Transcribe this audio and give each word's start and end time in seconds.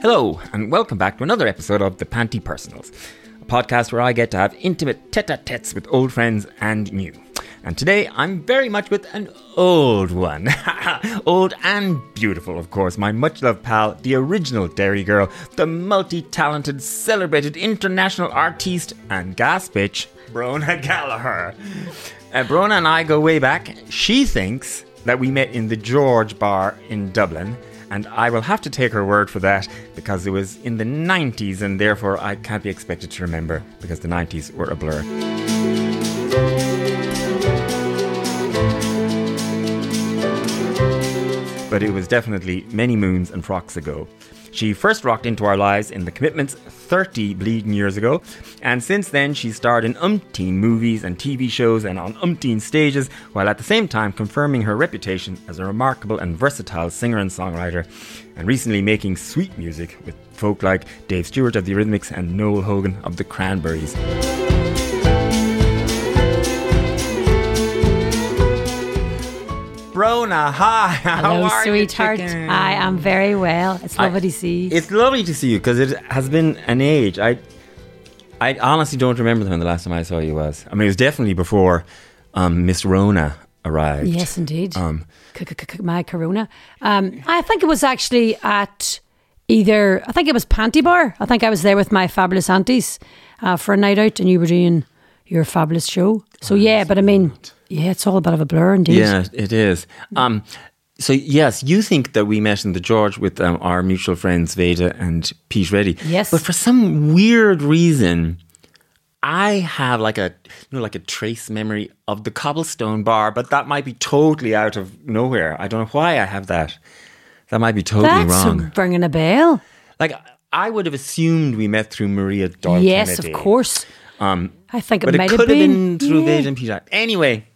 Hello, 0.00 0.40
and 0.54 0.72
welcome 0.72 0.96
back 0.96 1.18
to 1.18 1.24
another 1.24 1.46
episode 1.46 1.82
of 1.82 1.98
The 1.98 2.06
Panti 2.06 2.42
Personals, 2.42 2.90
a 3.42 3.44
podcast 3.44 3.92
where 3.92 4.00
I 4.00 4.14
get 4.14 4.30
to 4.30 4.38
have 4.38 4.54
intimate 4.54 5.12
tete 5.12 5.28
a 5.28 5.36
tetes 5.36 5.74
with 5.74 5.86
old 5.90 6.10
friends 6.10 6.46
and 6.62 6.90
new. 6.94 7.12
And 7.68 7.76
today 7.76 8.08
I'm 8.08 8.40
very 8.44 8.70
much 8.70 8.88
with 8.88 9.04
an 9.14 9.28
old 9.54 10.10
one. 10.10 10.48
old 11.26 11.52
and 11.62 12.00
beautiful, 12.14 12.58
of 12.58 12.70
course. 12.70 12.96
My 12.96 13.12
much 13.12 13.42
loved 13.42 13.62
pal, 13.62 13.94
the 14.00 14.14
original 14.14 14.68
Derry 14.68 15.04
girl, 15.04 15.30
the 15.56 15.66
multi 15.66 16.22
talented, 16.22 16.82
celebrated 16.82 17.58
international 17.58 18.32
artiste 18.32 18.94
and 19.10 19.36
gas 19.36 19.68
bitch, 19.68 20.06
Bronagh 20.32 20.80
Gallagher. 20.80 21.54
Uh, 22.32 22.44
Bronagh 22.44 22.78
and 22.78 22.88
I 22.88 23.02
go 23.02 23.20
way 23.20 23.38
back. 23.38 23.76
She 23.90 24.24
thinks 24.24 24.86
that 25.04 25.18
we 25.18 25.30
met 25.30 25.50
in 25.50 25.68
the 25.68 25.76
George 25.76 26.38
Bar 26.38 26.74
in 26.88 27.12
Dublin 27.12 27.54
and 27.90 28.06
I 28.06 28.30
will 28.30 28.40
have 28.40 28.62
to 28.62 28.70
take 28.70 28.92
her 28.92 29.04
word 29.04 29.28
for 29.28 29.40
that 29.40 29.68
because 29.94 30.26
it 30.26 30.30
was 30.30 30.56
in 30.62 30.78
the 30.78 30.84
90s 30.84 31.60
and 31.60 31.78
therefore 31.78 32.18
I 32.18 32.36
can't 32.36 32.62
be 32.62 32.70
expected 32.70 33.10
to 33.10 33.24
remember 33.24 33.62
because 33.82 34.00
the 34.00 34.08
90s 34.08 34.54
were 34.54 34.70
a 34.70 34.74
blur. 34.74 35.04
But 41.78 41.86
it 41.86 41.92
was 41.92 42.08
definitely 42.08 42.66
many 42.72 42.96
moons 42.96 43.30
and 43.30 43.44
frocks 43.44 43.76
ago. 43.76 44.08
She 44.50 44.72
first 44.72 45.04
rocked 45.04 45.26
into 45.26 45.44
our 45.44 45.56
lives 45.56 45.92
in 45.92 46.04
The 46.04 46.10
Commitments 46.10 46.54
30 46.54 47.34
bleeding 47.34 47.72
years 47.72 47.96
ago, 47.96 48.20
and 48.62 48.82
since 48.82 49.10
then 49.10 49.32
she's 49.32 49.54
starred 49.54 49.84
in 49.84 49.94
umpteen 49.94 50.54
movies 50.54 51.04
and 51.04 51.16
TV 51.16 51.48
shows 51.48 51.84
and 51.84 51.96
on 51.96 52.14
umpteen 52.14 52.60
stages, 52.60 53.08
while 53.32 53.48
at 53.48 53.58
the 53.58 53.62
same 53.62 53.86
time 53.86 54.10
confirming 54.10 54.62
her 54.62 54.76
reputation 54.76 55.38
as 55.46 55.60
a 55.60 55.64
remarkable 55.64 56.18
and 56.18 56.36
versatile 56.36 56.90
singer 56.90 57.18
and 57.18 57.30
songwriter, 57.30 57.86
and 58.34 58.48
recently 58.48 58.82
making 58.82 59.16
sweet 59.16 59.56
music 59.56 59.98
with 60.04 60.16
folk 60.32 60.64
like 60.64 60.82
Dave 61.06 61.28
Stewart 61.28 61.54
of 61.54 61.64
the 61.64 61.70
Eurythmics 61.74 62.10
and 62.10 62.36
Noel 62.36 62.62
Hogan 62.62 62.96
of 63.04 63.18
the 63.18 63.22
Cranberries. 63.22 63.94
Bronagh, 69.98 70.52
hi. 70.52 70.88
How 71.02 71.16
Hello, 71.22 71.42
are 71.46 71.64
sweetheart. 71.64 72.20
you? 72.20 72.26
chicken? 72.28 72.48
I 72.50 72.74
am 72.74 72.98
very 72.98 73.34
well. 73.34 73.80
It's 73.82 73.98
lovely 73.98 74.18
I- 74.18 74.20
to 74.20 74.30
see 74.30 74.62
you. 74.66 74.70
It's 74.70 74.92
lovely 74.92 75.24
to 75.24 75.34
see 75.34 75.50
you 75.50 75.58
because 75.58 75.80
it 75.80 75.98
has 76.04 76.28
been 76.28 76.56
an 76.68 76.80
age. 76.80 77.18
I, 77.18 77.36
I 78.40 78.56
honestly 78.60 78.96
don't 78.96 79.18
remember 79.18 79.44
when 79.50 79.58
the 79.58 79.66
last 79.66 79.82
time 79.82 79.92
I 79.92 80.04
saw 80.04 80.20
you 80.20 80.36
was. 80.36 80.64
I 80.70 80.76
mean, 80.76 80.82
it 80.82 80.90
was 80.90 80.94
definitely 80.94 81.34
before 81.34 81.84
um, 82.34 82.64
Miss 82.64 82.84
Rona 82.84 83.34
arrived. 83.64 84.06
Yes, 84.06 84.38
indeed. 84.38 84.76
Um, 84.76 85.04
My 85.80 86.04
corona. 86.04 86.48
Um, 86.80 87.20
I 87.26 87.42
think 87.42 87.64
it 87.64 87.66
was 87.66 87.82
actually 87.82 88.36
at 88.44 89.00
either, 89.48 90.04
I 90.06 90.12
think 90.12 90.28
it 90.28 90.32
was 90.32 90.46
Pantibar. 90.46 91.14
I 91.18 91.26
think 91.26 91.42
I 91.42 91.50
was 91.50 91.62
there 91.62 91.74
with 91.74 91.90
my 91.90 92.06
fabulous 92.06 92.48
aunties 92.48 93.00
uh, 93.42 93.56
for 93.56 93.74
a 93.74 93.76
night 93.76 93.98
out 93.98 94.20
and 94.20 94.30
you 94.30 94.38
were 94.38 94.46
doing 94.46 94.84
your 95.26 95.44
fabulous 95.44 95.86
show. 95.88 96.22
So, 96.40 96.54
yeah, 96.54 96.84
but 96.84 96.98
I 96.98 97.00
mean, 97.00 97.32
yeah, 97.68 97.90
it's 97.90 98.06
all 98.06 98.16
a 98.16 98.20
bit 98.20 98.34
of 98.34 98.40
a 98.40 98.46
blur 98.46 98.74
indeed. 98.74 98.98
yeah, 98.98 99.24
it 99.32 99.52
is. 99.52 99.86
Um, 100.16 100.42
so 100.98 101.12
yes, 101.12 101.62
you 101.62 101.82
think 101.82 102.12
that 102.14 102.24
we 102.24 102.40
met 102.40 102.64
in 102.64 102.72
the 102.72 102.80
George 102.80 103.18
with 103.18 103.40
um, 103.40 103.58
our 103.60 103.82
mutual 103.82 104.16
friends 104.16 104.54
Veda 104.54 104.96
and 104.96 105.30
Pete 105.48 105.70
Reddy. 105.70 105.96
Yes. 106.06 106.30
but 106.30 106.40
for 106.40 106.52
some 106.52 107.14
weird 107.14 107.62
reason. 107.62 108.38
I 109.20 109.54
have 109.54 110.00
like 110.00 110.16
a 110.16 110.32
you 110.46 110.76
know 110.76 110.80
like 110.80 110.94
a 110.94 111.00
trace 111.00 111.50
memory 111.50 111.90
of 112.06 112.22
the 112.22 112.30
cobblestone 112.30 113.02
bar, 113.02 113.32
but 113.32 113.50
that 113.50 113.66
might 113.66 113.84
be 113.84 113.94
totally 113.94 114.54
out 114.54 114.76
of 114.76 115.04
nowhere. 115.08 115.60
I 115.60 115.66
don't 115.66 115.80
know 115.80 115.90
why 115.90 116.20
I 116.20 116.24
have 116.24 116.46
that. 116.46 116.78
That 117.50 117.58
might 117.60 117.74
be 117.74 117.82
totally 117.82 118.24
That's 118.24 118.44
wrong. 118.44 118.70
Bringing 118.76 119.02
a 119.02 119.08
bell. 119.08 119.60
Like 119.98 120.12
I 120.52 120.70
would 120.70 120.86
have 120.86 120.94
assumed 120.94 121.56
we 121.56 121.66
met 121.66 121.90
through 121.90 122.08
Maria 122.08 122.48
Doyle. 122.48 122.80
yes, 122.80 123.08
Kennedy. 123.16 123.32
of 123.32 123.38
course. 123.38 123.86
Um, 124.20 124.52
I 124.72 124.80
think 124.80 125.02
it 125.02 125.06
but 125.06 125.14
it 125.14 125.18
might 125.18 125.30
could 125.30 125.40
have 125.40 125.48
been. 125.48 125.98
been 125.98 126.08
through 126.08 126.20
yeah. 126.20 126.26
Vade 126.26 126.46
and 126.46 126.56
Peter. 126.56 126.80
Anyway, 126.92 127.46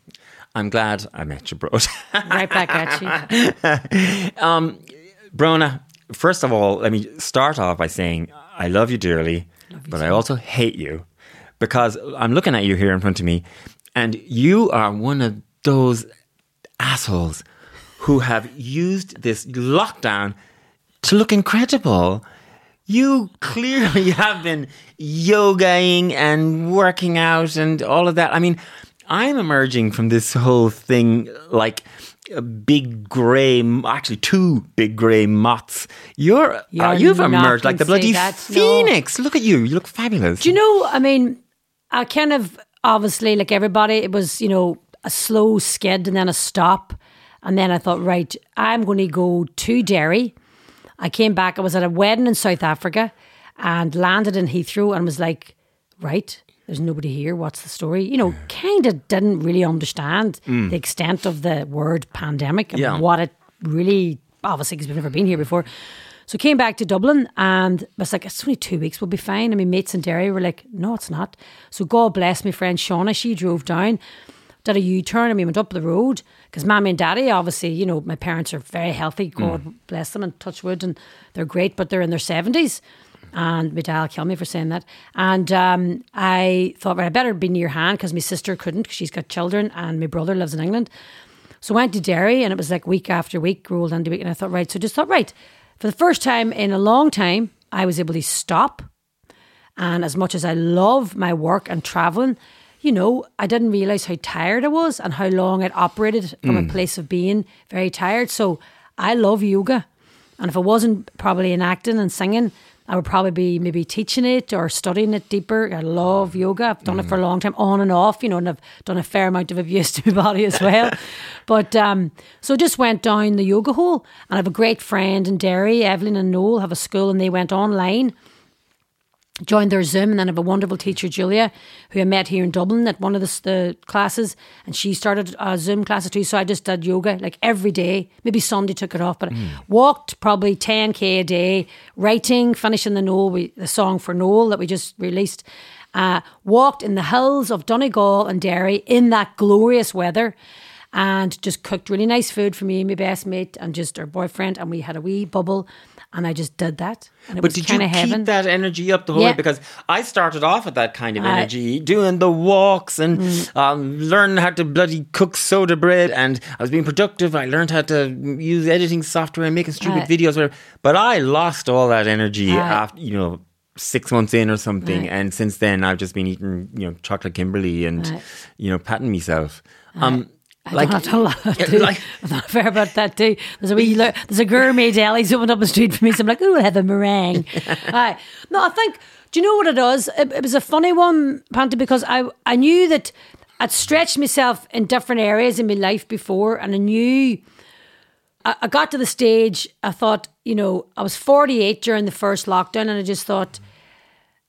I'm 0.54 0.68
glad 0.70 1.06
I 1.14 1.24
met 1.24 1.50
you, 1.50 1.56
bro. 1.56 1.70
Right 2.14 2.48
back 2.50 2.70
at 2.70 3.00
you. 3.02 4.32
Um, 4.42 4.78
Bronagh, 5.34 5.80
first 6.12 6.44
of 6.44 6.52
all, 6.52 6.76
let 6.76 6.92
me 6.92 7.08
start 7.18 7.58
off 7.58 7.78
by 7.78 7.86
saying 7.86 8.30
I 8.56 8.68
love 8.68 8.90
you 8.90 8.98
dearly, 8.98 9.48
but 9.88 10.02
I 10.02 10.08
also 10.08 10.34
hate 10.34 10.74
you 10.74 11.06
because 11.58 11.96
I'm 12.16 12.34
looking 12.34 12.54
at 12.54 12.64
you 12.64 12.74
here 12.76 12.92
in 12.92 13.00
front 13.00 13.18
of 13.20 13.24
me, 13.24 13.44
and 13.94 14.14
you 14.26 14.68
are 14.70 14.92
one 14.92 15.20
of 15.22 15.40
those 15.62 16.04
assholes 16.80 17.42
who 18.00 18.18
have 18.18 18.50
used 18.58 19.22
this 19.22 19.46
lockdown 19.46 20.34
to 21.02 21.16
look 21.16 21.32
incredible. 21.32 22.24
You 22.84 23.30
clearly 23.40 24.10
have 24.22 24.42
been 24.42 24.66
yogaing 25.00 26.12
and 26.12 26.72
working 26.72 27.16
out 27.16 27.56
and 27.56 27.80
all 27.80 28.08
of 28.08 28.16
that. 28.16 28.34
I 28.34 28.38
mean, 28.40 28.58
I'm 29.06 29.38
emerging 29.38 29.92
from 29.92 30.08
this 30.08 30.32
whole 30.32 30.70
thing 30.70 31.28
like 31.50 31.82
a 32.34 32.42
big 32.42 33.08
grey, 33.08 33.62
actually 33.84 34.16
two 34.16 34.60
big 34.76 34.96
grey 34.96 35.26
moths. 35.26 35.88
You're, 36.16 36.54
uh, 36.54 36.62
You're 36.70 36.94
you've 36.94 37.20
emerged 37.20 37.64
like 37.64 37.78
the 37.78 37.84
bloody 37.84 38.12
that, 38.12 38.34
no. 38.48 38.54
phoenix. 38.54 39.18
Look 39.18 39.36
at 39.36 39.42
you. 39.42 39.58
You 39.58 39.74
look 39.74 39.86
fabulous. 39.86 40.40
Do 40.40 40.48
you 40.48 40.54
know? 40.54 40.86
I 40.86 40.98
mean, 40.98 41.42
I 41.90 42.04
kind 42.04 42.32
of 42.32 42.58
obviously 42.84 43.36
like 43.36 43.52
everybody. 43.52 43.96
It 43.96 44.12
was 44.12 44.40
you 44.40 44.48
know 44.48 44.78
a 45.04 45.10
slow 45.10 45.58
skid 45.58 46.06
and 46.06 46.16
then 46.16 46.28
a 46.28 46.32
stop, 46.32 46.94
and 47.42 47.58
then 47.58 47.70
I 47.70 47.78
thought, 47.78 48.02
right, 48.02 48.34
I'm 48.56 48.84
going 48.84 48.98
to 48.98 49.06
go 49.08 49.44
to 49.44 49.82
Derry. 49.82 50.34
I 50.98 51.08
came 51.08 51.34
back. 51.34 51.58
I 51.58 51.62
was 51.62 51.74
at 51.74 51.82
a 51.82 51.90
wedding 51.90 52.26
in 52.26 52.34
South 52.34 52.62
Africa, 52.62 53.12
and 53.58 53.94
landed 53.94 54.36
in 54.36 54.48
Heathrow, 54.48 54.94
and 54.94 55.04
was 55.04 55.18
like, 55.18 55.56
right. 56.00 56.42
There's 56.72 56.80
nobody 56.80 57.12
here. 57.14 57.36
What's 57.36 57.60
the 57.60 57.68
story? 57.68 58.02
You 58.02 58.16
know, 58.16 58.34
kind 58.48 58.86
of 58.86 59.06
didn't 59.06 59.40
really 59.40 59.62
understand 59.62 60.40
mm. 60.46 60.70
the 60.70 60.76
extent 60.76 61.26
of 61.26 61.42
the 61.42 61.66
word 61.68 62.06
pandemic 62.14 62.72
and 62.72 62.80
Yeah. 62.80 62.98
what 62.98 63.20
it 63.20 63.30
really, 63.62 64.18
obviously, 64.42 64.78
because 64.78 64.88
we've 64.88 64.96
never 64.96 65.10
been 65.10 65.26
here 65.26 65.36
before. 65.36 65.66
So 66.24 66.38
came 66.38 66.56
back 66.56 66.78
to 66.78 66.86
Dublin 66.86 67.28
and 67.36 67.82
I 67.82 67.86
was 67.98 68.14
like, 68.14 68.24
it's 68.24 68.42
only 68.42 68.56
two 68.56 68.78
weeks, 68.78 69.02
we'll 69.02 69.08
be 69.08 69.18
fine. 69.18 69.52
And 69.52 69.60
my 69.60 69.66
mates 69.66 69.94
in 69.94 70.00
Derry 70.00 70.30
were 70.30 70.40
like, 70.40 70.64
no, 70.72 70.94
it's 70.94 71.10
not. 71.10 71.36
So 71.68 71.84
God 71.84 72.14
bless 72.14 72.42
my 72.42 72.52
friend 72.52 72.78
Shauna, 72.78 73.14
she 73.14 73.34
drove 73.34 73.66
down, 73.66 73.98
did 74.64 74.76
a 74.76 74.80
U-turn 74.80 75.30
and 75.30 75.36
we 75.36 75.44
went 75.44 75.58
up 75.58 75.74
the 75.74 75.82
road 75.82 76.22
because 76.46 76.64
mommy 76.64 76.88
and 76.88 76.98
daddy, 76.98 77.30
obviously, 77.30 77.68
you 77.68 77.84
know, 77.84 78.00
my 78.00 78.16
parents 78.16 78.54
are 78.54 78.60
very 78.60 78.92
healthy, 78.92 79.30
mm. 79.30 79.34
God 79.34 79.74
bless 79.88 80.08
them 80.14 80.22
and 80.22 80.40
touch 80.40 80.64
wood 80.64 80.82
and 80.82 80.98
they're 81.34 81.44
great, 81.44 81.76
but 81.76 81.90
they're 81.90 82.00
in 82.00 82.08
their 82.08 82.18
70s. 82.18 82.80
And 83.32 83.72
my 83.72 83.80
dad 83.80 84.02
will 84.02 84.08
kill 84.08 84.24
me 84.24 84.34
for 84.34 84.44
saying 84.44 84.68
that. 84.68 84.84
And 85.14 85.50
um, 85.52 86.04
I 86.12 86.74
thought, 86.78 86.96
right, 86.96 87.06
I 87.06 87.08
better 87.08 87.34
be 87.34 87.48
near 87.48 87.68
hand 87.68 87.98
because 87.98 88.12
my 88.12 88.20
sister 88.20 88.56
couldn't 88.56 88.82
because 88.82 88.96
she's 88.96 89.10
got 89.10 89.28
children 89.28 89.70
and 89.74 89.98
my 89.98 90.06
brother 90.06 90.34
lives 90.34 90.54
in 90.54 90.60
England. 90.60 90.90
So 91.60 91.74
I 91.74 91.76
went 91.76 91.92
to 91.94 92.00
Derry 92.00 92.42
and 92.42 92.52
it 92.52 92.56
was 92.56 92.70
like 92.70 92.86
week 92.86 93.08
after 93.08 93.40
week, 93.40 93.70
rolled 93.70 93.92
into 93.92 94.10
week. 94.10 94.20
And 94.20 94.28
I 94.28 94.34
thought, 94.34 94.50
right, 94.50 94.70
so 94.70 94.78
just 94.78 94.94
thought, 94.94 95.08
right, 95.08 95.32
for 95.78 95.86
the 95.86 95.96
first 95.96 96.22
time 96.22 96.52
in 96.52 96.72
a 96.72 96.78
long 96.78 97.10
time, 97.10 97.50
I 97.70 97.86
was 97.86 97.98
able 97.98 98.14
to 98.14 98.22
stop. 98.22 98.82
And 99.76 100.04
as 100.04 100.16
much 100.16 100.34
as 100.34 100.44
I 100.44 100.52
love 100.52 101.16
my 101.16 101.32
work 101.32 101.70
and 101.70 101.82
traveling, 101.82 102.36
you 102.82 102.92
know, 102.92 103.24
I 103.38 103.46
didn't 103.46 103.70
realize 103.70 104.06
how 104.06 104.16
tired 104.20 104.64
I 104.64 104.68
was 104.68 105.00
and 105.00 105.14
how 105.14 105.28
long 105.28 105.62
I'd 105.62 105.72
operated 105.74 106.36
from 106.42 106.56
a 106.56 106.68
place 106.68 106.98
of 106.98 107.08
being 107.08 107.44
very 107.70 107.88
tired. 107.88 108.28
So 108.28 108.58
I 108.98 109.14
love 109.14 109.42
yoga. 109.42 109.86
And 110.38 110.50
if 110.50 110.56
I 110.56 110.60
wasn't 110.60 111.16
probably 111.16 111.52
in 111.52 111.62
acting 111.62 111.98
and 111.98 112.10
singing, 112.10 112.50
I 112.92 112.94
would 112.94 113.06
probably 113.06 113.30
be 113.30 113.58
maybe 113.58 113.86
teaching 113.86 114.26
it 114.26 114.52
or 114.52 114.68
studying 114.68 115.14
it 115.14 115.30
deeper. 115.30 115.72
I 115.72 115.80
love 115.80 116.36
yoga. 116.36 116.66
I've 116.66 116.84
done 116.84 117.00
it 117.00 117.06
for 117.06 117.16
a 117.16 117.22
long 117.22 117.40
time, 117.40 117.54
on 117.56 117.80
and 117.80 117.90
off, 117.90 118.22
you 118.22 118.28
know, 118.28 118.36
and 118.36 118.46
I've 118.50 118.60
done 118.84 118.98
a 118.98 119.02
fair 119.02 119.28
amount 119.28 119.50
of 119.50 119.56
abuse 119.56 119.92
to 119.92 120.02
my 120.12 120.22
body 120.22 120.44
as 120.44 120.60
well. 120.60 120.90
but 121.46 121.74
um, 121.74 122.10
so 122.42 122.54
just 122.54 122.76
went 122.76 123.00
down 123.00 123.36
the 123.36 123.44
yoga 123.44 123.72
hole, 123.72 124.04
and 124.28 124.34
I 124.34 124.36
have 124.36 124.46
a 124.46 124.50
great 124.50 124.82
friend 124.82 125.26
in 125.26 125.38
Derry, 125.38 125.82
Evelyn 125.82 126.16
and 126.16 126.30
Noel, 126.30 126.58
have 126.58 126.70
a 126.70 126.76
school, 126.76 127.08
and 127.08 127.18
they 127.18 127.30
went 127.30 127.50
online 127.50 128.12
joined 129.44 129.70
their 129.72 129.82
Zoom, 129.82 130.10
and 130.10 130.18
then 130.18 130.28
I 130.28 130.30
have 130.30 130.38
a 130.38 130.42
wonderful 130.42 130.76
teacher, 130.76 131.08
Julia, 131.08 131.50
who 131.90 132.00
I 132.00 132.04
met 132.04 132.28
here 132.28 132.44
in 132.44 132.50
Dublin 132.50 132.86
at 132.86 133.00
one 133.00 133.14
of 133.14 133.20
the, 133.20 133.40
the 133.42 133.76
classes, 133.86 134.36
and 134.66 134.74
she 134.76 134.94
started 134.94 135.34
a 135.38 135.58
Zoom 135.58 135.84
classes 135.84 136.10
too. 136.10 136.24
So 136.24 136.38
I 136.38 136.44
just 136.44 136.64
did 136.64 136.84
yoga 136.84 137.18
like 137.20 137.38
every 137.42 137.72
day. 137.72 138.08
Maybe 138.24 138.40
Sunday 138.40 138.72
took 138.74 138.94
it 138.94 139.00
off, 139.00 139.18
but 139.18 139.32
I 139.32 139.34
walked 139.68 140.20
probably 140.20 140.54
10k 140.56 141.20
a 141.20 141.22
day, 141.24 141.66
writing, 141.96 142.54
finishing 142.54 142.94
the 142.94 143.02
Noel, 143.02 143.30
we, 143.30 143.52
the 143.56 143.66
song 143.66 143.98
for 143.98 144.14
Noel 144.14 144.48
that 144.50 144.58
we 144.58 144.66
just 144.66 144.94
released. 144.98 145.44
Uh, 145.94 146.20
walked 146.44 146.82
in 146.82 146.94
the 146.94 147.02
hills 147.02 147.50
of 147.50 147.66
Donegal 147.66 148.26
and 148.26 148.40
Derry 148.40 148.76
in 148.86 149.10
that 149.10 149.36
glorious 149.36 149.92
weather. 149.92 150.34
and 150.94 151.40
just 151.40 151.62
cooked 151.62 151.88
really 151.88 152.04
nice 152.04 152.30
food 152.30 152.54
for 152.54 152.66
me 152.66 152.80
and 152.80 152.88
my 152.88 152.94
best 152.94 153.24
mate 153.26 153.56
and 153.60 153.74
just 153.74 153.98
our 153.98 154.04
boyfriend. 154.06 154.58
And 154.58 154.70
we 154.70 154.82
had 154.82 154.94
a 154.96 155.00
wee 155.00 155.24
bubble. 155.24 155.66
And 156.14 156.26
I 156.26 156.32
just 156.34 156.56
did 156.58 156.76
that. 156.78 157.08
And 157.28 157.38
it 157.38 157.40
But 157.40 157.54
did 157.54 157.68
you 157.70 157.78
keep 157.78 157.88
heaven. 157.90 158.24
that 158.24 158.46
energy 158.46 158.92
up 158.92 159.06
the 159.06 159.14
whole 159.14 159.22
Yeah. 159.22 159.30
way? 159.30 159.36
Because 159.36 159.60
I 159.88 160.02
started 160.02 160.44
off 160.44 160.66
with 160.66 160.74
that 160.74 160.92
kind 160.92 161.16
of 161.16 161.22
Mm. 161.24 161.28
energy, 161.28 161.80
doing 161.80 162.18
the 162.18 162.30
walks 162.30 162.98
and 162.98 163.50
um, 163.56 163.98
learning 163.98 164.36
how 164.36 164.50
to 164.50 164.64
bloody 164.64 165.06
cook 165.12 165.36
soda 165.36 165.74
bread, 165.76 166.10
and 166.10 166.38
I 166.58 166.62
was 166.62 166.70
being 166.70 166.84
productive. 166.84 167.34
I 167.34 167.46
learned 167.46 167.70
how 167.70 167.82
to 167.82 168.08
use 168.38 168.68
editing 168.68 169.02
software 169.02 169.46
and 169.46 169.54
making 169.54 169.72
stupid 169.74 170.02
Aye. 170.02 170.06
videos. 170.06 170.36
Whatever. 170.36 170.54
But 170.82 170.96
I 170.96 171.18
lost 171.18 171.68
all 171.68 171.88
that 171.88 172.06
energy 172.06 172.50
Aye. 172.50 172.58
after 172.82 173.00
you 173.00 173.12
know 173.14 173.40
six 173.78 174.12
months 174.12 174.34
in 174.34 174.50
or 174.50 174.58
something, 174.58 175.08
and 175.08 175.32
since 175.32 175.56
then 175.56 175.82
I've 175.82 175.96
just 175.96 176.14
been 176.14 176.26
eating 176.26 176.68
you 176.76 176.90
know 176.90 176.96
chocolate 177.02 177.32
Kimberley 177.34 177.86
and 177.86 178.20
you 178.58 178.68
know 178.70 178.78
patting 178.78 179.10
myself. 179.10 179.62
Um, 179.94 180.28
I 180.66 180.74
don't 180.74 180.92
have 180.92 181.02
to 181.04 181.18
laugh. 181.18 181.44
like- 181.72 182.00
I'm 182.22 182.30
not 182.30 182.50
fair 182.50 182.68
about 182.68 182.94
that 182.94 183.16
too. 183.16 183.36
There's 183.60 183.70
a 183.72 183.74
wee, 183.74 183.94
there's 183.94 184.38
a 184.38 184.44
gourmet 184.44 184.92
deli 184.92 185.22
opened 185.34 185.50
up 185.50 185.60
the 185.60 185.66
street 185.66 185.94
for 185.94 186.04
me, 186.04 186.12
so 186.12 186.20
I'm 186.20 186.28
like, 186.28 186.38
oh, 186.40 186.56
I'll 186.56 186.62
have 186.62 186.76
a 186.76 186.82
meringue. 186.82 187.44
Aye. 187.88 188.16
No, 188.50 188.64
I 188.64 188.68
think. 188.70 188.98
Do 189.32 189.40
you 189.40 189.46
know 189.46 189.56
what 189.56 189.66
it 189.66 189.80
was? 189.80 190.08
It, 190.18 190.30
it 190.32 190.42
was 190.42 190.54
a 190.54 190.60
funny 190.60 190.92
one, 190.92 191.42
Panti, 191.54 191.76
because 191.76 192.04
I 192.06 192.24
I 192.44 192.56
knew 192.56 192.88
that 192.88 193.12
I'd 193.60 193.72
stretched 193.72 194.18
myself 194.18 194.68
in 194.72 194.84
different 194.86 195.20
areas 195.20 195.58
in 195.58 195.66
my 195.66 195.74
life 195.74 196.06
before, 196.06 196.56
and 196.56 196.74
I 196.74 196.78
knew. 196.78 197.38
I, 198.44 198.56
I 198.62 198.66
got 198.68 198.90
to 198.90 198.98
the 198.98 199.06
stage. 199.06 199.68
I 199.82 199.92
thought, 199.92 200.28
you 200.44 200.54
know, 200.54 200.86
I 200.96 201.02
was 201.02 201.16
48 201.16 201.80
during 201.80 202.04
the 202.04 202.10
first 202.10 202.46
lockdown, 202.46 202.82
and 202.82 202.92
I 202.92 203.02
just 203.02 203.24
thought, 203.24 203.60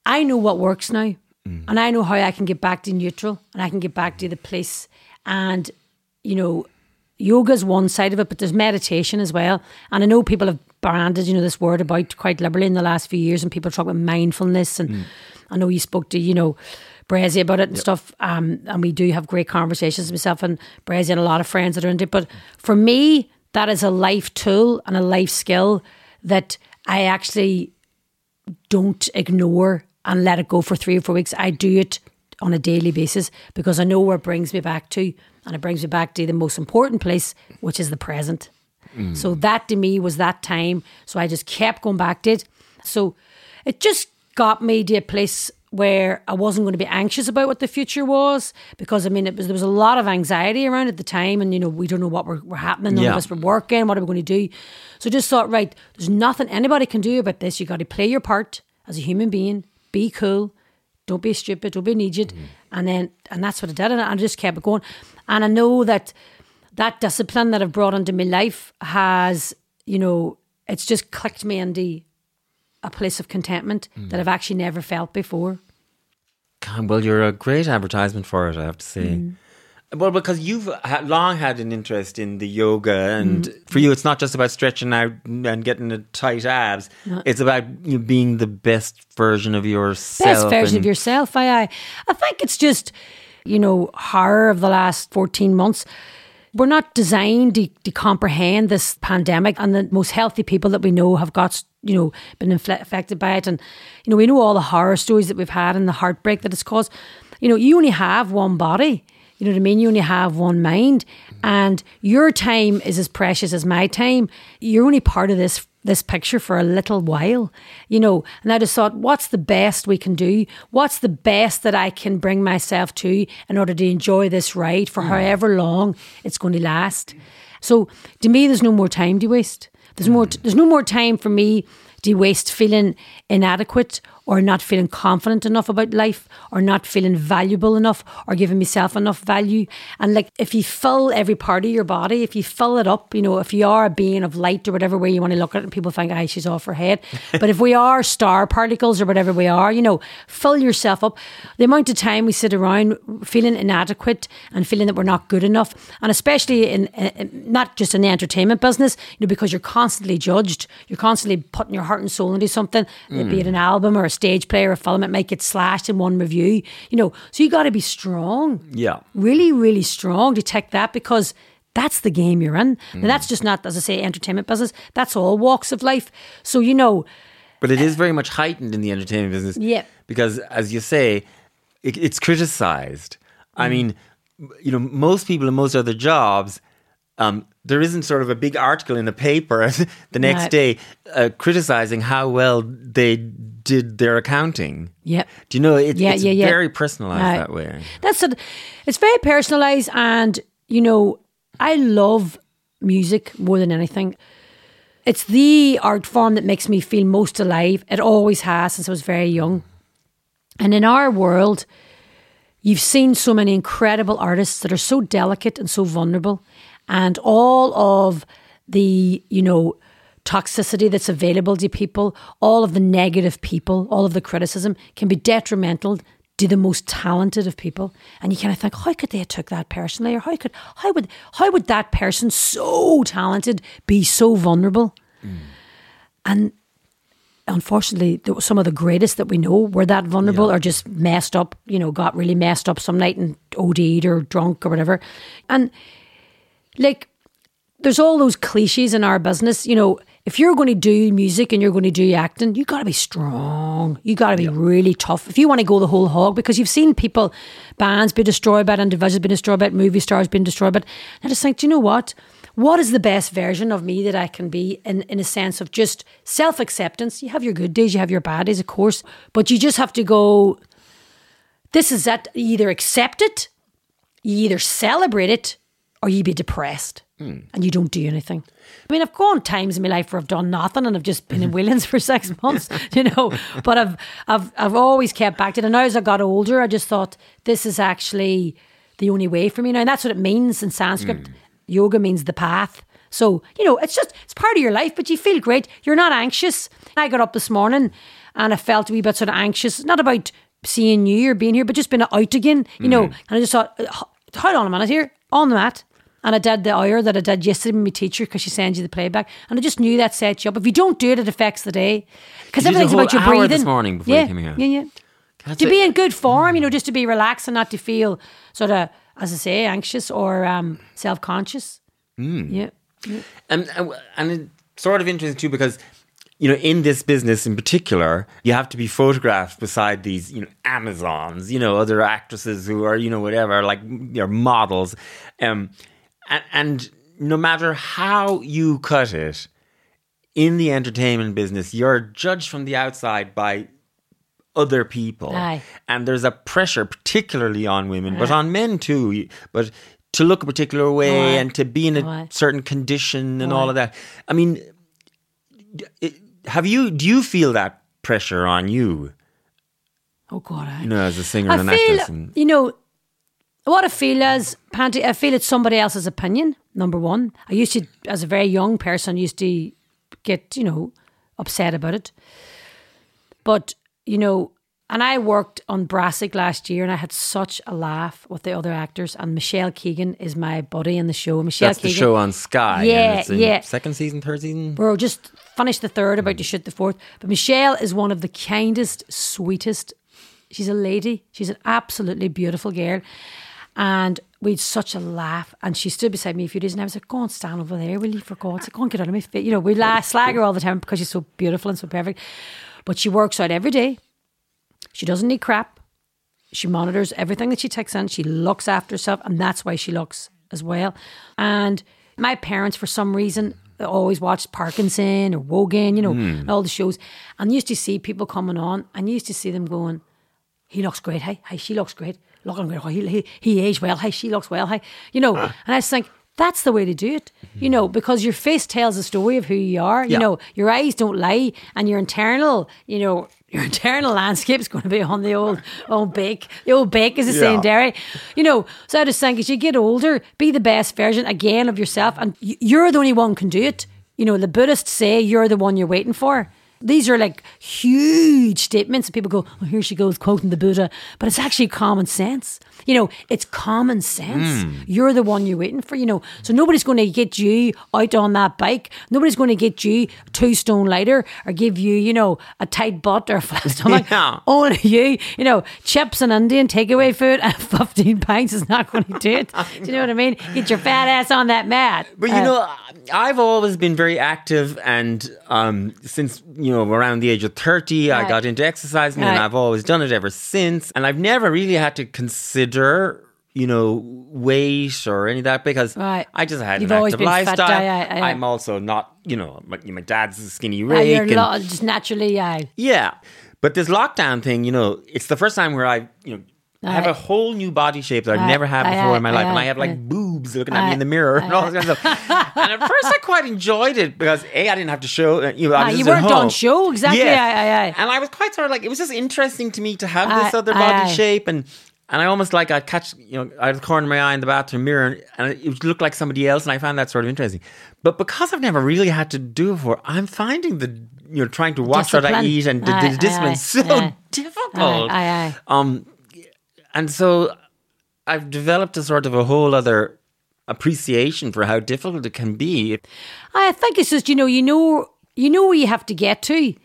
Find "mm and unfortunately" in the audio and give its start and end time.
235.24-238.22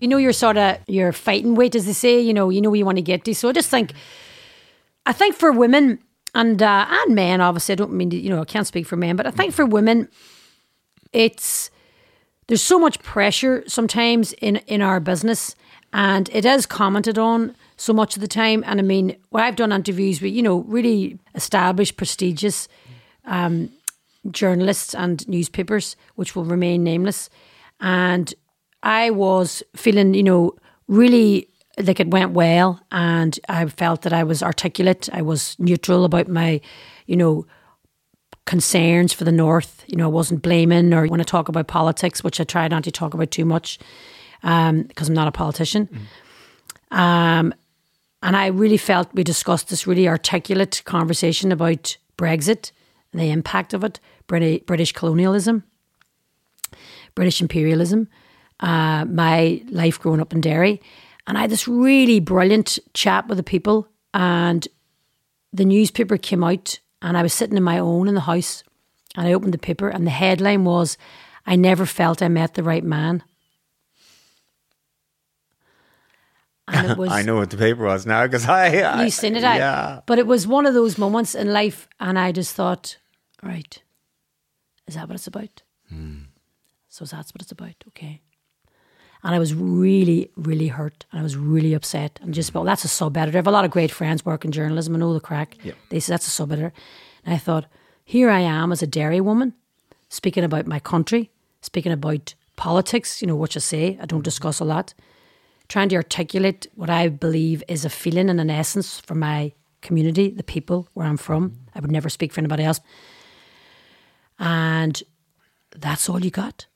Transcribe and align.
You 0.00 0.08
know 0.08 0.16
you're 0.16 0.32
sort 0.32 0.56
of 0.56 0.78
you're 0.86 1.12
fighting 1.12 1.54
weight, 1.56 1.74
as 1.74 1.84
they 1.84 1.92
say. 1.92 2.18
You 2.20 2.32
know 2.32 2.48
you 2.48 2.62
know 2.62 2.70
where 2.70 2.78
you 2.78 2.86
want 2.86 2.96
to 2.96 3.02
get 3.02 3.24
to. 3.24 3.34
So 3.34 3.50
I 3.50 3.52
just 3.52 3.68
think, 3.68 3.92
I 5.08 5.12
think 5.12 5.34
for 5.34 5.50
women, 5.50 6.00
and 6.34 6.62
uh, 6.62 6.86
and 6.86 7.14
men. 7.14 7.40
Obviously, 7.40 7.72
I 7.72 7.76
don't 7.76 7.94
mean 7.94 8.10
to, 8.10 8.16
you 8.16 8.28
know 8.28 8.42
I 8.42 8.44
can't 8.44 8.66
speak 8.66 8.86
for 8.86 8.96
men, 8.96 9.16
but 9.16 9.26
I 9.26 9.30
think 9.30 9.54
for 9.54 9.64
women, 9.64 10.08
it's 11.14 11.70
there's 12.46 12.62
so 12.62 12.78
much 12.78 13.02
pressure 13.02 13.64
sometimes 13.66 14.34
in 14.34 14.56
in 14.66 14.82
our 14.82 15.00
business, 15.00 15.56
and 15.94 16.28
it 16.30 16.44
is 16.44 16.66
commented 16.66 17.16
on 17.16 17.56
so 17.78 17.94
much 17.94 18.16
of 18.16 18.20
the 18.20 18.28
time. 18.28 18.62
And 18.66 18.78
I 18.78 18.82
mean, 18.82 19.16
I've 19.32 19.56
done 19.56 19.72
interviews 19.72 20.20
with 20.20 20.34
you 20.34 20.42
know 20.42 20.58
really 20.58 21.18
established, 21.34 21.96
prestigious 21.96 22.68
um, 23.24 23.70
journalists 24.30 24.94
and 24.94 25.26
newspapers, 25.26 25.96
which 26.16 26.36
will 26.36 26.44
remain 26.44 26.84
nameless, 26.84 27.30
and 27.80 28.34
I 28.82 29.08
was 29.08 29.62
feeling 29.74 30.12
you 30.12 30.22
know 30.22 30.54
really 30.86 31.48
like 31.80 32.00
it 32.00 32.10
went 32.10 32.32
well 32.32 32.80
and 32.90 33.38
I 33.48 33.66
felt 33.66 34.02
that 34.02 34.12
I 34.12 34.24
was 34.24 34.42
articulate. 34.42 35.08
I 35.12 35.22
was 35.22 35.56
neutral 35.58 36.04
about 36.04 36.28
my, 36.28 36.60
you 37.06 37.16
know, 37.16 37.46
concerns 38.46 39.12
for 39.12 39.24
the 39.24 39.32
North. 39.32 39.84
You 39.86 39.96
know, 39.96 40.04
I 40.04 40.12
wasn't 40.12 40.42
blaming 40.42 40.92
or 40.94 41.06
when 41.06 41.20
I 41.20 41.24
talk 41.24 41.48
about 41.48 41.68
politics, 41.68 42.24
which 42.24 42.40
I 42.40 42.44
try 42.44 42.68
not 42.68 42.84
to 42.84 42.90
talk 42.90 43.14
about 43.14 43.30
too 43.30 43.44
much 43.44 43.78
because 44.40 44.70
um, 44.70 44.88
I'm 44.98 45.14
not 45.14 45.28
a 45.28 45.32
politician. 45.32 45.88
Mm. 46.92 46.96
Um, 46.96 47.54
and 48.22 48.36
I 48.36 48.46
really 48.46 48.76
felt 48.76 49.14
we 49.14 49.22
discussed 49.22 49.68
this 49.68 49.86
really 49.86 50.08
articulate 50.08 50.82
conversation 50.84 51.52
about 51.52 51.96
Brexit 52.16 52.72
and 53.12 53.20
the 53.20 53.30
impact 53.30 53.74
of 53.74 53.84
it, 53.84 54.00
British 54.26 54.92
colonialism, 54.92 55.62
British 57.14 57.40
imperialism, 57.40 58.08
uh, 58.60 59.04
my 59.04 59.62
life 59.70 60.00
growing 60.00 60.20
up 60.20 60.32
in 60.32 60.40
Derry 60.40 60.80
and 61.28 61.36
I 61.36 61.42
had 61.42 61.50
this 61.50 61.68
really 61.68 62.20
brilliant 62.20 62.78
chat 62.94 63.28
with 63.28 63.36
the 63.36 63.44
people, 63.44 63.86
and 64.14 64.66
the 65.52 65.66
newspaper 65.66 66.16
came 66.16 66.42
out, 66.42 66.80
and 67.02 67.18
I 67.18 67.22
was 67.22 67.34
sitting 67.34 67.58
in 67.58 67.62
my 67.62 67.78
own 67.78 68.08
in 68.08 68.14
the 68.14 68.22
house, 68.22 68.64
and 69.14 69.28
I 69.28 69.34
opened 69.34 69.52
the 69.52 69.58
paper, 69.58 69.90
and 69.90 70.06
the 70.06 70.10
headline 70.10 70.64
was, 70.64 70.96
I 71.46 71.54
never 71.54 71.84
felt 71.84 72.22
I 72.22 72.28
met 72.28 72.54
the 72.54 72.62
right 72.62 72.82
man. 72.82 73.22
And 76.66 76.92
it 76.92 76.98
was, 76.98 77.12
I 77.12 77.20
know 77.20 77.36
what 77.36 77.50
the 77.50 77.58
paper 77.58 77.84
was 77.84 78.06
now 78.06 78.24
because 78.26 78.48
I, 78.48 78.78
I 78.80 79.04
you 79.04 79.10
seen 79.10 79.36
it, 79.36 79.44
I, 79.44 79.58
yeah. 79.58 80.00
But 80.06 80.18
it 80.18 80.26
was 80.26 80.46
one 80.46 80.64
of 80.64 80.72
those 80.72 80.96
moments 80.96 81.34
in 81.34 81.52
life, 81.52 81.88
and 82.00 82.18
I 82.18 82.32
just 82.32 82.54
thought, 82.54 82.96
right, 83.42 83.82
is 84.86 84.94
that 84.94 85.06
what 85.06 85.16
it's 85.16 85.26
about? 85.26 85.62
Hmm. 85.90 86.20
So 86.88 87.04
that's 87.04 87.34
what 87.34 87.42
it's 87.42 87.52
about. 87.52 87.74
Okay. 87.88 88.22
And 89.22 89.34
I 89.34 89.38
was 89.38 89.54
really, 89.54 90.30
really 90.36 90.68
hurt 90.68 91.04
and 91.10 91.20
I 91.20 91.22
was 91.22 91.36
really 91.36 91.74
upset 91.74 92.18
and 92.22 92.32
just, 92.32 92.54
well, 92.54 92.64
that's 92.64 92.84
a 92.84 92.88
sub 92.88 93.16
editor. 93.16 93.36
I 93.36 93.40
have 93.40 93.46
a 93.46 93.52
lot 93.52 93.64
of 93.64 93.70
great 93.70 93.90
friends 93.90 94.24
working 94.24 94.52
journalism. 94.52 94.94
I 94.94 94.98
know 94.98 95.12
the 95.12 95.20
crack. 95.20 95.56
Yep. 95.64 95.76
They 95.88 96.00
said 96.00 96.14
that's 96.14 96.28
a 96.28 96.30
sub 96.30 96.52
editor. 96.52 96.72
And 97.24 97.34
I 97.34 97.38
thought, 97.38 97.66
here 98.04 98.30
I 98.30 98.40
am 98.40 98.72
as 98.72 98.82
a 98.82 98.86
Derry 98.86 99.20
woman 99.20 99.54
speaking 100.08 100.44
about 100.44 100.66
my 100.66 100.78
country, 100.78 101.30
speaking 101.60 101.92
about 101.92 102.34
politics, 102.56 103.20
you 103.20 103.28
know, 103.28 103.36
what 103.36 103.54
you 103.54 103.60
say 103.60 103.98
I 104.00 104.06
don't 104.06 104.24
discuss 104.24 104.60
a 104.60 104.64
lot, 104.64 104.94
trying 105.68 105.88
to 105.90 105.96
articulate 105.96 106.66
what 106.74 106.90
I 106.90 107.08
believe 107.08 107.62
is 107.68 107.84
a 107.84 107.90
feeling 107.90 108.30
and 108.30 108.40
an 108.40 108.50
essence 108.50 109.00
for 109.00 109.14
my 109.14 109.52
community, 109.80 110.30
the 110.30 110.42
people 110.42 110.88
where 110.94 111.06
I'm 111.06 111.16
from. 111.16 111.50
Mm-hmm. 111.50 111.78
I 111.78 111.80
would 111.80 111.90
never 111.90 112.08
speak 112.08 112.32
for 112.32 112.40
anybody 112.40 112.64
else. 112.64 112.80
And 114.38 115.02
that's 115.76 116.08
all 116.08 116.24
you 116.24 116.30
got. 116.30 116.66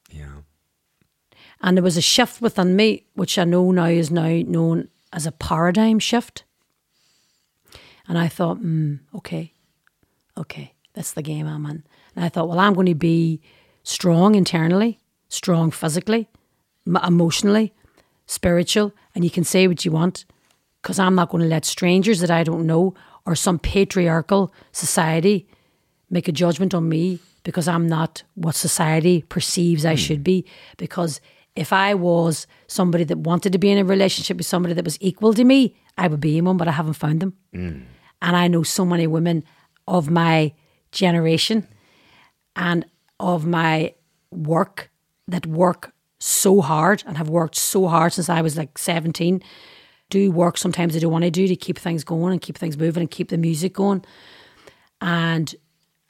And 1.63 1.77
there 1.77 1.85
was 1.85 1.97
a 1.97 2.03
shift 2.03 2.43
within 2.43 2.75
me, 2.75 3.07
which 3.15 3.39
I 3.39 3.45
know 3.45 3.71
now 3.71 3.87
is 3.87 4.11
now 4.11 4.29
known 4.29 4.89
as 5.13 5.27
a 5.27 5.33
paradigm 5.33 5.99
shift. 5.99 6.45
And 8.09 8.19
I 8.19 8.29
thought, 8.29 8.61
mm, 8.61 8.99
okay, 9.15 9.53
okay, 10.37 10.75
that's 10.95 11.13
the 11.13 11.23
game 11.23 11.47
I'm 11.47 11.65
in. 11.67 11.85
And 12.17 12.25
I 12.25 12.29
thought, 12.29 12.49
well, 12.49 12.59
I'm 12.59 12.75
going 12.75 12.87
to 12.87 12.95
be 12.95 13.41
strong 13.85 14.35
internally, 14.35 14.99
strong 15.29 15.71
physically, 15.71 16.29
emotionally, 16.87 17.73
spiritual, 18.27 18.93
and 19.15 19.25
you 19.25 19.31
can 19.31 19.45
say 19.45 19.69
what 19.69 19.85
you 19.85 19.93
want 19.93 20.25
because 20.83 20.99
I'm 20.99 21.15
not 21.15 21.31
going 21.31 21.43
to 21.43 21.49
let 21.49 21.65
strangers 21.65 22.21
that 22.21 22.31
I 22.31 22.43
don't 22.43 22.67
know 22.67 22.95
or 23.25 23.37
some 23.37 23.59
patriarchal 23.59 24.53
society 24.73 25.47
make 26.11 26.27
a 26.27 26.33
judgment 26.33 26.75
on 26.75 26.89
me 26.89 27.21
because 27.45 27.69
I'm 27.69 27.87
not 27.87 28.25
what 28.35 28.55
society 28.55 29.23
perceives 29.29 29.85
I 29.85 29.95
mm. 29.95 29.99
should 29.99 30.25
be. 30.25 30.45
Because 30.77 31.21
if 31.55 31.73
I 31.73 31.95
was 31.95 32.47
somebody 32.67 33.05
that 33.05 33.19
wanted 33.19 33.53
to 33.53 33.59
be 33.59 33.71
in 33.71 33.79
a 33.79 33.85
relationship 33.85 34.37
with 34.39 34.47
somebody 34.47 34.75
that 34.75 34.85
was 34.85 34.99
equal 35.01 35.35
to 35.35 35.45
me, 35.45 35.75
I 35.99 36.09
would 36.09 36.21
be 36.21 36.39
in 36.39 36.45
one, 36.45 36.57
but 36.57 36.69
I 36.69 36.73
haven't 36.73 36.95
found 36.95 37.21
them. 37.21 37.35
Mm. 37.55 37.85
And 38.23 38.37
I 38.37 38.49
know 38.49 38.63
so 38.63 38.85
many 38.85 39.07
women 39.07 39.45
of 39.87 40.09
my 40.09 40.55
generation 40.93 41.67
and 42.57 42.87
of 43.21 43.47
my 43.47 43.95
work 44.31 44.91
that 45.29 45.47
work 45.47 45.93
so 46.19 46.61
hard 46.61 47.03
and 47.07 47.19
have 47.19 47.29
worked 47.29 47.57
so 47.57 47.89
hard 47.89 48.13
since 48.13 48.29
I 48.29 48.41
was 48.41 48.57
like 48.57 48.79
17. 48.79 49.43
Do 50.09 50.31
work 50.31 50.57
sometimes 50.57 50.95
they 50.95 51.01
don't 51.01 51.13
want 51.13 51.25
to 51.25 51.31
do 51.31 51.49
to 51.49 51.57
keep 51.57 51.79
things 51.79 52.05
going 52.05 52.33
and 52.33 52.41
keep 52.41 52.57
things 52.57 52.79
moving 52.79 53.03
and 53.03 53.11
keep 53.11 53.29
the 53.29 53.39
music 53.39 53.75
going. 53.75 54.05
And 55.01 55.55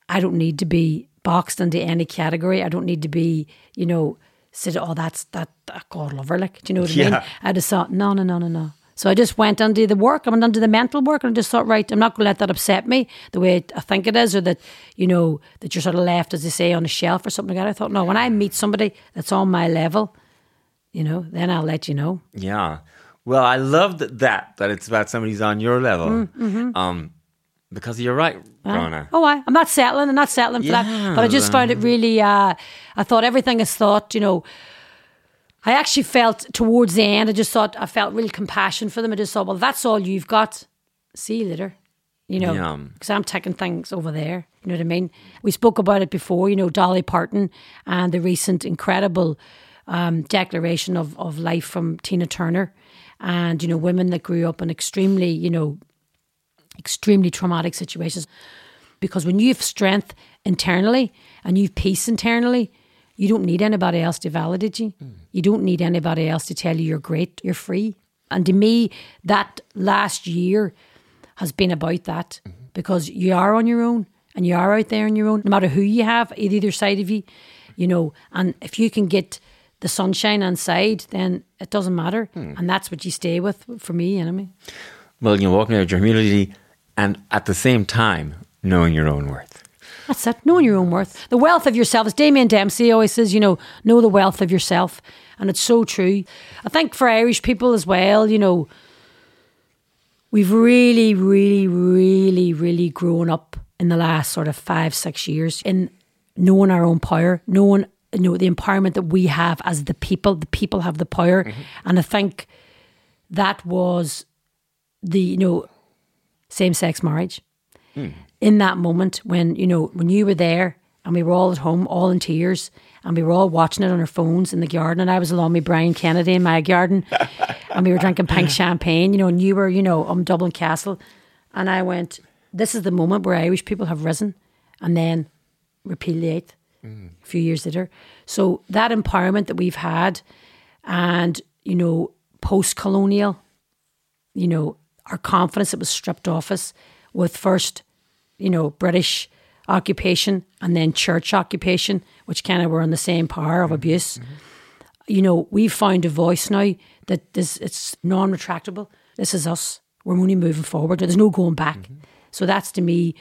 I 0.09 0.20
don't 0.20 0.37
need 0.37 0.59
to 0.59 0.66
be 0.66 1.09
boxed 1.22 1.61
into 1.61 1.78
any 1.78 2.05
category. 2.05 2.62
I 2.62 2.68
don't 2.68 2.85
need 2.85 3.02
to 3.02 3.09
be, 3.09 3.46
you 3.74 3.87
know, 3.87 4.18
said, 4.53 4.77
"Oh, 4.77 4.95
that's 4.95 5.25
that, 5.33 5.49
that 5.67 5.87
God 5.88 6.12
love 6.12 6.29
her." 6.29 6.38
Like, 6.38 6.62
do 6.62 6.73
you 6.73 6.75
know 6.75 6.83
what 6.83 6.91
I 6.91 6.95
yeah. 6.95 7.11
mean? 7.11 7.21
I 7.43 7.53
just 7.53 7.69
thought, 7.69 7.93
no, 7.93 8.12
no, 8.12 8.23
no, 8.23 8.38
no, 8.38 8.49
no. 8.49 8.73
So 8.95 9.11
I 9.11 9.15
just 9.15 9.38
went 9.38 9.61
and 9.61 9.75
did 9.75 9.91
the 9.91 9.97
work. 9.97 10.27
I 10.27 10.31
went 10.31 10.45
and 10.45 10.55
did 10.55 10.62
the 10.62 10.69
mental 10.69 11.03
work, 11.03 11.25
and 11.25 11.33
I 11.33 11.35
just 11.35 11.51
thought, 11.51 11.67
right, 11.67 11.91
I'm 11.91 11.99
not 11.99 12.15
going 12.15 12.25
to 12.25 12.31
let 12.31 12.38
that 12.38 12.51
upset 12.51 12.87
me 12.87 13.09
the 13.33 13.41
way 13.41 13.65
I 13.75 13.81
think 13.81 14.07
it 14.07 14.15
is, 14.15 14.37
or 14.37 14.41
that 14.43 14.61
you 14.97 15.07
know 15.07 15.41
that 15.61 15.75
you're 15.75 15.83
sort 15.83 15.95
of 15.95 16.03
left, 16.03 16.35
as 16.35 16.43
they 16.43 16.51
say, 16.51 16.73
on 16.73 16.85
a 16.85 16.88
shelf 16.88 17.27
or 17.27 17.31
something 17.31 17.57
like 17.57 17.65
that. 17.65 17.71
I 17.71 17.73
thought, 17.73 17.91
no, 17.91 18.05
when 18.05 18.17
I 18.17 18.29
meet 18.29 18.55
somebody 18.55 18.95
that's 19.15 19.33
on 19.33 19.51
my 19.51 19.67
level, 19.67 20.15
you 20.93 21.03
know, 21.03 21.27
then 21.31 21.51
I'll 21.51 21.62
let 21.62 21.88
you 21.88 21.95
know. 21.95 22.21
Yeah. 22.33 22.79
Well, 23.25 23.45
I 23.45 23.57
love 23.57 23.99
that 23.99 24.19
that, 24.19 24.55
that 24.59 24.71
it's 24.71 24.88
about 24.88 25.09
somebody 25.09 25.33
who's 25.33 25.41
on 25.41 25.61
your 25.61 25.81
level. 25.81 26.09
Mm, 26.09 26.29
mm-hmm. 26.29 26.77
Um, 26.77 27.15
because 27.72 28.00
you're 28.00 28.14
right, 28.14 28.40
Rona. 28.64 29.08
oh, 29.12 29.24
I, 29.24 29.42
I'm 29.46 29.52
not 29.52 29.68
settling. 29.68 30.08
I'm 30.08 30.14
not 30.14 30.28
settling 30.28 30.62
for 30.62 30.68
yeah, 30.68 30.82
that. 30.82 31.16
But 31.16 31.24
I 31.24 31.28
just 31.28 31.50
found 31.50 31.70
it 31.70 31.78
really. 31.78 32.20
Uh, 32.20 32.54
I 32.96 33.02
thought 33.04 33.24
everything 33.24 33.61
is 33.61 33.74
thought. 33.74 34.14
You 34.14 34.20
know, 34.20 34.44
I 35.64 35.72
actually 35.72 36.02
felt 36.02 36.46
towards 36.52 36.94
the 36.94 37.02
end. 37.02 37.30
I 37.30 37.32
just 37.32 37.52
thought 37.52 37.76
I 37.78 37.87
felt 37.87 38.14
real 38.14 38.28
compassion 38.28 38.88
for 38.88 39.02
them. 39.02 39.12
I 39.12 39.16
just 39.16 39.32
thought, 39.32 39.46
well, 39.46 39.56
that's 39.56 39.85
all 39.85 39.98
you've 39.98 40.26
got. 40.26 40.66
See 41.14 41.42
you 41.42 41.48
later. 41.48 41.76
You 42.28 42.40
know, 42.40 42.88
because. 42.94 43.11
I'm 43.11 43.24
taking 43.24 43.52
things 43.52 43.92
over 43.92 44.11
there. 44.11 44.46
You 44.62 44.68
know 44.68 44.74
what 44.74 44.80
I 44.80 44.85
mean? 44.85 45.11
We 45.42 45.50
spoke 45.50 45.78
about 45.78 46.02
it 46.02 46.11
before. 46.11 46.48
You 46.48 46.56
know, 46.56 46.70
Dolly 46.70 47.02
Parton 47.02 47.50
and 47.87 48.12
the 48.12 48.20
recent 48.20 48.64
incredible 48.64 49.38
um, 49.87 50.22
declaration 50.22 50.96
of 50.96 51.18
of 51.18 51.38
life 51.38 51.64
from 51.64 51.98
Tina 51.98 52.26
Turner, 52.26 52.74
and 53.20 53.62
you 53.62 53.68
know, 53.68 53.76
women 53.76 54.11
that 54.11 54.22
grew 54.22 54.48
up 54.48 54.62
in 54.62 54.70
extremely, 54.70 55.30
you 55.30 55.50
know, 55.50 55.78
extremely 56.83 57.31
traumatic 57.31 57.75
situations. 57.75 58.27
Because 58.99 59.25
when 59.25 59.38
you 59.38 59.49
have 59.49 59.62
strength 59.62 60.14
internally 60.45 61.12
and 61.45 61.57
you 61.57 61.64
have 61.64 61.75
peace 61.77 62.09
internally, 62.09 62.73
you 63.16 63.29
don't 63.29 63.45
need 63.45 63.62
anybody 63.62 64.01
else 64.01 64.18
to 64.21 64.31
validate 64.31 64.81
you. 64.81 64.92
Mm. 65.03 65.12
You 65.31 65.42
don't 65.42 65.62
need 65.62 65.81
anybody 65.81 66.29
else 66.29 66.47
to 66.47 66.55
tell 66.55 66.77
you 66.77 66.85
you're 66.85 66.99
great, 66.99 67.40
you're 67.45 67.55
free. 67.55 67.95
And 68.31 68.45
to 68.47 68.53
me, 68.53 68.90
that 69.25 69.61
last 69.75 70.27
year 70.27 70.73
has 71.37 71.53
been 71.53 71.71
about 71.71 72.05
that 72.05 72.40
mm-hmm. 72.47 72.64
because 72.75 73.09
you 73.09 73.35
are 73.35 73.55
on 73.55 73.66
your 73.66 73.83
own 73.83 74.07
and 74.35 74.47
you 74.47 74.57
are 74.57 74.75
out 74.79 74.88
there 74.88 75.07
on 75.07 75.16
your 75.16 75.29
own, 75.29 75.42
no 75.45 75.51
matter 75.51 75.68
who 75.68 75.83
you 75.83 76.05
have, 76.05 76.33
either 76.37 76.73
side 76.73 76.99
of 76.99 77.11
you, 77.11 77.23
you 77.77 77.87
know. 77.87 78.12
And 78.33 78.55
if 78.61 78.79
you 78.79 78.90
can 78.90 79.07
get 79.07 79.38
the 79.81 79.88
sunshine 79.88 80.42
inside, 80.42 81.05
then 81.11 81.45
it 81.61 81.71
doesn't 81.71 81.95
matter. 81.95 82.29
Mm. 82.35 82.59
And 82.59 82.71
that's 82.71 82.90
what 82.90 83.05
you 83.05 83.11
stay 83.11 83.40
with 83.40 83.64
for 83.79 83.92
me, 83.92 84.18
enemy. 84.18 84.49
Well, 85.21 85.40
you're 85.40 85.53
walking 85.53 85.77
out 85.77 85.83
of 85.83 85.90
your 85.90 86.01
community 86.01 86.55
and 86.96 87.22
at 87.31 87.46
the 87.46 87.55
same 87.55 87.85
time 87.85 88.35
knowing 88.62 88.94
your 88.94 89.09
own 89.09 89.28
worth. 89.28 89.62
That's 90.07 90.26
it, 90.26 90.37
knowing 90.44 90.64
your 90.64 90.76
own 90.76 90.90
worth. 90.90 91.28
The 91.28 91.37
wealth 91.37 91.66
of 91.66 91.76
yourself, 91.76 92.07
as 92.07 92.14
Damien 92.14 92.48
Dempsey 92.48 92.90
always 92.90 93.12
says, 93.12 93.33
you 93.33 93.40
know, 93.40 93.59
know 93.85 94.00
the 94.00 94.09
wealth 94.09 94.40
of 94.42 94.50
yourself. 94.50 95.00
And 95.38 95.48
it's 95.48 95.61
so 95.61 95.85
true. 95.85 96.24
I 96.64 96.68
think 96.68 96.94
for 96.94 97.09
Irish 97.09 97.42
people 97.42 97.72
as 97.72 97.87
well, 97.87 98.28
you 98.28 98.38
know, 98.38 98.68
we've 100.31 100.52
really, 100.52 101.14
really, 101.14 101.66
really, 101.66 102.52
really 102.52 102.90
grown 102.90 103.31
up 103.31 103.57
in 103.78 103.88
the 103.88 103.96
last 103.96 104.33
sort 104.33 104.48
of 104.48 104.57
five, 104.57 104.94
six 104.94 105.26
years 105.26 105.62
in 105.62 105.90
knowing 106.37 106.70
our 106.70 106.85
own 106.85 106.98
power, 106.98 107.42
knowing 107.46 107.87
you 108.12 108.20
know 108.20 108.37
the 108.37 108.50
empowerment 108.50 108.94
that 108.94 109.02
we 109.02 109.26
have 109.26 109.61
as 109.64 109.85
the 109.85 109.94
people. 109.94 110.35
The 110.35 110.46
people 110.46 110.81
have 110.81 110.98
the 110.98 111.07
power, 111.07 111.44
mm-hmm. 111.44 111.61
and 111.85 111.98
I 111.98 112.02
think 112.02 112.46
that 113.31 113.64
was 113.64 114.26
the 115.02 115.20
you 115.20 115.37
know 115.37 115.66
same 116.53 116.75
sex 116.75 117.03
marriage. 117.03 117.41
Mm. 117.97 118.12
In 118.41 118.59
that 118.59 118.77
moment 118.77 119.19
when, 119.25 119.57
you 119.57 119.67
know, 119.67 119.87
when 119.95 120.09
you 120.09 120.27
were 120.27 120.35
there 120.35 120.77
and 121.05 121.15
we 121.15 121.23
were 121.23 121.33
all 121.33 121.53
at 121.53 121.59
home, 121.59 121.87
all 121.88 122.11
in 122.11 122.19
tears, 122.19 122.71
and 123.05 123.17
we 123.17 123.23
were 123.23 123.33
all 123.33 123.49
watching 123.49 123.85
it 123.85 123.91
on 123.91 124.01
our 124.01 124.07
phones 124.07 124.53
in 124.53 124.61
the 124.61 124.67
garden, 124.67 125.01
and 125.01 125.11
I 125.11 125.19
was 125.19 125.31
along 125.31 125.55
with 125.55 125.65
Brian 125.65 125.95
Kennedy 125.95 126.35
in 126.35 126.43
my 126.43 126.61
garden, 126.61 127.05
and 127.71 127.85
we 127.85 127.93
were 127.93 127.99
drinking 127.99 128.29
pink 128.29 128.51
champagne, 128.51 129.12
you 129.12 129.19
know, 129.19 129.27
and 129.27 129.41
you 129.41 129.57
were, 129.57 129.69
you 129.69 129.83
know, 129.83 130.05
on 130.05 130.23
Dublin 130.23 130.53
Castle, 130.53 131.01
and 131.55 131.69
I 131.69 131.83
went, 131.83 132.21
this 132.53 132.75
is 132.75 132.83
the 132.83 132.91
moment 132.91 133.25
where 133.25 133.35
Irish 133.35 133.65
people 133.65 133.87
have 133.87 134.05
risen 134.05 134.35
and 134.81 134.97
then 134.97 135.29
repeal 135.85 136.21
the 136.21 136.29
eighth 136.29 136.55
a 137.23 137.27
few 137.27 137.41
years 137.41 137.65
later. 137.65 137.88
So 138.27 138.62
that 138.69 138.91
empowerment 138.91 139.47
that 139.47 139.57
we've 139.57 139.77
had 139.77 140.21
and, 140.85 141.41
you 141.65 141.75
know, 141.75 142.12
post 142.41 142.77
colonial, 142.77 143.41
you 144.35 144.49
know, 144.49 144.77
our 145.07 145.19
confidence 145.19 145.73
that 145.73 145.81
was 145.81 145.91
stripped 145.91 146.29
off 146.29 146.51
us 146.51 146.73
with 147.12 147.37
first, 147.37 147.83
you 148.38 148.51
know, 148.51 148.71
British 148.71 149.29
occupation 149.69 150.45
and 150.61 150.77
then 150.77 150.93
church 150.93 151.33
occupation, 151.35 152.03
which 152.27 152.45
kind 152.45 152.62
of 152.62 152.71
were 152.71 152.83
on 152.83 152.91
the 152.91 152.97
same 152.97 153.29
power 153.29 153.62
of 153.62 153.71
abuse. 153.71 154.19
You 155.07 155.23
know, 155.23 155.49
we've 155.51 155.73
found 155.73 156.05
a 156.05 156.09
voice 156.09 156.51
now 156.51 156.75
that 157.07 157.33
this 157.35 157.57
it's 157.59 157.97
non 158.03 158.33
retractable. 158.33 158.88
This 159.17 159.35
is 159.35 159.47
us. 159.47 159.81
We're 160.05 160.19
only 160.19 160.35
moving 160.35 160.62
forward. 160.62 161.01
There's 161.01 161.17
no 161.17 161.31
going 161.31 161.55
back. 161.55 161.88
So 162.31 162.47
that's 162.47 162.73
to 162.73 162.81
me 162.81 163.15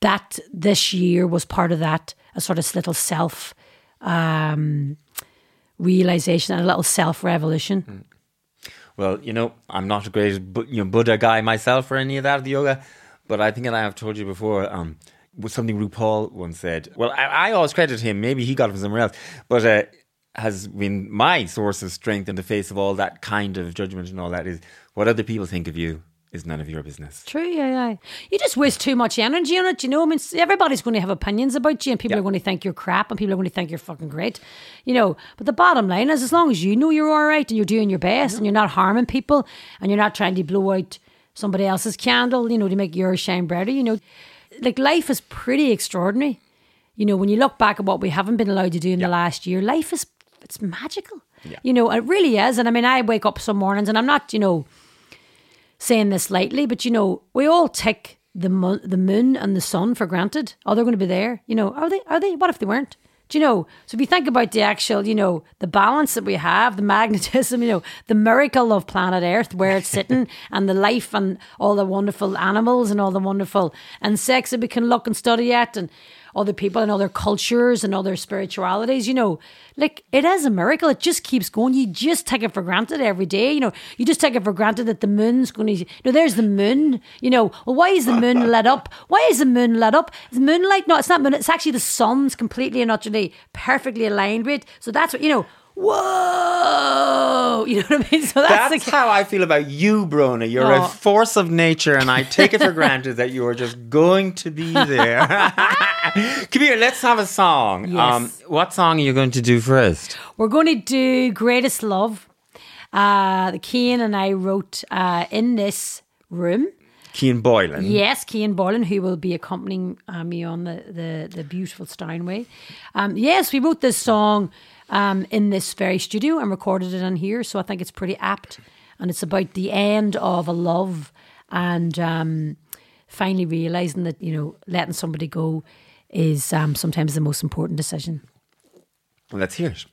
that 0.00 0.38
this 0.52 0.92
year 0.92 1.26
was 1.26 1.44
part 1.44 1.72
of 1.72 1.78
that, 1.80 2.14
a 2.34 2.40
sort 2.40 2.58
of 2.58 2.74
little 2.74 2.94
self 2.94 3.54
um, 4.00 4.96
realization 5.78 6.54
and 6.54 6.62
a 6.62 6.66
little 6.66 6.82
self 6.82 7.24
revolution. 7.24 8.04
Well, 8.96 9.20
you 9.20 9.32
know, 9.32 9.52
I'm 9.68 9.88
not 9.88 10.06
a 10.06 10.10
great 10.10 10.40
you 10.68 10.84
know, 10.84 10.90
Buddha 10.90 11.18
guy 11.18 11.40
myself 11.40 11.90
or 11.90 11.96
any 11.96 12.16
of 12.16 12.22
that, 12.22 12.44
the 12.44 12.50
yoga, 12.50 12.82
but 13.28 13.40
I 13.40 13.50
think, 13.50 13.66
and 13.66 13.76
I 13.76 13.80
have 13.80 13.94
told 13.94 14.16
you 14.16 14.24
before, 14.24 14.72
um, 14.72 14.98
something 15.48 15.78
RuPaul 15.78 16.32
once 16.32 16.58
said. 16.60 16.88
Well, 16.96 17.10
I, 17.10 17.24
I 17.24 17.52
always 17.52 17.74
credit 17.74 18.00
him. 18.00 18.20
Maybe 18.20 18.44
he 18.44 18.54
got 18.54 18.70
it 18.70 18.72
from 18.72 18.80
somewhere 18.80 19.02
else, 19.02 19.16
but 19.48 19.66
uh, 19.66 19.82
has 20.34 20.68
been 20.68 21.10
my 21.10 21.44
source 21.44 21.82
of 21.82 21.92
strength 21.92 22.28
in 22.28 22.36
the 22.36 22.42
face 22.42 22.70
of 22.70 22.78
all 22.78 22.94
that 22.94 23.22
kind 23.22 23.56
of 23.56 23.74
judgment 23.74 24.10
and 24.10 24.20
all 24.20 24.30
that 24.30 24.46
is 24.46 24.60
what 24.94 25.08
other 25.08 25.22
people 25.22 25.46
think 25.46 25.68
of 25.68 25.76
you 25.76 26.02
is 26.36 26.46
none 26.46 26.60
of 26.60 26.70
your 26.70 26.82
business. 26.84 27.24
True, 27.26 27.42
yeah, 27.46 27.68
yeah. 27.68 27.96
You 28.30 28.38
just 28.38 28.56
waste 28.56 28.80
too 28.80 28.94
much 28.94 29.18
energy 29.18 29.58
on 29.58 29.66
it, 29.66 29.82
you 29.82 29.88
know. 29.88 30.02
I 30.02 30.06
mean, 30.06 30.20
everybody's 30.36 30.82
going 30.82 30.94
to 30.94 31.00
have 31.00 31.10
opinions 31.10 31.56
about 31.56 31.84
you, 31.84 31.90
and 31.92 31.98
people 32.00 32.14
Yeah. 32.14 32.20
are 32.20 32.22
going 32.22 32.34
to 32.34 32.40
think 32.40 32.64
you're 32.64 32.72
crap, 32.74 33.10
and 33.10 33.18
people 33.18 33.32
are 33.32 33.36
going 33.36 33.48
to 33.48 33.54
think 33.54 33.70
you're 33.70 33.78
fucking 33.78 34.08
great, 34.08 34.38
you 34.84 34.94
know. 34.94 35.16
But 35.36 35.46
the 35.46 35.52
bottom 35.52 35.88
line 35.88 36.10
is, 36.10 36.22
as 36.22 36.32
long 36.32 36.50
as 36.50 36.62
you 36.62 36.76
know 36.76 36.90
you're 36.90 37.10
all 37.10 37.26
right 37.26 37.50
and 37.50 37.56
you're 37.56 37.64
doing 37.64 37.90
your 37.90 37.98
best, 37.98 38.36
and 38.36 38.46
you're 38.46 38.52
not 38.52 38.70
harming 38.70 39.06
people, 39.06 39.46
and 39.80 39.90
you're 39.90 39.98
not 39.98 40.14
trying 40.14 40.36
to 40.36 40.44
blow 40.44 40.70
out 40.72 40.98
somebody 41.34 41.66
else's 41.66 41.96
candle, 41.96 42.50
you 42.50 42.58
know, 42.58 42.68
to 42.68 42.76
make 42.76 42.94
yours 42.94 43.18
shine 43.20 43.46
brighter, 43.46 43.70
you 43.72 43.82
know, 43.82 43.98
like 44.60 44.78
life 44.78 45.10
is 45.10 45.20
pretty 45.20 45.72
extraordinary. 45.72 46.40
You 46.94 47.04
know, 47.04 47.16
when 47.16 47.28
you 47.28 47.36
look 47.36 47.58
back 47.58 47.78
at 47.78 47.84
what 47.84 48.00
we 48.00 48.08
haven't 48.10 48.36
been 48.38 48.48
allowed 48.48 48.72
to 48.72 48.78
do 48.78 48.90
in 48.90 49.00
the 49.00 49.08
last 49.08 49.46
year, 49.46 49.60
life 49.60 49.92
is 49.92 50.06
it's 50.40 50.62
magical. 50.62 51.20
You 51.62 51.72
know, 51.74 51.90
it 51.92 52.02
really 52.04 52.38
is. 52.38 52.58
And 52.58 52.66
I 52.66 52.70
mean, 52.70 52.84
I 52.84 53.02
wake 53.02 53.26
up 53.26 53.38
some 53.38 53.56
mornings, 53.58 53.88
and 53.88 53.98
I'm 53.98 54.06
not, 54.06 54.32
you 54.32 54.38
know 54.38 54.64
saying 55.78 56.10
this 56.10 56.30
lightly, 56.30 56.66
but 56.66 56.84
you 56.84 56.90
know, 56.90 57.22
we 57.32 57.46
all 57.46 57.68
take 57.68 58.18
the 58.34 58.48
mo- 58.48 58.80
the 58.82 58.96
moon 58.98 59.36
and 59.36 59.56
the 59.56 59.60
sun 59.60 59.94
for 59.94 60.06
granted. 60.06 60.54
Oh, 60.64 60.74
they're 60.74 60.84
going 60.84 60.92
to 60.92 60.98
be 60.98 61.06
there. 61.06 61.42
You 61.46 61.54
know, 61.54 61.72
are 61.74 61.88
they? 61.88 62.00
Are 62.06 62.20
they? 62.20 62.36
What 62.36 62.50
if 62.50 62.58
they 62.58 62.66
weren't? 62.66 62.96
Do 63.28 63.38
you 63.38 63.44
know? 63.44 63.66
So 63.86 63.96
if 63.96 64.00
you 64.00 64.06
think 64.06 64.28
about 64.28 64.52
the 64.52 64.62
actual, 64.62 65.04
you 65.06 65.14
know, 65.14 65.42
the 65.58 65.66
balance 65.66 66.14
that 66.14 66.24
we 66.24 66.34
have, 66.34 66.76
the 66.76 66.82
magnetism, 66.96 67.62
you 67.62 67.68
know, 67.68 67.82
the 68.06 68.14
miracle 68.14 68.72
of 68.72 68.86
planet 68.86 69.24
Earth, 69.24 69.54
where 69.54 69.76
it's 69.76 69.88
sitting, 69.88 70.28
and 70.50 70.68
the 70.68 70.74
life 70.74 71.12
and 71.12 71.38
all 71.58 71.74
the 71.74 71.84
wonderful 71.84 72.38
animals 72.38 72.90
and 72.90 73.00
all 73.00 73.10
the 73.10 73.18
wonderful 73.18 73.74
insects 74.04 74.50
that 74.50 74.60
we 74.60 74.68
can 74.68 74.88
look 74.88 75.06
and 75.06 75.16
study 75.16 75.52
at, 75.52 75.76
and 75.76 75.90
other 76.36 76.52
people 76.52 76.82
and 76.82 76.90
other 76.90 77.08
cultures 77.08 77.82
and 77.82 77.94
other 77.94 78.14
spiritualities, 78.14 79.08
you 79.08 79.14
know, 79.14 79.38
like 79.76 80.04
it 80.12 80.24
is 80.24 80.44
a 80.44 80.50
miracle. 80.50 80.88
It 80.88 81.00
just 81.00 81.24
keeps 81.24 81.48
going. 81.48 81.74
You 81.74 81.86
just 81.86 82.26
take 82.26 82.42
it 82.42 82.52
for 82.52 82.62
granted 82.62 83.00
every 83.00 83.26
day. 83.26 83.52
You 83.52 83.60
know, 83.60 83.72
you 83.96 84.04
just 84.04 84.20
take 84.20 84.34
it 84.34 84.44
for 84.44 84.52
granted 84.52 84.84
that 84.84 85.00
the 85.00 85.06
moon's 85.06 85.50
going 85.50 85.66
to, 85.68 85.72
you 85.74 85.86
know, 86.04 86.12
there's 86.12 86.34
the 86.34 86.42
moon. 86.42 87.00
You 87.20 87.30
know, 87.30 87.50
well, 87.64 87.74
why 87.74 87.88
is 87.88 88.06
the 88.06 88.20
moon 88.20 88.50
lit 88.52 88.66
up? 88.66 88.88
Why 89.08 89.26
is 89.30 89.38
the 89.38 89.46
moon 89.46 89.80
lit 89.80 89.94
up? 89.94 90.10
Is 90.30 90.38
moonlight? 90.38 90.86
No, 90.86 90.96
it's 90.98 91.08
not 91.08 91.22
moon. 91.22 91.34
It's 91.34 91.48
actually 91.48 91.72
the 91.72 91.80
sun's 91.80 92.36
completely 92.36 92.82
and 92.82 92.90
utterly 92.90 93.32
perfectly 93.52 94.06
aligned 94.06 94.46
with. 94.46 94.62
it. 94.62 94.68
So 94.80 94.92
that's 94.92 95.14
what, 95.14 95.22
you 95.22 95.28
know, 95.28 95.46
whoa. 95.76 97.64
You 97.66 97.76
know 97.76 97.86
what 97.88 98.06
I 98.06 98.10
mean? 98.12 98.22
So 98.36 98.40
that's, 98.42 98.70
That's 98.70 98.84
the, 98.84 98.90
how 98.90 99.08
I 99.08 99.24
feel 99.24 99.42
about 99.42 99.68
you, 99.70 100.06
Bronagh. 100.06 100.50
You're 100.50 100.72
Oh. 100.74 100.84
a 100.84 100.88
force 100.88 101.36
of 101.36 101.50
nature, 101.50 101.96
and 101.96 102.10
I 102.10 102.22
take 102.24 102.52
it 102.54 102.60
for 102.60 102.72
granted 102.80 103.14
that 103.16 103.30
you 103.30 103.46
are 103.46 103.54
just 103.54 103.76
going 103.88 104.34
to 104.34 104.50
be 104.50 104.72
there. 104.72 105.20
Come 106.50 106.62
here, 106.62 106.76
let's 106.76 107.00
have 107.02 107.18
a 107.18 107.26
song. 107.26 107.84
Um, 107.96 108.24
Yes. 108.24 108.42
what 108.46 108.72
song 108.74 108.98
are 108.98 109.02
you 109.02 109.12
going 109.12 109.30
to 109.32 109.42
do 109.42 109.60
first? 109.60 110.18
We're 110.36 110.48
going 110.48 110.66
to 110.66 110.74
do 110.80 111.32
Greatest 111.32 111.82
Love. 111.82 112.28
Uh, 112.92 113.50
the 113.52 113.58
Cian 113.62 114.00
and 114.00 114.14
I 114.16 114.32
wrote 114.32 114.82
uh, 114.90 115.24
in 115.30 115.56
this 115.56 116.02
room. 116.30 116.68
Cian 117.12 117.40
Boylan. 117.40 117.82
Yes, 117.84 118.24
Cian 118.26 118.54
Boylan, 118.54 118.82
who 118.84 119.00
will 119.02 119.16
be 119.16 119.32
accompanying 119.34 119.98
uh, 120.08 120.24
me 120.24 120.44
on 120.44 120.64
the, 120.64 120.82
the, 120.86 121.28
the 121.36 121.44
beautiful 121.44 121.86
Steinway. 121.86 122.46
Um, 122.94 123.16
yes, 123.16 123.52
we 123.52 123.58
wrote 123.60 123.80
this 123.80 123.96
song 123.96 124.50
um, 124.90 125.26
in 125.30 125.50
this 125.50 125.74
very 125.74 125.98
studio 125.98 126.38
and 126.38 126.50
recorded 126.50 126.94
it 126.94 127.02
on 127.02 127.16
here, 127.16 127.42
so 127.42 127.58
I 127.58 127.62
think 127.62 127.80
it's 127.80 127.90
pretty 127.90 128.16
apt. 128.18 128.60
And 128.98 129.10
it's 129.10 129.22
about 129.22 129.54
the 129.54 129.72
end 129.72 130.16
of 130.16 130.48
a 130.48 130.52
love 130.52 131.12
and 131.50 131.98
um, 131.98 132.56
finally 133.08 133.46
realizing 133.46 134.04
that, 134.04 134.20
you 134.22 134.32
know, 134.32 134.56
letting 134.66 134.94
somebody 134.94 135.26
go 135.26 135.64
is 136.08 136.52
um, 136.52 136.74
sometimes 136.74 137.14
the 137.14 137.20
most 137.20 137.42
important 137.42 137.76
decision. 137.76 138.22
Let's 139.32 139.56
hear 139.56 139.70
it. 139.70 139.84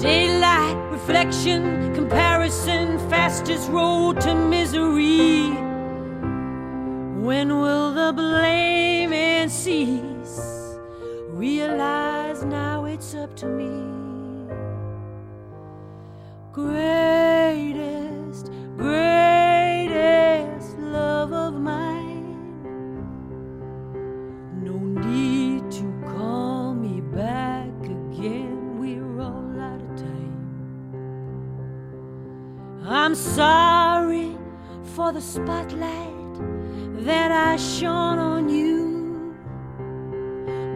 Daylight, 0.00 0.76
reflection, 0.90 1.94
comparison, 1.94 2.98
fastest 3.10 3.68
road 3.70 4.20
to 4.22 4.34
misery. 4.34 5.50
When 7.20 7.60
will 7.60 7.92
the 7.92 8.12
blame 8.14 8.90
blaming 9.10 9.48
cease? 9.48 10.78
Realize 11.28 12.44
now 12.44 12.84
it's 12.84 13.14
up 13.14 13.34
to 13.36 13.46
me. 13.46 13.70
Greatest, 16.52 17.19
the 35.12 35.20
spotlight 35.20 36.34
that 37.04 37.32
I 37.32 37.56
shone 37.56 38.18
on 38.18 38.48
you. 38.48 39.34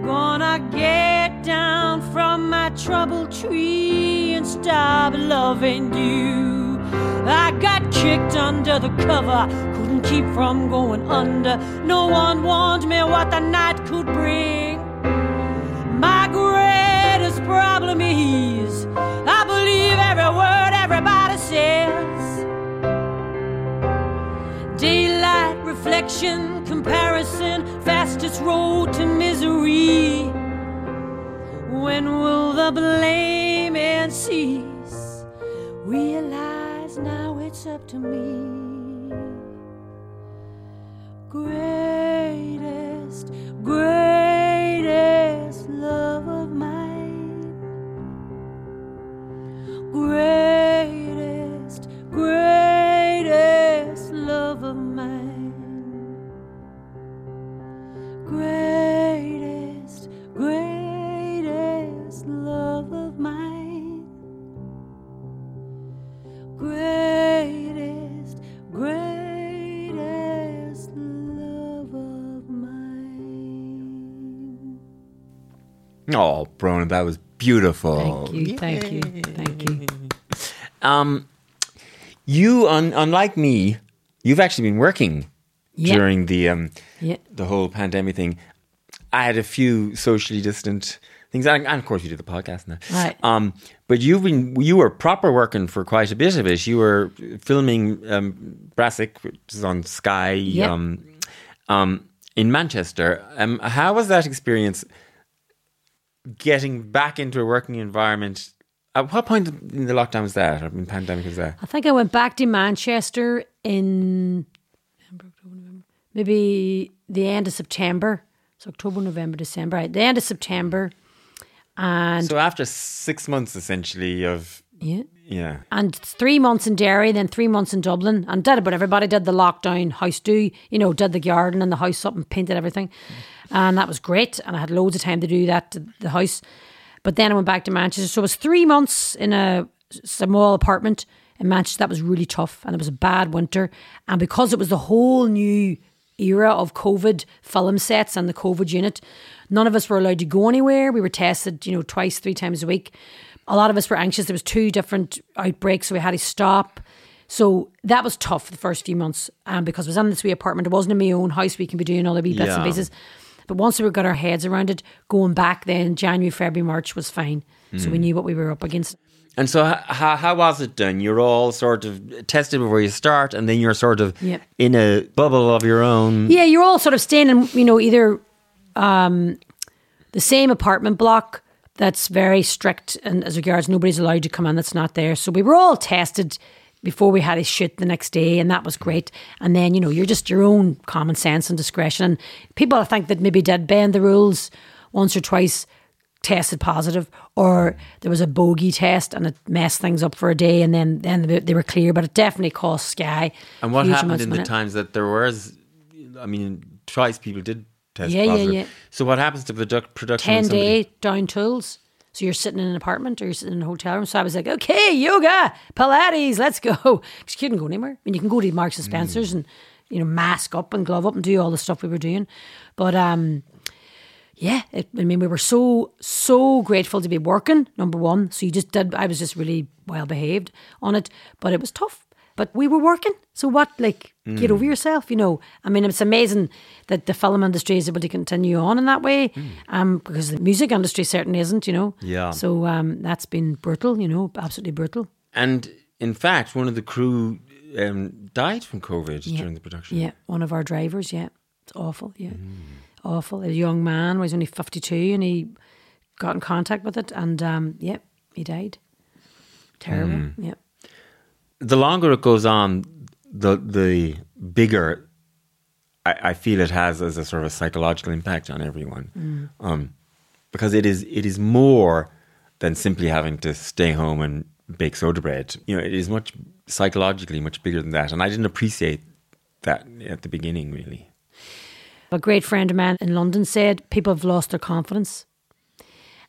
Gonna 0.04 0.58
get 0.72 1.44
down 1.44 2.02
from 2.12 2.50
my 2.50 2.70
troubled 2.70 3.30
tree 3.30 4.32
and 4.32 4.44
stop 4.44 5.14
loving 5.16 5.94
you. 5.94 6.80
I 7.26 7.52
got 7.60 7.92
kicked 7.92 8.34
under 8.36 8.80
the 8.80 8.90
cover, 9.04 9.46
couldn't 9.74 10.02
keep 10.02 10.26
from 10.34 10.68
going 10.68 11.08
under. 11.08 11.56
No 11.84 12.06
one 12.06 12.42
warned 12.42 12.88
me 12.88 13.04
what 13.04 13.30
the 13.30 13.40
night 13.40 13.84
could 13.86 14.06
bring. 14.06 14.80
My 16.00 16.28
greatest 16.32 17.40
problem 17.44 18.00
is 18.00 18.63
reflection, 25.84 26.64
comparison, 26.64 27.66
fastest 27.82 28.40
road 28.40 28.90
to 28.90 29.04
misery. 29.04 30.22
When 31.70 32.20
will 32.20 32.54
the 32.54 32.72
blaming 32.72 34.10
cease? 34.10 35.26
Realize 35.84 36.96
now 36.96 37.38
it's 37.38 37.66
up 37.66 37.86
to 37.88 37.96
me. 37.96 39.12
Greatest, 41.28 43.30
greatest 43.62 45.68
love 45.68 46.26
of 46.28 46.50
mine. 46.50 47.42
Greatest, 49.92 50.53
Oh, 76.14 76.46
Bronagh, 76.58 76.88
that 76.90 77.02
was 77.02 77.18
beautiful. 77.38 78.26
Thank 78.26 78.48
you, 78.48 78.58
thank 78.58 78.92
you, 78.92 79.00
thank 79.22 79.70
you. 79.70 79.86
Um, 80.82 81.28
you, 82.26 82.68
un- 82.68 82.92
unlike 82.94 83.36
me, 83.38 83.78
you've 84.22 84.38
actually 84.40 84.68
been 84.70 84.76
working 84.78 85.30
Yeah. 85.74 85.94
during 85.94 86.26
the 86.26 86.48
um, 86.50 86.70
Yeah. 87.00 87.16
the 87.30 87.46
whole 87.46 87.68
pandemic 87.70 88.16
thing. 88.16 88.36
I 89.12 89.24
had 89.24 89.38
a 89.38 89.42
few 89.42 89.94
socially 89.96 90.42
distant 90.42 90.98
things, 91.32 91.46
and, 91.46 91.66
and 91.66 91.78
of 91.80 91.86
course, 91.86 92.02
you 92.02 92.10
did 92.10 92.18
the 92.18 92.22
podcast 92.22 92.68
now. 92.68 92.78
Right. 92.92 93.16
Um, 93.22 93.54
but 93.88 94.02
you've 94.02 94.24
been 94.24 94.60
you 94.60 94.76
were 94.76 94.90
proper 94.90 95.32
working 95.32 95.68
for 95.68 95.84
quite 95.86 96.12
a 96.12 96.16
bit 96.16 96.36
of 96.36 96.46
it. 96.46 96.66
You 96.66 96.76
were 96.78 97.10
filming 97.40 97.98
um, 98.10 98.34
Brassic, 98.76 99.18
which 99.22 99.38
is 99.52 99.64
on 99.64 99.84
Sky, 99.84 100.32
Yeah. 100.32 100.70
um, 100.70 101.02
um, 101.70 102.06
in 102.36 102.52
Manchester. 102.52 103.24
Um, 103.38 103.58
how 103.60 103.94
was 103.94 104.08
that 104.08 104.26
experience? 104.26 104.84
Getting 106.38 106.90
back 106.90 107.18
into 107.18 107.40
a 107.40 107.44
working 107.44 107.76
environment. 107.76 108.50
At 108.94 109.12
what 109.12 109.26
point 109.26 109.48
in 109.48 109.86
the 109.86 109.92
lockdown 109.92 110.22
was 110.22 110.34
that? 110.34 110.62
Or 110.62 110.66
in 110.66 110.86
pandemic 110.86 111.24
was 111.26 111.36
that? 111.36 111.58
I 111.60 111.66
think 111.66 111.84
I 111.84 111.92
went 111.92 112.12
back 112.12 112.36
to 112.36 112.46
Manchester 112.46 113.44
in 113.62 114.46
maybe 116.14 116.92
the 117.08 117.26
end 117.26 117.46
of 117.46 117.52
September. 117.52 118.22
So 118.58 118.68
October, 118.68 119.00
November, 119.00 119.36
December. 119.36 119.76
Right, 119.76 119.92
the 119.92 120.00
end 120.00 120.16
of 120.16 120.24
September. 120.24 120.90
And 121.76 122.24
So 122.26 122.38
after 122.38 122.64
six 122.64 123.26
months, 123.28 123.56
essentially, 123.56 124.24
of 124.24 124.62
yeah. 124.80 125.02
Yeah, 125.26 125.60
and 125.72 125.94
three 125.94 126.38
months 126.38 126.66
in 126.66 126.76
Derry, 126.76 127.10
then 127.12 127.28
three 127.28 127.48
months 127.48 127.72
in 127.72 127.80
Dublin, 127.80 128.24
and 128.28 128.44
did. 128.44 128.62
But 128.62 128.74
everybody 128.74 129.06
did 129.06 129.24
the 129.24 129.32
lockdown 129.32 129.92
house 129.92 130.20
do, 130.20 130.50
you 130.70 130.78
know, 130.78 130.92
did 130.92 131.12
the 131.12 131.20
garden 131.20 131.62
and 131.62 131.72
the 131.72 131.76
house 131.76 132.04
up 132.04 132.14
and 132.14 132.28
painted 132.28 132.56
everything, 132.56 132.90
and 133.50 133.78
that 133.78 133.88
was 133.88 133.98
great. 133.98 134.38
And 134.44 134.54
I 134.56 134.60
had 134.60 134.70
loads 134.70 134.96
of 134.96 135.02
time 135.02 135.20
to 135.20 135.26
do 135.26 135.46
that 135.46 135.70
to 135.72 135.86
the 136.00 136.10
house. 136.10 136.42
But 137.02 137.16
then 137.16 137.30
I 137.30 137.34
went 137.34 137.46
back 137.46 137.64
to 137.64 137.70
Manchester, 137.70 138.08
so 138.08 138.20
it 138.20 138.22
was 138.22 138.34
three 138.34 138.64
months 138.64 139.14
in 139.14 139.32
a 139.32 139.68
small 140.04 140.54
apartment 140.54 141.06
in 141.38 141.48
Manchester. 141.48 141.78
That 141.78 141.90
was 141.90 142.02
really 142.02 142.26
tough, 142.26 142.62
and 142.64 142.74
it 142.74 142.78
was 142.78 142.88
a 142.88 142.92
bad 142.92 143.34
winter. 143.34 143.70
And 144.08 144.18
because 144.18 144.52
it 144.52 144.58
was 144.58 144.68
the 144.68 144.78
whole 144.78 145.26
new 145.26 145.76
era 146.18 146.50
of 146.50 146.74
COVID 146.74 147.24
film 147.42 147.78
sets 147.78 148.16
and 148.16 148.28
the 148.28 148.34
COVID 148.34 148.72
unit, 148.72 149.00
none 149.50 149.66
of 149.66 149.74
us 149.74 149.88
were 149.88 149.98
allowed 149.98 150.20
to 150.20 150.24
go 150.24 150.48
anywhere. 150.48 150.92
We 150.92 151.00
were 151.00 151.08
tested, 151.08 151.66
you 151.66 151.72
know, 151.72 151.82
twice, 151.82 152.18
three 152.18 152.34
times 152.34 152.62
a 152.62 152.66
week. 152.66 152.94
A 153.48 153.56
lot 153.56 153.70
of 153.70 153.76
us 153.76 153.90
were 153.90 153.96
anxious. 153.96 154.26
There 154.26 154.34
was 154.34 154.42
two 154.42 154.70
different 154.70 155.20
outbreaks, 155.36 155.88
so 155.88 155.94
we 155.94 156.00
had 156.00 156.12
to 156.12 156.18
stop. 156.18 156.80
So 157.28 157.70
that 157.84 158.04
was 158.04 158.16
tough 158.16 158.50
the 158.50 158.56
first 158.56 158.84
few 158.86 158.96
months, 158.96 159.30
um, 159.46 159.64
because 159.64 159.86
I 159.86 159.90
was 159.90 159.96
in 159.96 160.10
this 160.10 160.22
wee 160.24 160.30
apartment. 160.30 160.66
It 160.66 160.72
wasn't 160.72 160.92
in 160.92 160.98
my 160.98 161.12
own 161.12 161.30
house. 161.30 161.58
We 161.58 161.66
can 161.66 161.76
be 161.78 161.84
doing 161.84 162.06
all 162.06 162.14
the 162.14 162.22
wee 162.22 162.34
bits 162.34 162.50
and 162.54 162.62
Yeah. 162.64 162.64
pieces. 162.70 162.90
But 163.46 163.56
once 163.58 163.78
we 163.80 163.88
got 163.90 164.06
our 164.06 164.14
heads 164.14 164.46
around 164.46 164.70
it, 164.70 164.82
going 165.08 165.34
back 165.34 165.64
then 165.66 165.96
January, 165.96 166.30
February, 166.30 166.66
March 166.66 166.96
was 166.96 167.10
fine. 167.10 167.42
So 167.76 167.88
Mm. 167.88 167.92
we 167.92 167.98
knew 167.98 168.14
what 168.14 168.24
we 168.24 168.34
were 168.34 168.50
up 168.50 168.62
against. 168.62 168.96
And 169.36 169.50
so, 169.50 169.64
how, 169.64 170.14
how 170.16 170.34
was 170.36 170.60
it 170.60 170.76
done? 170.76 171.00
You're 171.00 171.18
all 171.20 171.50
sort 171.50 171.84
of 171.84 172.26
tested 172.28 172.60
before 172.60 172.80
you 172.80 172.88
start, 172.88 173.34
and 173.34 173.48
then 173.48 173.58
you're 173.58 173.74
sort 173.74 174.00
of 174.00 174.14
Yep. 174.22 174.40
in 174.58 174.74
a 174.76 175.00
bubble 175.16 175.52
of 175.54 175.64
your 175.64 175.82
own. 175.82 176.30
Yeah, 176.30 176.44
you're 176.44 176.62
all 176.62 176.78
sort 176.78 176.94
of 176.94 177.00
staying 177.00 177.28
in, 177.28 177.48
you 177.52 177.64
know, 177.64 177.80
either 177.80 178.20
um, 178.76 179.38
the 180.12 180.20
same 180.20 180.50
apartment 180.50 180.98
block 180.98 181.42
that's 181.76 182.08
very 182.08 182.42
strict 182.42 182.96
and 183.02 183.24
as 183.24 183.36
regards 183.36 183.68
nobody's 183.68 183.98
allowed 183.98 184.22
to 184.22 184.28
come 184.28 184.46
in 184.46 184.56
that's 184.56 184.74
not 184.74 184.94
there. 184.94 185.16
So 185.16 185.32
we 185.32 185.42
were 185.42 185.54
all 185.54 185.76
tested 185.76 186.38
before 186.84 187.10
we 187.10 187.20
had 187.20 187.38
a 187.38 187.42
shoot 187.44 187.78
the 187.78 187.86
next 187.86 188.10
day, 188.10 188.38
and 188.38 188.50
that 188.50 188.62
was 188.62 188.76
great. 188.76 189.10
And 189.40 189.56
then, 189.56 189.74
you 189.74 189.80
know, 189.80 189.88
you're 189.88 190.06
just 190.06 190.30
your 190.30 190.42
own 190.42 190.76
common 190.86 191.16
sense 191.16 191.48
and 191.50 191.56
discretion. 191.56 192.04
And 192.04 192.20
people, 192.54 192.78
I 192.78 192.84
think, 192.84 193.08
that 193.08 193.20
maybe 193.20 193.42
did 193.42 193.66
bend 193.66 193.94
the 193.94 194.02
rules 194.02 194.50
once 194.92 195.16
or 195.16 195.20
twice 195.20 195.66
tested 196.22 196.58
positive 196.58 197.10
or 197.36 197.76
there 198.00 198.08
was 198.08 198.22
a 198.22 198.26
bogey 198.26 198.72
test 198.72 199.12
and 199.12 199.26
it 199.26 199.36
messed 199.46 199.78
things 199.78 200.02
up 200.02 200.14
for 200.14 200.30
a 200.30 200.34
day 200.34 200.62
and 200.62 200.72
then 200.72 201.00
then 201.00 201.20
they 201.20 201.38
they 201.38 201.52
were 201.52 201.62
clear 201.62 201.92
but 201.92 202.02
it 202.02 202.14
definitely 202.14 202.48
cost 202.48 202.88
sky 202.88 203.30
And 203.60 203.74
what 203.74 203.84
happened 203.84 204.22
in 204.22 204.30
the 204.30 204.42
times 204.42 204.72
that 204.72 204.94
there 204.94 205.06
was, 205.06 205.52
I 206.18 206.24
mean, 206.24 206.80
twice 206.86 207.18
people 207.18 207.42
did 207.42 207.66
test 207.94 208.12
Yeah, 208.12 208.22
yeah, 208.22 208.30
positive. 208.32 208.54
yeah. 208.54 208.64
So 208.90 209.04
what 209.04 209.18
happens 209.18 209.44
to 209.44 209.54
product 209.54 209.94
production? 209.94 210.32
10 210.34 210.48
day 210.48 210.90
down 211.00 211.26
tools. 211.26 211.78
So 212.12 212.24
you're 212.24 212.34
sitting 212.34 212.60
in 212.60 212.66
an 212.66 212.76
apartment 212.76 213.20
or 213.20 213.24
you're 213.24 213.34
sitting 213.34 213.54
in 213.54 213.62
a 213.62 213.66
hotel 213.66 213.96
room. 213.96 214.06
So 214.06 214.20
I 214.20 214.22
was 214.22 214.36
like, 214.36 214.46
okay, 214.46 214.92
yoga, 214.94 215.52
Pilates, 215.74 216.38
let's 216.38 216.60
go. 216.60 216.72
Because 217.18 217.34
you 217.34 217.38
couldn't 217.38 217.58
go 217.58 217.66
anywhere. 217.66 217.90
I 217.92 217.98
mean, 218.04 218.14
you 218.14 218.20
can 218.20 218.28
go 218.28 218.40
to 218.40 218.52
Marks 218.52 218.76
and 218.76 218.84
Spencer's 218.84 219.32
and, 219.32 219.44
you 219.90 219.98
know, 219.98 220.04
mask 220.04 220.54
up 220.54 220.72
and 220.74 220.86
glove 220.86 221.06
up 221.06 221.14
and 221.16 221.24
do 221.24 221.40
all 221.40 221.50
the 221.50 221.58
stuff 221.58 221.82
we 221.82 221.88
were 221.88 221.98
doing. 221.98 222.28
But 222.76 222.94
um, 222.94 223.42
yeah, 224.36 224.62
it, 224.70 224.88
I 224.96 225.02
mean, 225.04 225.18
we 225.18 225.26
were 225.26 225.38
so, 225.38 225.92
so 226.00 226.62
grateful 226.62 227.00
to 227.00 227.08
be 227.08 227.18
working, 227.18 227.66
number 227.76 227.98
one. 227.98 228.30
So 228.30 228.46
you 228.46 228.52
just 228.52 228.70
did, 228.70 228.94
I 228.94 229.06
was 229.06 229.18
just 229.18 229.34
really 229.34 229.66
well 229.88 230.06
behaved 230.06 230.52
on 230.82 230.94
it. 230.94 231.10
But 231.40 231.52
it 231.52 231.60
was 231.60 231.72
tough. 231.72 232.06
But 232.36 232.54
we 232.54 232.68
were 232.68 232.78
working. 232.78 233.12
So 233.32 233.48
what, 233.48 233.70
like, 233.78 234.13
get 234.26 234.50
over 234.50 234.64
yourself, 234.64 235.10
you 235.10 235.16
know? 235.16 235.38
I 235.64 235.68
mean, 235.70 235.84
it's 235.84 236.00
amazing 236.00 236.48
that 236.86 237.04
the 237.06 237.12
film 237.14 237.42
industry 237.44 237.76
is 237.76 237.88
able 237.88 238.00
to 238.00 238.08
continue 238.08 238.56
on 238.58 238.78
in 238.78 238.86
that 238.86 239.02
way 239.02 239.30
um, 239.68 239.98
because 239.98 240.30
the 240.30 240.40
music 240.40 240.72
industry 240.72 241.04
certainly 241.04 241.40
isn't, 241.40 241.66
you 241.66 241.72
know? 241.74 241.94
Yeah. 242.00 242.30
So 242.30 242.64
um, 242.66 243.02
that's 243.02 243.26
been 243.26 243.54
brutal, 243.54 244.00
you 244.00 244.08
know, 244.08 244.30
absolutely 244.36 244.72
brutal. 244.72 245.08
And 245.34 245.70
in 246.00 246.14
fact, 246.14 246.54
one 246.54 246.68
of 246.68 246.74
the 246.74 246.82
crew 246.82 247.38
um, 247.78 248.30
died 248.32 248.64
from 248.64 248.80
COVID 248.80 249.26
Yeah. 249.26 249.38
during 249.38 249.54
the 249.54 249.60
production. 249.60 249.98
Yeah, 249.98 250.12
one 250.26 250.42
of 250.42 250.52
our 250.52 250.62
drivers, 250.62 251.12
yeah. 251.12 251.28
It's 251.64 251.72
awful, 251.76 252.12
yeah. 252.16 252.32
Awful. 253.04 253.42
A 253.42 253.48
young 253.48 253.84
man 253.84 254.18
was 254.18 254.32
only 254.32 254.46
52 254.46 254.94
and 255.14 255.22
he 255.22 255.48
got 256.18 256.34
in 256.34 256.40
contact 256.40 256.84
with 256.84 256.96
it 256.96 257.12
and, 257.12 257.42
um, 257.42 257.74
yeah, 257.78 257.98
he 258.34 258.42
died. 258.44 258.78
Terrible, 259.80 260.30
yeah. 260.38 260.54
the 261.58 261.76
longer 261.76 262.12
it 262.12 262.22
goes 262.22 262.46
on, 262.46 262.84
the 263.34 263.56
the 263.56 264.16
bigger 264.52 265.10
I, 266.06 266.30
I 266.30 266.34
feel 266.34 266.60
it 266.60 266.70
has 266.70 267.02
as 267.02 267.18
a 267.18 267.24
sort 267.24 267.42
of 267.42 267.48
a 267.48 267.50
psychological 267.50 268.12
impact 268.12 268.48
on 268.48 268.62
everyone, 268.62 269.50
um, 269.60 269.94
because 270.52 270.72
it 270.72 270.86
is 270.86 271.02
it 271.10 271.26
is 271.26 271.38
more 271.38 272.10
than 272.60 272.74
simply 272.74 273.08
having 273.08 273.36
to 273.38 273.52
stay 273.52 273.92
home 273.92 274.20
and 274.20 274.44
bake 274.78 274.96
soda 274.96 275.20
bread. 275.20 275.56
You 275.66 275.76
know, 275.76 275.82
it 275.82 275.92
is 275.92 276.08
much 276.08 276.32
psychologically 276.66 277.40
much 277.40 277.62
bigger 277.62 277.82
than 277.82 277.90
that, 277.90 278.12
and 278.12 278.22
I 278.22 278.28
didn't 278.28 278.46
appreciate 278.46 279.02
that 279.62 279.86
at 280.06 280.22
the 280.22 280.28
beginning 280.28 280.70
really. 280.70 281.10
A 282.12 282.18
great 282.18 282.44
friend 282.44 282.70
of 282.70 282.76
mine 282.76 282.96
in 283.00 283.14
London 283.14 283.44
said 283.44 283.88
people 283.90 284.14
have 284.14 284.24
lost 284.24 284.50
their 284.50 284.58
confidence. 284.60 285.26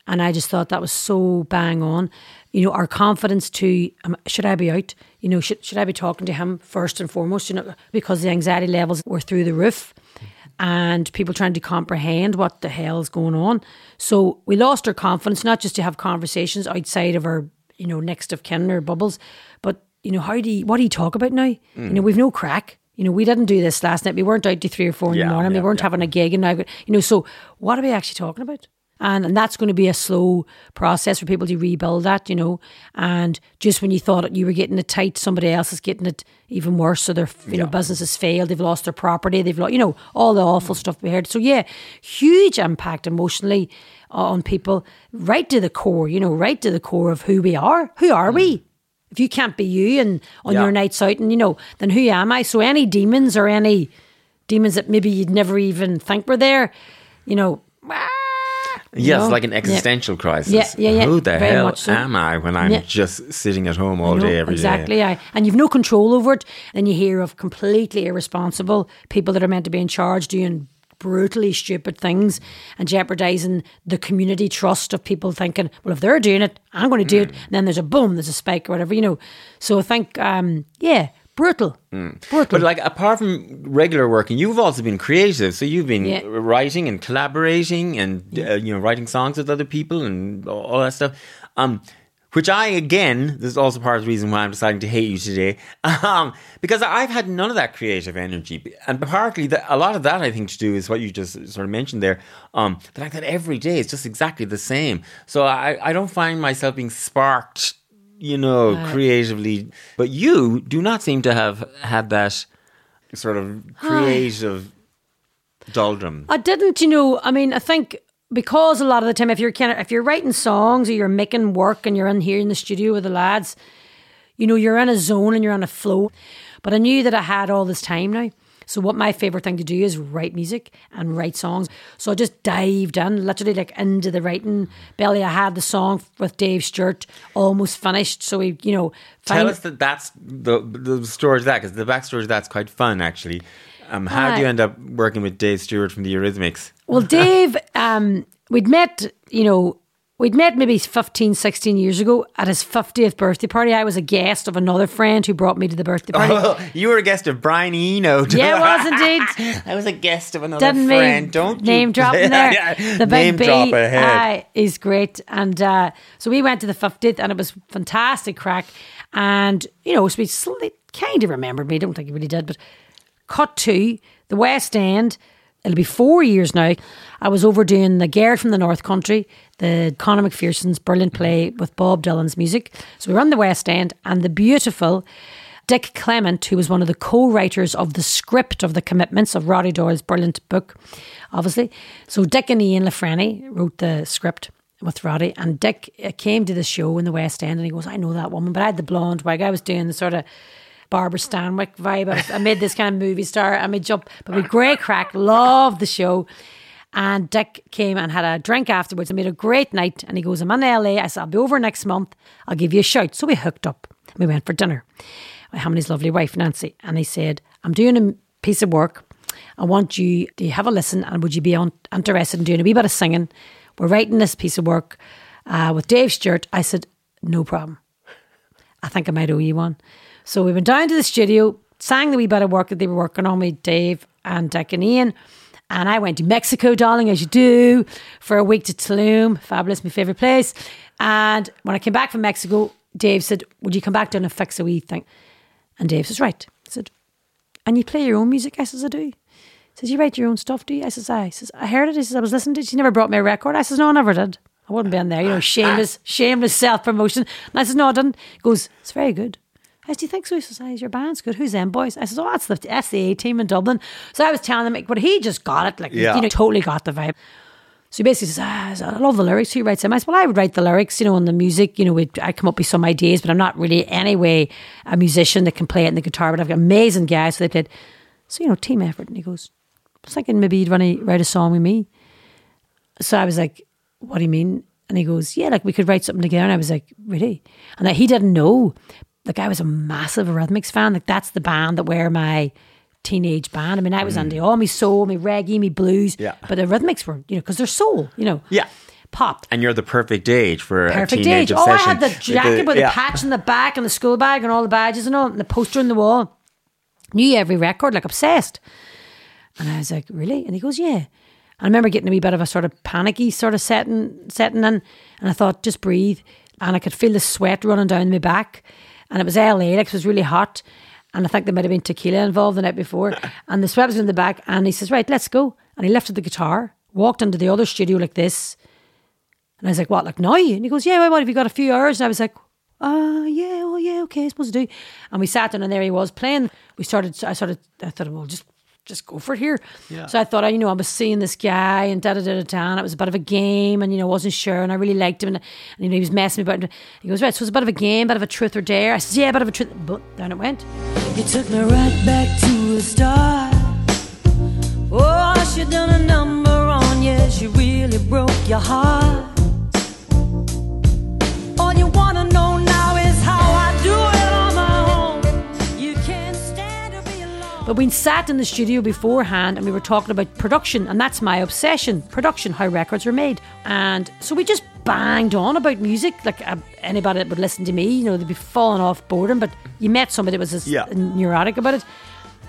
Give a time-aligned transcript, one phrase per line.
[0.08, 2.12] And I just thought that was so bang on.
[2.56, 4.96] You know, our confidence to, um, should I be out?
[5.20, 7.50] You know, should, should I be talking to him first and foremost?
[7.50, 9.94] You know, because the anxiety levels were through the roof
[10.58, 13.60] and people trying to comprehend what the hell is going on.
[13.98, 18.00] So we lost our confidence, not just to have conversations outside of our, you know,
[18.00, 19.20] next of kin or bubbles,
[19.62, 21.44] but, you know, how do you, what do you talk about now?
[21.44, 22.78] You know, we've no crack.
[22.96, 24.16] You know, we didn't do this last night.
[24.16, 25.52] We weren't out to three or four in Yeah, the morning.
[25.52, 25.84] yeah, we weren't yeah.
[25.84, 27.26] having a gig and now, you know, so
[27.58, 28.70] what are we actually talking about?
[28.98, 32.36] And, and that's going to be a slow process for people to rebuild that, you
[32.36, 32.62] know.
[32.94, 36.24] And just when you thought you were getting it tight, somebody else is getting it
[36.48, 37.02] even worse.
[37.02, 38.48] So their you know business has failed.
[38.50, 39.42] They've lost their property.
[39.42, 41.28] They've lost, you know, all the awful stuff we heard.
[41.28, 41.64] So yeah,
[42.02, 43.70] huge impact emotionally
[44.12, 46.08] on people, right to the core.
[46.08, 47.92] You know, right to the core of who we are.
[47.98, 48.64] Who are we?
[49.12, 50.62] If you can't be you and on Yeah.
[50.64, 52.44] your nights out, and you know, then who am I?
[52.44, 53.90] So any demons or any
[54.48, 56.72] demons that maybe you'd never even think were there,
[57.26, 57.62] you know.
[57.90, 58.08] ah,
[58.96, 59.30] Yes, know?
[59.30, 59.58] like an Yeah.
[59.58, 60.54] existential crisis.
[60.54, 61.92] Yeah, yeah, yeah, Who the very hell so.
[61.94, 62.82] am I when I'm Yeah.
[62.86, 64.60] just sitting at home all day every day?
[64.62, 65.02] exactly,
[65.34, 66.46] and you've no control over it.
[66.74, 70.68] Then you hear of completely irresponsible people that are meant to be in charge doing
[70.98, 72.40] brutally stupid things
[72.80, 77.04] and jeopardizing the community trust of people thinking, well, if they're doing it, I'm going
[77.04, 77.30] to do it.
[77.32, 77.36] Mm.
[77.46, 79.20] And then there's a boom, there's a spike or whatever, you know.
[79.60, 82.18] So I think, um, yeah, brutal, brutal.
[82.30, 82.50] Mm.
[82.50, 85.54] But like apart from regular working, you've also been creative.
[85.54, 86.22] So you've been Yeah.
[86.26, 90.94] writing and collaborating and uh, you know writing songs with other people and all that
[90.94, 91.14] stuff.
[91.58, 91.82] Um,
[92.34, 95.10] which I again, this is also part of the reason why I'm deciding to hate
[95.10, 95.58] you today,
[96.04, 100.04] um, because I've had none of that creative energy, and partly that a lot of
[100.04, 102.20] that I think to do is what you just sort of mentioned there,
[102.54, 105.02] um, the fact that every day is just exactly the same.
[105.26, 107.76] So I, I don't find myself being sparked
[108.18, 109.70] you know, creatively.
[109.98, 112.46] But you do not seem to have had that
[113.14, 114.72] sort of creative
[115.72, 116.26] doldrum.
[116.30, 117.20] I didn't, you know.
[117.24, 117.98] I mean, I think
[118.32, 120.94] because a lot of the time, if you're kind of if you're writing songs or
[120.94, 123.56] you're making work and you're in here in the studio with the lads,
[124.38, 126.12] you know, you're in a zone and you're on a flow.
[126.62, 128.32] But I knew that I had all this time now.
[128.66, 131.70] So what my favorite thing to do is write music and write songs.
[131.98, 135.24] So I just dived in, literally like into the writing belly.
[135.24, 138.24] I had the song with Dave Stewart almost finished.
[138.24, 138.92] So we, you know,
[139.26, 142.70] Tell us that that's the the story of that because the backstory of that's quite
[142.70, 143.42] fun actually.
[143.90, 146.72] Um, how do you end up working with Dave Stewart from the Eurythmics?
[146.88, 149.80] Well, Dave, um, we'd met, you know,
[150.18, 153.74] we'd met maybe 15, 16 years ago at his 50th birthday party.
[153.74, 156.34] I was a guest of another friend who brought me to the birthday party.
[156.36, 158.26] Oh, you were a guest of Brian Eno.
[158.30, 158.86] Yeah, I was
[159.38, 159.62] indeed.
[159.66, 161.32] I was a guest of another Didn't friend.
[161.32, 161.66] Don't you?
[161.66, 162.54] name dropping there.
[162.54, 164.04] Yeah, The big name B drop ahead.
[164.04, 168.38] aye, is great, and uh, so we went to the fiftieth, and it was fantastic
[168.38, 168.66] crack.
[169.14, 171.76] And you know, so we sli- kind of remembered me.
[171.76, 172.58] I don't think he really did, but
[173.28, 173.98] cut to
[174.30, 175.18] the West End.
[175.66, 176.76] It'll be four years now.
[177.22, 181.76] I was overdoing the Girl from the North Country, the Conor McPherson's Berlin play with
[181.76, 182.72] Bob Dylan's music.
[183.00, 185.04] So we were on the West End, and the beautiful
[185.66, 189.50] Dick Clement, who was one of the co-writers of the script of the Commitments of
[189.50, 190.76] Roddy Doyle's brilliant book,
[191.34, 191.72] obviously.
[192.08, 194.52] So Dick and Ian La Frenais wrote the script
[194.82, 197.72] with Roddy, and Dick uh, came to the show in the West End, and he
[197.72, 199.42] goes, "I know that woman, but I had the blonde wig.
[199.42, 200.24] I was doing the sort of."
[200.90, 202.32] Barbara Stanwyck vibe.
[202.34, 203.56] I, made this kind of movie star.
[203.56, 205.14] I made jump, but with great crack.
[205.14, 206.28] Loved the show.
[206.94, 210.04] And Dick came and had a drink afterwards and made a great night.
[210.08, 210.98] And he goes, I'm in LA.
[210.98, 212.16] I said, I'll be over next month.
[212.48, 213.16] I'll give you a shout.
[213.16, 213.88] So we hooked up.
[214.18, 214.86] We went for dinner
[215.58, 216.76] him and his lovely wife, Nancy.
[216.82, 219.04] And he said, I'm doing a piece of work.
[219.58, 222.62] I want you to have a listen and would you be on, interested in doing
[222.62, 223.30] a wee bit of singing?
[223.78, 224.98] We're writing this piece of work
[225.46, 226.48] uh, with Dave Stewart.
[226.54, 226.88] I said,
[227.22, 227.80] no problem.
[228.84, 229.78] I think I might owe you one.
[230.26, 232.88] So we went down to the studio, sang the wee bit of work that they
[232.88, 235.14] were working on with Dave and Dick and Ian.
[235.70, 237.86] And I went to Mexico, darling, as you do,
[238.20, 239.40] for a week to Tulum.
[239.40, 240.54] Fabulous, my favourite place.
[241.00, 244.34] And when I came back from Mexico, Dave said, Would you come back down and
[244.34, 245.06] fix a wee thing?
[245.80, 246.46] And Dave says, Right.
[246.68, 246.92] I said,
[247.66, 248.60] And you play your own music?
[248.60, 249.00] I says, I do.
[249.00, 249.14] He
[249.76, 250.86] says, You write your own stuff, do you?
[250.86, 251.26] I says, I.
[251.26, 251.96] He says, I heard it.
[251.96, 252.68] He says, I was listening to it.
[252.68, 253.56] She never brought me a record.
[253.56, 254.38] I says, No, I never did.
[254.68, 257.26] I wouldn't be in there, you know, shameless, shameless self promotion.
[257.52, 258.16] And I says, No, I didn't.
[258.34, 259.38] He goes, It's very good.
[259.86, 260.40] I said, Do you think so?
[260.40, 261.36] He Your band's good.
[261.36, 261.98] Who's them boys?
[261.98, 263.80] I said, Oh, that's the, that's the A team in Dublin.
[264.14, 265.80] So I was telling him, but he just got it.
[265.80, 266.16] Like, Yeah.
[266.16, 267.14] you know, totally got the vibe.
[267.92, 269.54] So he basically says, ah, I love the lyrics.
[269.54, 269.94] Who writes them?
[269.94, 271.80] I said, Well, I would write the lyrics, you know, and the music.
[271.80, 274.50] You know, I come up with some ideas, but I'm not really anyway
[274.86, 276.32] a musician that can play it in the guitar.
[276.32, 277.38] But I've got amazing guys.
[277.38, 277.70] So they played.
[278.28, 279.08] So, you know, team effort.
[279.08, 279.52] And he goes,
[279.98, 281.88] I was thinking maybe you'd want to write a song with me.
[283.02, 283.62] So I was like,
[284.00, 284.64] What do you mean?
[284.90, 286.44] And he goes, Yeah, like we could write something together.
[286.44, 287.44] And I was like, Really?
[287.78, 288.74] And that he didn't know.
[289.26, 290.94] Like I was a massive Eurythmics fan.
[290.94, 292.52] Like that's the band that were my
[293.04, 293.80] teenage band.
[293.80, 294.22] I mean, I was mm.
[294.22, 296.16] into all my soul, my reggae, my blues.
[296.20, 296.36] Yeah.
[296.48, 298.42] But the Eurythmics were, you know, because they're soul, you know.
[298.50, 298.68] Yeah.
[299.16, 299.48] popped.
[299.50, 301.58] And you're the perfect age for a Perfect teenage age.
[301.58, 304.44] Oh, I had the jacket with the patch in the back and the school bag
[304.44, 306.38] and all the badges and all, and the poster on the wall.
[307.14, 308.60] Knew every record, like obsessed.
[309.58, 310.46] And I was like, really?
[310.46, 311.06] And he goes, yeah.
[311.58, 314.20] And I remember getting a wee bit of a sort of panicky sort of setting,
[314.28, 314.82] setting in.
[315.22, 316.20] And I thought, just breathe.
[316.60, 318.64] And I could feel the sweat running down my back.
[319.16, 320.62] And it was LA, like it was really hot.
[321.14, 323.14] And I think there might have been tequila involved the night before.
[323.48, 324.42] and the sweat was in the back.
[324.46, 325.56] And he says, right, let's go.
[325.78, 328.58] And he lifted the guitar, walked into the other studio like this.
[329.60, 330.34] And I was like, what, like now?
[330.36, 332.02] And he goes, yeah, well, what, have you got a few hours?
[332.02, 332.36] And I was like,
[332.82, 334.68] uh, yeah, oh, yeah, okay, I suppose I do.
[335.14, 336.52] And we sat down and there he was playing.
[336.78, 338.44] We started, I started, I thought, well, just
[338.86, 339.60] just go for it here.
[339.90, 340.06] Yeah.
[340.06, 342.36] So I thought, oh, you know, I was seeing this guy and da da da
[342.36, 342.72] da da.
[342.72, 344.76] And it was a bit of a game, and you know, wasn't sure, and I
[344.76, 346.70] really liked him, and, and you know, he was messing me about.
[347.02, 348.62] He goes, right, so it's a bit of a game, bit of a truth or
[348.62, 348.94] dare.
[348.94, 350.64] I said, yeah, a bit of a truth, but down it went.
[351.16, 353.54] You took me right back to the start.
[354.92, 357.18] Oh, she done a number on you.
[357.30, 359.35] She really broke your heart.
[367.66, 371.20] But we sat in the studio beforehand and we were talking about production, and that's
[371.22, 373.42] my obsession production, how records are made.
[373.66, 376.14] And so we just banged on about music.
[376.26, 379.40] Like uh, anybody that would listen to me, you know, they'd be falling off boredom.
[379.40, 379.50] But
[379.80, 380.86] you met somebody that was as Yeah.
[380.94, 381.84] neurotic about it.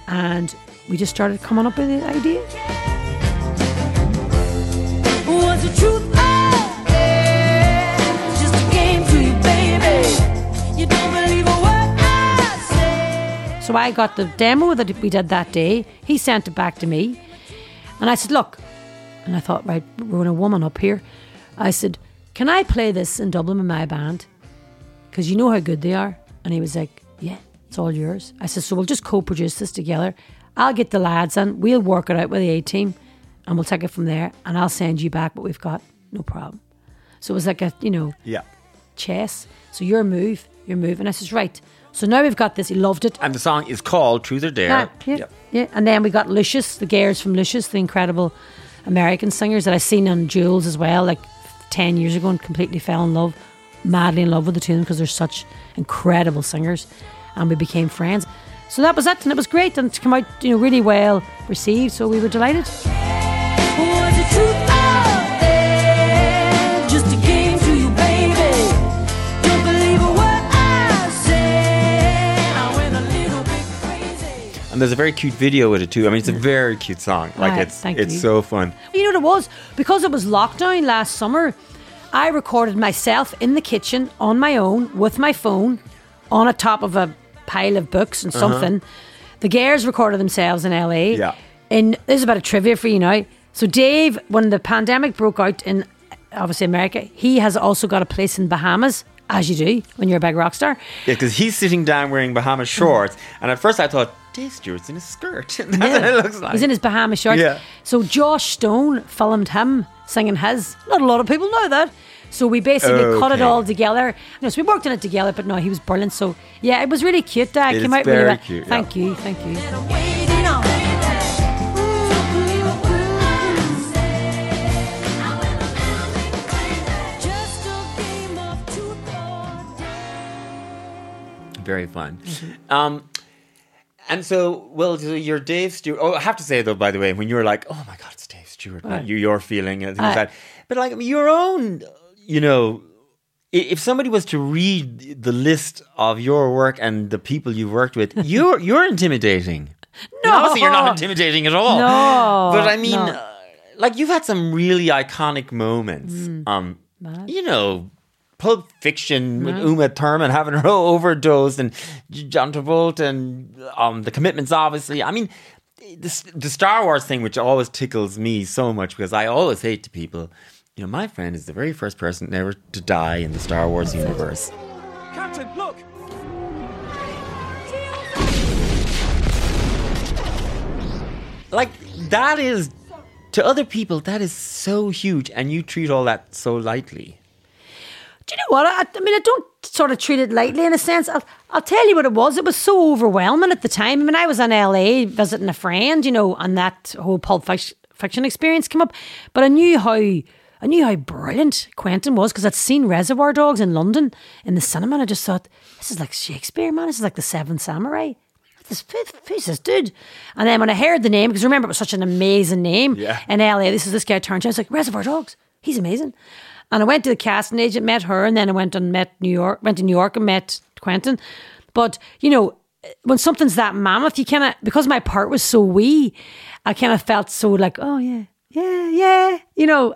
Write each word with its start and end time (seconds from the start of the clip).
And 0.06 0.54
we 0.90 0.98
just 0.98 1.14
started 1.14 1.40
coming 1.42 1.64
up 1.66 1.78
with 1.78 1.88
the 1.88 2.06
idea. 2.06 2.40
Was 5.26 5.62
the 5.64 5.74
truth? 5.80 6.05
So 13.66 13.74
I 13.76 13.90
got 13.90 14.14
the 14.14 14.26
demo 14.36 14.74
that 14.74 14.88
we 15.02 15.10
did 15.10 15.28
that 15.30 15.50
day. 15.50 15.84
He 16.04 16.18
sent 16.18 16.46
it 16.46 16.52
back 16.54 16.78
to 16.78 16.86
me. 16.86 17.20
And 18.00 18.08
I 18.08 18.14
said, 18.14 18.30
Look, 18.30 18.58
and 19.24 19.34
I 19.34 19.40
thought, 19.40 19.66
right, 19.66 19.82
we're 19.98 20.06
going 20.22 20.26
to 20.26 20.32
woman 20.32 20.62
up 20.62 20.78
here. 20.78 21.02
I 21.58 21.72
said, 21.72 21.98
Can 22.34 22.48
I 22.48 22.62
play 22.62 22.92
this 22.92 23.18
in 23.18 23.32
Dublin 23.32 23.56
with 23.58 23.66
my 23.66 23.84
band? 23.84 24.26
Because 25.10 25.28
you 25.28 25.36
know 25.36 25.50
how 25.50 25.58
good 25.58 25.82
they 25.82 25.94
are. 25.94 26.16
And 26.44 26.54
he 26.54 26.60
was 26.60 26.76
like, 26.76 27.02
Yeah, 27.18 27.38
it's 27.66 27.76
all 27.76 27.90
yours. 27.90 28.34
I 28.40 28.46
said, 28.46 28.62
So 28.62 28.76
we'll 28.76 28.84
just 28.84 29.02
co 29.02 29.20
produce 29.20 29.56
this 29.58 29.72
together. 29.72 30.14
I'll 30.56 30.72
get 30.72 30.92
the 30.92 31.00
lads 31.00 31.36
in, 31.36 31.58
we'll 31.60 31.82
work 31.82 32.08
it 32.08 32.16
out 32.16 32.30
with 32.30 32.42
the 32.42 32.50
A 32.50 32.60
team, 32.60 32.94
and 33.48 33.56
we'll 33.56 33.64
take 33.64 33.82
it 33.82 33.88
from 33.88 34.04
there. 34.04 34.30
And 34.44 34.56
I'll 34.56 34.68
send 34.68 35.02
you 35.02 35.10
back 35.10 35.34
what 35.34 35.42
we've 35.42 35.58
got. 35.60 35.82
No 36.12 36.22
problem. 36.22 36.60
So 37.18 37.32
it 37.32 37.34
was 37.34 37.48
like 37.48 37.62
a, 37.62 37.72
you 37.80 37.90
know, 37.90 38.14
Yeah. 38.22 38.42
chess. 38.94 39.48
So 39.72 39.84
your 39.84 40.04
move, 40.04 40.48
your 40.68 40.76
move. 40.76 41.00
And 41.00 41.08
I 41.08 41.12
says, 41.12 41.32
Right. 41.32 41.60
So 41.96 42.06
now 42.06 42.22
we've 42.22 42.36
got 42.36 42.56
this. 42.56 42.68
He 42.68 42.74
loved 42.74 43.06
it. 43.06 43.18
And 43.22 43.34
the 43.34 43.38
song 43.38 43.66
is 43.68 43.80
called 43.80 44.22
Truth 44.22 44.44
or 44.44 44.50
Dare. 44.50 44.68
Yeah, 44.68 44.88
yeah, 45.06 45.16
Yep. 45.16 45.32
yeah. 45.52 45.66
And 45.72 45.86
then 45.86 46.02
we 46.02 46.10
got 46.10 46.28
Lucius, 46.28 46.76
the 46.76 46.84
Gairs 46.84 47.22
from 47.22 47.32
Lucius, 47.32 47.68
the 47.68 47.78
incredible 47.78 48.34
American 48.84 49.30
singers 49.30 49.64
that 49.64 49.72
I 49.72 49.78
seen 49.78 50.06
on 50.06 50.28
Jools 50.28 50.66
as 50.66 50.76
well, 50.76 51.04
like 51.06 51.18
ten 51.70 51.96
years 51.96 52.14
ago, 52.14 52.28
and 52.28 52.38
completely 52.38 52.78
fell 52.78 53.02
in 53.02 53.14
love, 53.14 53.34
madly 53.82 54.20
in 54.20 54.30
love 54.30 54.44
with 54.44 54.54
the 54.54 54.60
two 54.60 54.72
of 54.74 54.76
them 54.76 54.84
because 54.84 54.98
they're 54.98 55.06
such 55.06 55.46
incredible 55.76 56.42
singers, 56.42 56.86
and 57.34 57.48
we 57.48 57.56
became 57.56 57.88
friends. 57.88 58.26
So 58.68 58.82
that 58.82 58.94
was 58.94 59.06
it, 59.06 59.22
and 59.22 59.32
it 59.32 59.36
was 59.36 59.46
great, 59.46 59.78
and 59.78 59.90
to 59.90 60.00
come 60.02 60.12
out, 60.12 60.26
you 60.42 60.50
know, 60.50 60.58
really 60.58 60.82
well 60.82 61.22
received. 61.48 61.94
So 61.94 62.06
we 62.08 62.20
were 62.20 62.28
delighted. 62.28 62.66
And 74.76 74.82
there's 74.82 74.92
a 74.92 74.96
very 74.96 75.12
cute 75.12 75.32
video 75.32 75.70
with 75.70 75.80
it 75.80 75.90
too. 75.90 76.06
I 76.06 76.10
mean, 76.10 76.18
it's 76.18 76.28
a 76.28 76.32
very 76.32 76.76
cute 76.76 77.00
song. 77.00 77.32
Like 77.38 77.54
Ah, 77.54 77.60
it's 77.60 77.82
it's 77.86 78.12
you. 78.12 78.20
so 78.20 78.42
fun. 78.42 78.74
You 78.92 79.04
know 79.04 79.08
what 79.08 79.14
it 79.14 79.22
was? 79.22 79.48
Because 79.74 80.04
it 80.04 80.10
was 80.10 80.26
lockdown 80.26 80.84
last 80.84 81.14
summer, 81.14 81.54
I 82.12 82.28
recorded 82.28 82.76
myself 82.76 83.34
in 83.40 83.54
the 83.54 83.62
kitchen 83.62 84.10
on 84.20 84.38
my 84.38 84.58
own 84.58 84.94
with 84.94 85.18
my 85.18 85.32
phone 85.32 85.78
on 86.30 86.46
a 86.46 86.52
top 86.52 86.82
of 86.82 86.94
a 86.94 87.14
pile 87.46 87.78
of 87.78 87.90
books 87.90 88.22
and 88.22 88.34
something. 88.34 88.82
The 89.40 89.48
Gairs 89.48 89.86
recorded 89.86 90.20
themselves 90.20 90.66
in 90.66 90.72
LA. 90.72 91.16
Yeah. 91.16 91.34
And 91.70 91.96
there's 92.04 92.24
a 92.24 92.26
bit 92.26 92.36
of 92.36 92.42
trivia 92.42 92.76
for 92.76 92.88
you 92.88 92.98
now. 92.98 93.24
So 93.54 93.66
Dave, 93.66 94.18
when 94.28 94.50
the 94.50 94.58
pandemic 94.58 95.16
broke 95.16 95.40
out 95.40 95.62
in 95.62 95.86
obviously 96.32 96.66
America, 96.66 97.00
he 97.00 97.38
has 97.38 97.56
also 97.56 97.86
got 97.86 98.02
a 98.02 98.06
place 98.06 98.38
in 98.38 98.46
Bahamas, 98.48 99.06
as 99.30 99.48
you 99.48 99.56
do 99.56 99.82
when 99.96 100.10
you're 100.10 100.18
a 100.18 100.20
big 100.20 100.36
rock 100.36 100.52
star. 100.52 100.76
Yeah, 101.06 101.14
because 101.14 101.38
he's 101.38 101.56
sitting 101.56 101.86
down 101.86 102.10
wearing 102.10 102.34
Bahamas 102.34 102.68
shorts, 102.68 103.16
and 103.40 103.50
at 103.50 103.58
first 103.58 103.80
I 103.80 103.88
thought 103.88 104.14
Dave 104.36 104.52
Stewart's 104.52 104.90
in 104.90 104.96
a 104.96 105.00
skirt. 105.00 105.48
That's 105.66 105.78
what 105.78 106.04
it 106.04 106.14
looks 106.14 106.40
like. 106.40 106.52
He's 106.52 106.62
in 106.62 106.68
his 106.68 106.78
Bahamas 106.78 107.18
shorts. 107.18 107.40
Yeah. 107.40 107.58
So 107.84 108.02
Joss 108.02 108.44
Stone 108.44 109.00
filmed 109.04 109.48
him 109.48 109.86
singing 110.06 110.36
his. 110.36 110.76
Not 110.88 111.00
a 111.00 111.06
lot 111.06 111.20
of 111.20 111.26
people 111.26 111.50
know 111.50 111.68
that. 111.70 111.90
So 112.28 112.46
we 112.46 112.60
basically 112.60 113.18
cut 113.18 113.32
it 113.32 113.40
all 113.40 113.64
together. 113.64 114.14
No, 114.42 114.50
so 114.50 114.60
we 114.60 114.68
worked 114.68 114.84
on 114.86 114.92
it 114.92 115.00
together, 115.00 115.32
but 115.32 115.46
no, 115.46 115.56
he 115.56 115.70
was 115.70 115.80
brilliant. 115.80 116.12
So 116.12 116.36
yeah, 116.60 116.82
it 116.82 116.90
was 116.90 117.02
really 117.02 117.22
cute. 117.22 117.56
Uh, 117.56 117.70
It 117.72 117.80
came 117.80 117.94
out 117.94 118.04
really 118.04 118.18
very 118.18 118.28
well. 118.28 118.36
cute, 118.38 118.64
yeah. 118.64 118.68
Thank 118.68 118.94
you, 118.96 119.14
thank 119.14 119.38
you. 119.38 119.54
Waiting 119.54 120.46
on. 120.46 120.62
Don't 120.62 122.34
believe 122.34 122.66
a 122.66 122.74
word 122.84 123.20
I 123.22 123.24
say. 123.92 124.46
Just 127.20 127.66
a 127.66 127.68
game 127.96 128.38
of 128.38 128.66
truth 128.74 129.14
or 129.14 129.78
dare. 129.78 131.64
very 131.64 131.86
fun. 131.86 132.18
Mm-hmm. 132.22 132.72
Um, 132.72 133.08
and 134.08 134.24
so, 134.24 134.68
well, 134.72 135.00
you're 135.00 135.40
Dave 135.40 135.72
Stewart. 135.72 135.98
Oh, 136.00 136.14
I 136.14 136.20
have 136.20 136.36
to 136.36 136.42
say 136.42 136.62
though, 136.62 136.74
by 136.74 136.90
the 136.90 136.98
way, 136.98 137.12
when 137.12 137.28
you 137.28 137.34
were 137.34 137.44
like, 137.44 137.66
"Oh 137.70 137.84
my 137.86 137.96
God, 137.96 138.10
it's 138.12 138.26
Dave 138.26 138.48
Stewart," 138.48 138.84
Right. 138.84 139.04
you 139.04 139.16
your 139.16 139.40
feeling 139.40 139.82
and 139.84 139.96
things 139.96 140.04
like 140.06 140.14
that. 140.14 140.30
But 140.68 140.78
like 140.78 140.92
your 141.00 141.28
own, 141.28 141.82
you 142.16 142.40
know, 142.40 142.82
if 143.52 143.78
somebody 143.78 144.08
was 144.08 144.24
to 144.26 144.38
read 144.38 145.22
the 145.22 145.32
list 145.32 145.82
of 145.96 146.20
your 146.20 146.54
work 146.54 146.78
and 146.80 147.10
the 147.10 147.18
people 147.18 147.52
you've 147.52 147.72
worked 147.72 147.96
with, 147.96 148.12
you're 148.24 148.58
you're 148.60 148.84
intimidating. 148.86 149.70
No. 150.24 150.32
obviously 150.32 150.60
you're 150.60 150.70
not 150.72 150.90
intimidating 150.90 151.46
at 151.46 151.54
all. 151.54 151.78
No, 151.78 152.50
but 152.58 152.68
I 152.68 152.76
mean, 152.76 152.92
no. 153.06 153.12
uh, 153.12 153.32
like 153.78 153.96
you've 153.96 154.10
had 154.10 154.24
some 154.24 154.52
really 154.52 154.86
iconic 154.88 155.52
moments. 155.52 156.12
Mm. 156.14 156.46
Um, 156.46 156.78
you 157.26 157.42
know. 157.42 157.90
Pulp 158.38 158.70
Fiction 158.80 159.44
with 159.44 159.56
Uma 159.56 159.88
Thurman 159.88 160.30
having 160.30 160.54
her 160.54 160.68
overdose 160.68 161.58
and 161.58 161.72
John 162.10 162.52
Travolta 162.52 163.00
and 163.00 163.54
um, 163.76 164.02
the 164.02 164.10
commitments, 164.10 164.52
obviously. 164.52 165.02
I 165.02 165.10
mean, 165.10 165.28
the, 165.78 166.32
the 166.34 166.50
Star 166.50 166.84
Wars 166.84 167.04
thing, 167.04 167.22
which 167.22 167.38
always 167.38 167.68
tickles 167.68 168.18
me 168.18 168.44
so 168.44 168.72
much 168.72 168.96
because 168.96 169.12
I 169.12 169.26
always 169.26 169.60
say 169.60 169.76
to 169.76 169.90
people, 169.90 170.30
you 170.76 170.84
know, 170.84 170.90
my 170.90 171.06
friend 171.06 171.34
is 171.34 171.46
the 171.46 171.54
very 171.54 171.72
first 171.72 171.96
person 171.96 172.34
ever 172.34 172.52
to 172.52 172.80
die 172.80 173.16
in 173.16 173.32
the 173.32 173.38
Star 173.38 173.68
Wars 173.68 173.94
universe. 173.94 174.50
Captain, 175.14 175.48
look! 175.56 175.76
Like, 181.50 181.70
that 182.10 182.38
is, 182.38 182.70
to 183.32 183.46
other 183.46 183.64
people, 183.64 184.00
that 184.00 184.20
is 184.20 184.32
so 184.32 184.90
huge, 184.90 185.30
and 185.30 185.50
you 185.50 185.62
treat 185.62 185.88
all 185.88 186.04
that 186.04 186.34
so 186.34 186.56
lightly. 186.56 187.18
Do 188.26 188.34
you 188.34 188.38
know 188.38 188.56
what? 188.56 188.66
I, 188.66 188.80
I 188.98 189.00
mean, 189.04 189.14
I 189.14 189.20
don't 189.20 189.44
sort 189.62 189.92
of 189.92 189.98
treat 189.98 190.18
it 190.18 190.32
lightly 190.32 190.64
in 190.66 190.74
a 190.74 190.78
sense. 190.78 191.08
I'll, 191.08 191.22
I'll 191.50 191.62
tell 191.62 191.88
you 191.88 191.94
what 191.94 192.04
it 192.06 192.12
was. 192.12 192.36
It 192.36 192.44
was 192.44 192.56
so 192.56 192.92
overwhelming 192.92 193.52
at 193.52 193.62
the 193.62 193.68
time. 193.68 194.00
I 194.00 194.04
mean, 194.04 194.16
I 194.16 194.26
was 194.26 194.40
in 194.40 194.50
LA 194.50 195.04
visiting 195.06 195.48
a 195.48 195.52
friend, 195.52 196.04
you 196.04 196.10
know, 196.10 196.34
and 196.36 196.58
that 196.58 196.94
whole 197.00 197.18
Pulp 197.20 197.44
Fiction 197.46 198.24
experience 198.24 198.66
came 198.68 198.82
up. 198.82 198.92
But 199.32 199.44
I 199.44 199.48
knew 199.48 199.78
how 199.78 199.92
I 199.92 200.66
knew 200.66 200.84
how 200.84 200.96
brilliant 200.96 201.68
Quentin 201.76 202.14
was 202.16 202.32
because 202.32 202.44
I'd 202.46 202.54
seen 202.54 202.86
Reservoir 202.86 203.32
Dogs 203.32 203.60
in 203.60 203.74
London 203.74 204.12
in 204.44 204.54
the 204.56 204.60
cinema, 204.60 204.96
and 204.96 205.02
I 205.02 205.06
just 205.06 205.24
thought, 205.24 205.48
this 205.78 205.90
is 205.90 206.00
like 206.00 206.12
Shakespeare, 206.12 206.72
man. 206.72 206.86
This 206.86 206.96
is 206.96 207.02
like 207.02 207.14
the 207.14 207.22
Seven 207.22 207.58
Samurai. 207.58 208.14
This 208.68 208.82
who's 209.28 209.44
this 209.46 209.60
dude? 209.60 209.92
And 210.34 210.48
then 210.48 210.58
when 210.58 210.70
I 210.70 210.74
heard 210.74 211.04
the 211.04 211.08
name, 211.10 211.30
because 211.30 211.44
remember 211.44 211.66
it 211.66 211.68
was 211.68 211.78
such 211.78 211.92
an 211.92 212.02
amazing 212.02 212.62
name 212.62 212.96
Yeah. 212.96 213.20
in 213.28 213.38
LA, 213.38 213.70
this 213.70 213.86
is 213.86 213.92
this 213.92 214.04
guy 214.04 214.18
turned 214.18 214.42
to. 214.42 214.48
I 214.48 214.50
was 214.50 214.58
like, 214.58 214.70
Reservoir 214.72 215.04
Dogs. 215.04 215.36
He's 215.60 215.78
amazing. 215.78 216.14
And 216.72 216.82
I 216.82 216.86
went 216.86 217.04
to 217.04 217.10
the 217.10 217.16
casting 217.16 217.58
agent, 217.58 217.86
met 217.86 218.02
her, 218.04 218.24
and 218.24 218.36
then 218.36 218.48
I 218.48 218.52
went 218.52 218.74
and 218.74 218.90
met 218.92 219.14
New 219.20 219.30
York, 219.30 219.62
went 219.62 219.78
to 219.78 219.84
New 219.84 219.94
York 219.94 220.16
and 220.16 220.26
met 220.26 220.60
Quentin. 220.80 221.18
But, 221.74 221.98
you 222.20 222.30
know, 222.30 222.56
when 223.04 223.18
something's 223.18 223.54
that 223.54 223.74
mammoth, 223.74 224.18
you 224.18 224.24
kind 224.24 224.44
of, 224.44 224.54
because 224.62 224.86
my 224.86 225.00
part 225.00 225.30
was 225.30 225.42
so 225.42 225.60
wee, 225.60 226.12
I 226.64 226.74
kind 226.74 226.92
of 226.92 227.02
felt 227.02 227.30
so 227.30 227.50
like, 227.50 227.78
oh, 227.80 227.98
yeah, 227.98 228.24
yeah, 228.50 228.88
yeah. 228.90 229.38
You 229.54 229.66
know, 229.66 229.94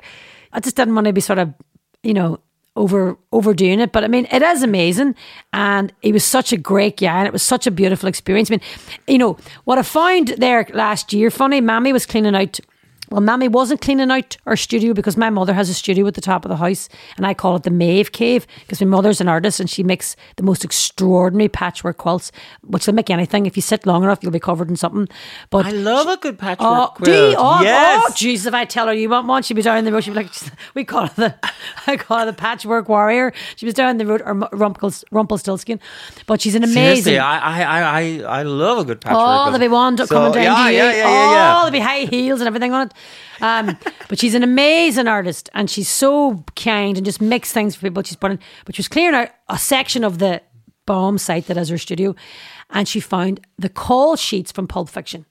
I 0.52 0.60
just 0.60 0.76
didn't 0.76 0.94
want 0.94 1.06
to 1.06 1.12
be 1.12 1.20
sort 1.20 1.38
of, 1.38 1.52
you 2.02 2.14
know, 2.14 2.40
over 2.76 3.18
overdoing 3.32 3.80
it. 3.80 3.92
But 3.92 4.04
I 4.04 4.08
mean, 4.08 4.26
it 4.30 4.42
is 4.42 4.62
amazing, 4.62 5.14
and 5.52 5.92
he 6.02 6.12
was 6.12 6.24
such 6.24 6.52
a 6.52 6.56
great 6.56 6.98
guy, 6.98 7.18
and 7.18 7.26
it 7.26 7.32
was 7.32 7.42
such 7.42 7.66
a 7.66 7.70
beautiful 7.70 8.08
experience. 8.08 8.50
I 8.50 8.54
mean, 8.54 8.60
you 9.08 9.18
know 9.18 9.36
what 9.64 9.78
I 9.78 9.82
found 9.82 10.28
there 10.38 10.66
last 10.72 11.12
year. 11.12 11.30
Funny, 11.30 11.60
Mammy 11.60 11.92
was 11.92 12.06
cleaning 12.06 12.34
out. 12.34 12.60
Well, 13.10 13.20
Mammy 13.20 13.48
wasn't 13.48 13.80
cleaning 13.80 14.10
out 14.10 14.36
our 14.46 14.54
studio 14.56 14.94
because 14.94 15.16
my 15.16 15.30
mother 15.30 15.52
has 15.52 15.68
a 15.68 15.74
studio 15.74 16.06
at 16.06 16.14
the 16.14 16.20
top 16.20 16.44
of 16.44 16.48
the 16.48 16.56
house, 16.56 16.88
and 17.16 17.26
I 17.26 17.34
call 17.34 17.56
it 17.56 17.64
the 17.64 17.70
Maeve 17.70 18.12
Cave 18.12 18.46
because 18.60 18.80
my 18.80 18.86
mother's 18.86 19.20
an 19.20 19.26
artist 19.28 19.58
and 19.58 19.68
she 19.68 19.82
makes 19.82 20.14
the 20.36 20.44
most 20.44 20.64
extraordinary 20.64 21.48
patchwork 21.48 21.96
quilts, 21.96 22.30
which 22.62 22.86
will 22.86 22.94
make 22.94 23.10
anything. 23.10 23.46
If 23.46 23.56
you 23.56 23.62
sit 23.62 23.84
long 23.84 24.04
enough, 24.04 24.20
you'll 24.22 24.30
be 24.30 24.38
covered 24.38 24.68
in 24.68 24.76
something. 24.76 25.08
But 25.50 25.66
I 25.66 25.70
love 25.70 26.06
a 26.06 26.16
good 26.18 26.38
patchwork 26.38 26.68
Oh, 26.70 26.92
quilt. 26.94 27.04
do 27.06 27.12
you? 27.12 27.34
Oh, 27.36 27.56
oh 27.58 27.62
yes. 27.62 28.04
oh, 28.06 28.12
jeez, 28.12 28.46
if 28.46 28.54
I 28.54 28.64
tell 28.64 28.86
her 28.86 28.92
you 28.94 29.08
want 29.08 29.26
one, 29.26 29.42
she'd 29.42 29.54
be 29.54 29.62
down 29.62 29.82
the 29.84 29.92
road. 29.92 30.04
She'd 30.04 30.10
be 30.10 30.16
like, 30.22 30.30
we 30.74 30.84
call 30.84 31.08
her 31.08 31.14
the, 31.16 31.34
I 31.88 31.96
call 31.96 32.20
her 32.20 32.26
the 32.26 32.32
patchwork 32.32 32.88
warrior. 32.88 33.32
She 33.56 33.66
was 33.66 33.74
down 33.74 33.96
the 33.98 34.06
road, 34.06 34.22
or 34.24 34.34
Rumpels, 34.36 35.02
Rumpelstiltskin. 35.10 35.80
But 36.26 36.40
she's 36.40 36.54
an 36.54 36.62
amazing. 36.62 37.02
Seriously, 37.02 37.18
I, 37.18 37.62
I, 37.62 37.80
I, 38.22 38.40
I- 38.40 38.42
love 38.44 38.78
a 38.78 38.84
good 38.84 39.00
patchwork. 39.00 39.20
Oh, 39.26 39.44
there'll 39.46 39.58
be 39.58 39.66
one 39.68 39.96
So, 39.98 40.06
coming 40.06 40.32
down 40.32 40.44
yeah, 40.44 40.54
to 40.66 40.70
you. 40.70 40.76
Yeah, 40.78 40.90
yeah, 40.92 40.96
yeah, 40.96 41.04
oh, 41.06 41.32
yeah. 41.32 41.54
there'll 41.56 41.70
be 41.72 41.80
high 41.80 42.04
heels 42.04 42.40
and 42.40 42.46
everything 42.46 42.72
on 42.72 42.86
it. 42.86 42.92
Um, 43.40 43.76
but 44.08 44.18
she's 44.18 44.34
an 44.34 44.42
amazing 44.42 45.08
artist 45.08 45.48
and 45.54 45.70
she's 45.70 45.88
so 45.88 46.44
kind 46.56 46.96
and 46.96 47.04
just 47.06 47.20
makes 47.20 47.52
things 47.52 47.74
for 47.74 47.82
people. 47.82 48.02
She's 48.02 48.16
put 48.16 48.32
in, 48.32 48.38
but 48.66 48.74
she 48.74 48.80
was 48.80 48.88
clearing 48.88 49.14
out 49.14 49.30
a 49.48 49.56
section 49.58 50.04
of 50.04 50.18
the 50.18 50.42
bomb 50.86 51.18
site 51.18 51.46
that 51.46 51.56
is 51.56 51.68
her 51.70 51.78
studio 51.78 52.14
and 52.70 52.86
she 52.86 53.00
found 53.00 53.40
the 53.58 53.68
call 53.68 54.16
sheets 54.16 54.52
from 54.52 54.66
Pulp 54.66 54.88
Fiction, 54.88 55.24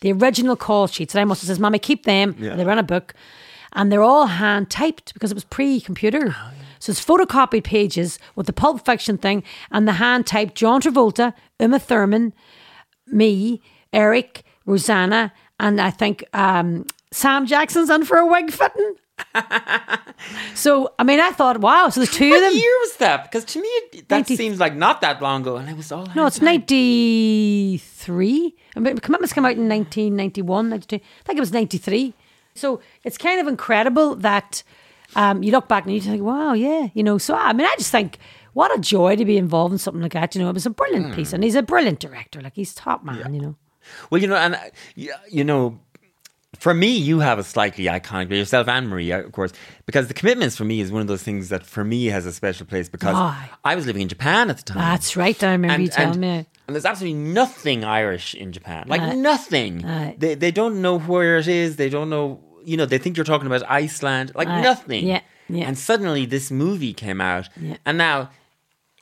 the 0.00 0.12
original 0.12 0.56
call 0.56 0.86
sheets. 0.86 1.14
And 1.14 1.20
I 1.20 1.24
must 1.24 1.42
have 1.42 1.46
says, 1.48 1.60
Mommy, 1.60 1.78
keep 1.78 2.04
them. 2.04 2.34
Yeah. 2.38 2.56
They 2.56 2.64
were 2.64 2.72
in 2.72 2.78
a 2.78 2.82
book 2.82 3.14
and 3.74 3.92
they're 3.92 4.02
all 4.02 4.26
hand 4.26 4.70
typed 4.70 5.14
because 5.14 5.30
it 5.30 5.34
was 5.34 5.44
pre 5.44 5.80
computer. 5.80 6.34
Oh, 6.36 6.50
So 6.80 6.90
it's 6.90 7.04
photocopied 7.04 7.64
pages 7.64 8.18
with 8.34 8.46
the 8.46 8.52
Pulp 8.52 8.84
Fiction 8.84 9.18
thing 9.18 9.44
and 9.70 9.86
the 9.86 9.92
hand 9.92 10.26
typed 10.26 10.54
John 10.56 10.80
Travolta, 10.80 11.32
Uma 11.60 11.78
Thurman, 11.78 12.34
me, 13.06 13.62
Eric, 13.92 14.42
Rosanna, 14.66 15.32
and 15.60 15.80
I 15.80 15.90
think 15.90 16.24
um, 16.32 16.86
Sam 17.12 17.46
Jackson's 17.46 17.88
in 17.90 18.04
for 18.04 18.16
a 18.18 18.26
wig 18.26 18.50
fitting. 18.50 18.94
so 20.54 20.92
I 20.98 21.04
mean, 21.04 21.20
I 21.20 21.30
thought, 21.30 21.58
wow. 21.60 21.88
So 21.88 22.00
there's 22.00 22.10
two 22.14 22.30
What 22.30 22.42
of 22.42 22.50
them. 22.50 22.58
year 22.58 22.72
was 22.80 22.96
that? 22.96 23.22
Because 23.24 23.44
to 23.46 23.60
me, 23.62 23.68
that 24.08 24.10
90 24.10 24.36
seems 24.36 24.58
like 24.58 24.74
not 24.74 25.00
that 25.02 25.22
long 25.22 25.42
ago, 25.42 25.56
and 25.56 25.68
it 25.68 25.76
was 25.76 25.92
all. 25.92 26.06
No, 26.16 26.26
it's 26.26 26.40
ninety 26.40 27.78
three. 27.78 28.54
I 28.76 28.80
mean, 28.80 28.98
commitments 28.98 29.32
came 29.32 29.44
out 29.44 29.52
in 29.56 29.68
1991, 29.68 30.68
92. 30.70 30.96
I 30.96 30.98
think 31.24 31.36
it 31.36 31.40
was 31.40 31.52
ninety 31.52 31.78
three. 31.78 32.14
So 32.54 32.80
it's 33.04 33.16
kind 33.18 33.40
of 33.40 33.46
incredible 33.46 34.16
that 34.16 34.62
um, 35.16 35.42
you 35.42 35.52
look 35.52 35.68
back 35.68 35.84
and 35.84 35.94
you 35.94 36.00
think, 36.00 36.22
wow, 36.22 36.52
yeah, 36.54 36.88
you 36.94 37.02
know. 37.02 37.18
So 37.18 37.34
I 37.34 37.52
mean, 37.52 37.66
I 37.66 37.74
just 37.78 37.90
think. 37.92 38.18
What 38.54 38.70
a 38.76 38.78
joy 38.78 39.16
to 39.16 39.24
be 39.24 39.38
involved 39.38 39.72
in 39.72 39.78
something 39.78 40.02
like 40.02 40.12
that. 40.12 40.34
You 40.34 40.42
know, 40.42 40.50
it 40.50 40.52
was 40.52 40.66
a 40.66 40.70
brilliant 40.70 41.06
Hmm. 41.06 41.12
piece, 41.14 41.32
and 41.32 41.42
he's 41.42 41.54
a 41.54 41.62
brilliant 41.62 42.00
director. 42.00 42.38
Like 42.42 42.54
he's 42.54 42.74
top 42.74 43.02
man. 43.02 43.32
You 43.32 43.40
know, 43.40 43.56
Well, 44.10 44.20
you 44.20 44.26
know, 44.28 44.36
and 44.36 44.58
you 44.94 45.42
know, 45.42 45.80
for 46.58 46.74
me, 46.74 46.96
you 46.96 47.20
have 47.20 47.38
a 47.38 47.42
slightly 47.42 47.84
iconic 47.86 48.30
yourself 48.30 48.68
and 48.68 48.88
Maria, 48.88 49.24
of 49.24 49.32
course, 49.32 49.52
because 49.86 50.08
the 50.08 50.14
commitments 50.14 50.56
for 50.56 50.64
me 50.64 50.80
is 50.80 50.92
one 50.92 51.00
of 51.00 51.06
those 51.08 51.22
things 51.22 51.48
that 51.48 51.64
for 51.64 51.82
me 51.84 52.06
has 52.06 52.26
a 52.26 52.32
special 52.32 52.66
place 52.66 52.88
because 52.88 53.14
Why? 53.14 53.50
I 53.64 53.74
was 53.74 53.86
living 53.86 54.02
in 54.02 54.08
Japan 54.08 54.50
at 54.50 54.58
the 54.58 54.62
time. 54.62 54.78
that's 54.78 55.16
right. 55.16 55.42
I 55.42 55.52
remember 55.52 55.80
you 55.82 55.88
telling 55.88 56.12
and, 56.12 56.20
me. 56.20 56.46
and 56.66 56.74
there's 56.76 56.84
absolutely 56.84 57.18
nothing 57.18 57.84
Irish 57.84 58.34
in 58.34 58.52
Japan, 58.52 58.84
like 58.86 59.00
Aye. 59.00 59.14
nothing. 59.14 59.84
Aye. 59.84 60.14
They 60.18 60.34
they 60.34 60.50
don't 60.50 60.82
know 60.82 60.98
where 60.98 61.38
it 61.38 61.48
is. 61.48 61.76
They 61.76 61.88
don't 61.88 62.10
know. 62.10 62.40
You 62.64 62.76
know, 62.76 62.86
they 62.86 62.98
think 62.98 63.16
you're 63.16 63.24
talking 63.24 63.46
about 63.48 63.68
Iceland, 63.68 64.32
like 64.34 64.46
Aye. 64.48 64.60
nothing. 64.62 65.06
Yeah, 65.06 65.20
yeah. 65.48 65.64
And 65.66 65.76
suddenly 65.76 66.26
this 66.26 66.50
movie 66.50 66.92
came 66.92 67.20
out, 67.20 67.48
Yeah. 67.60 67.76
and 67.86 67.98
now 67.98 68.30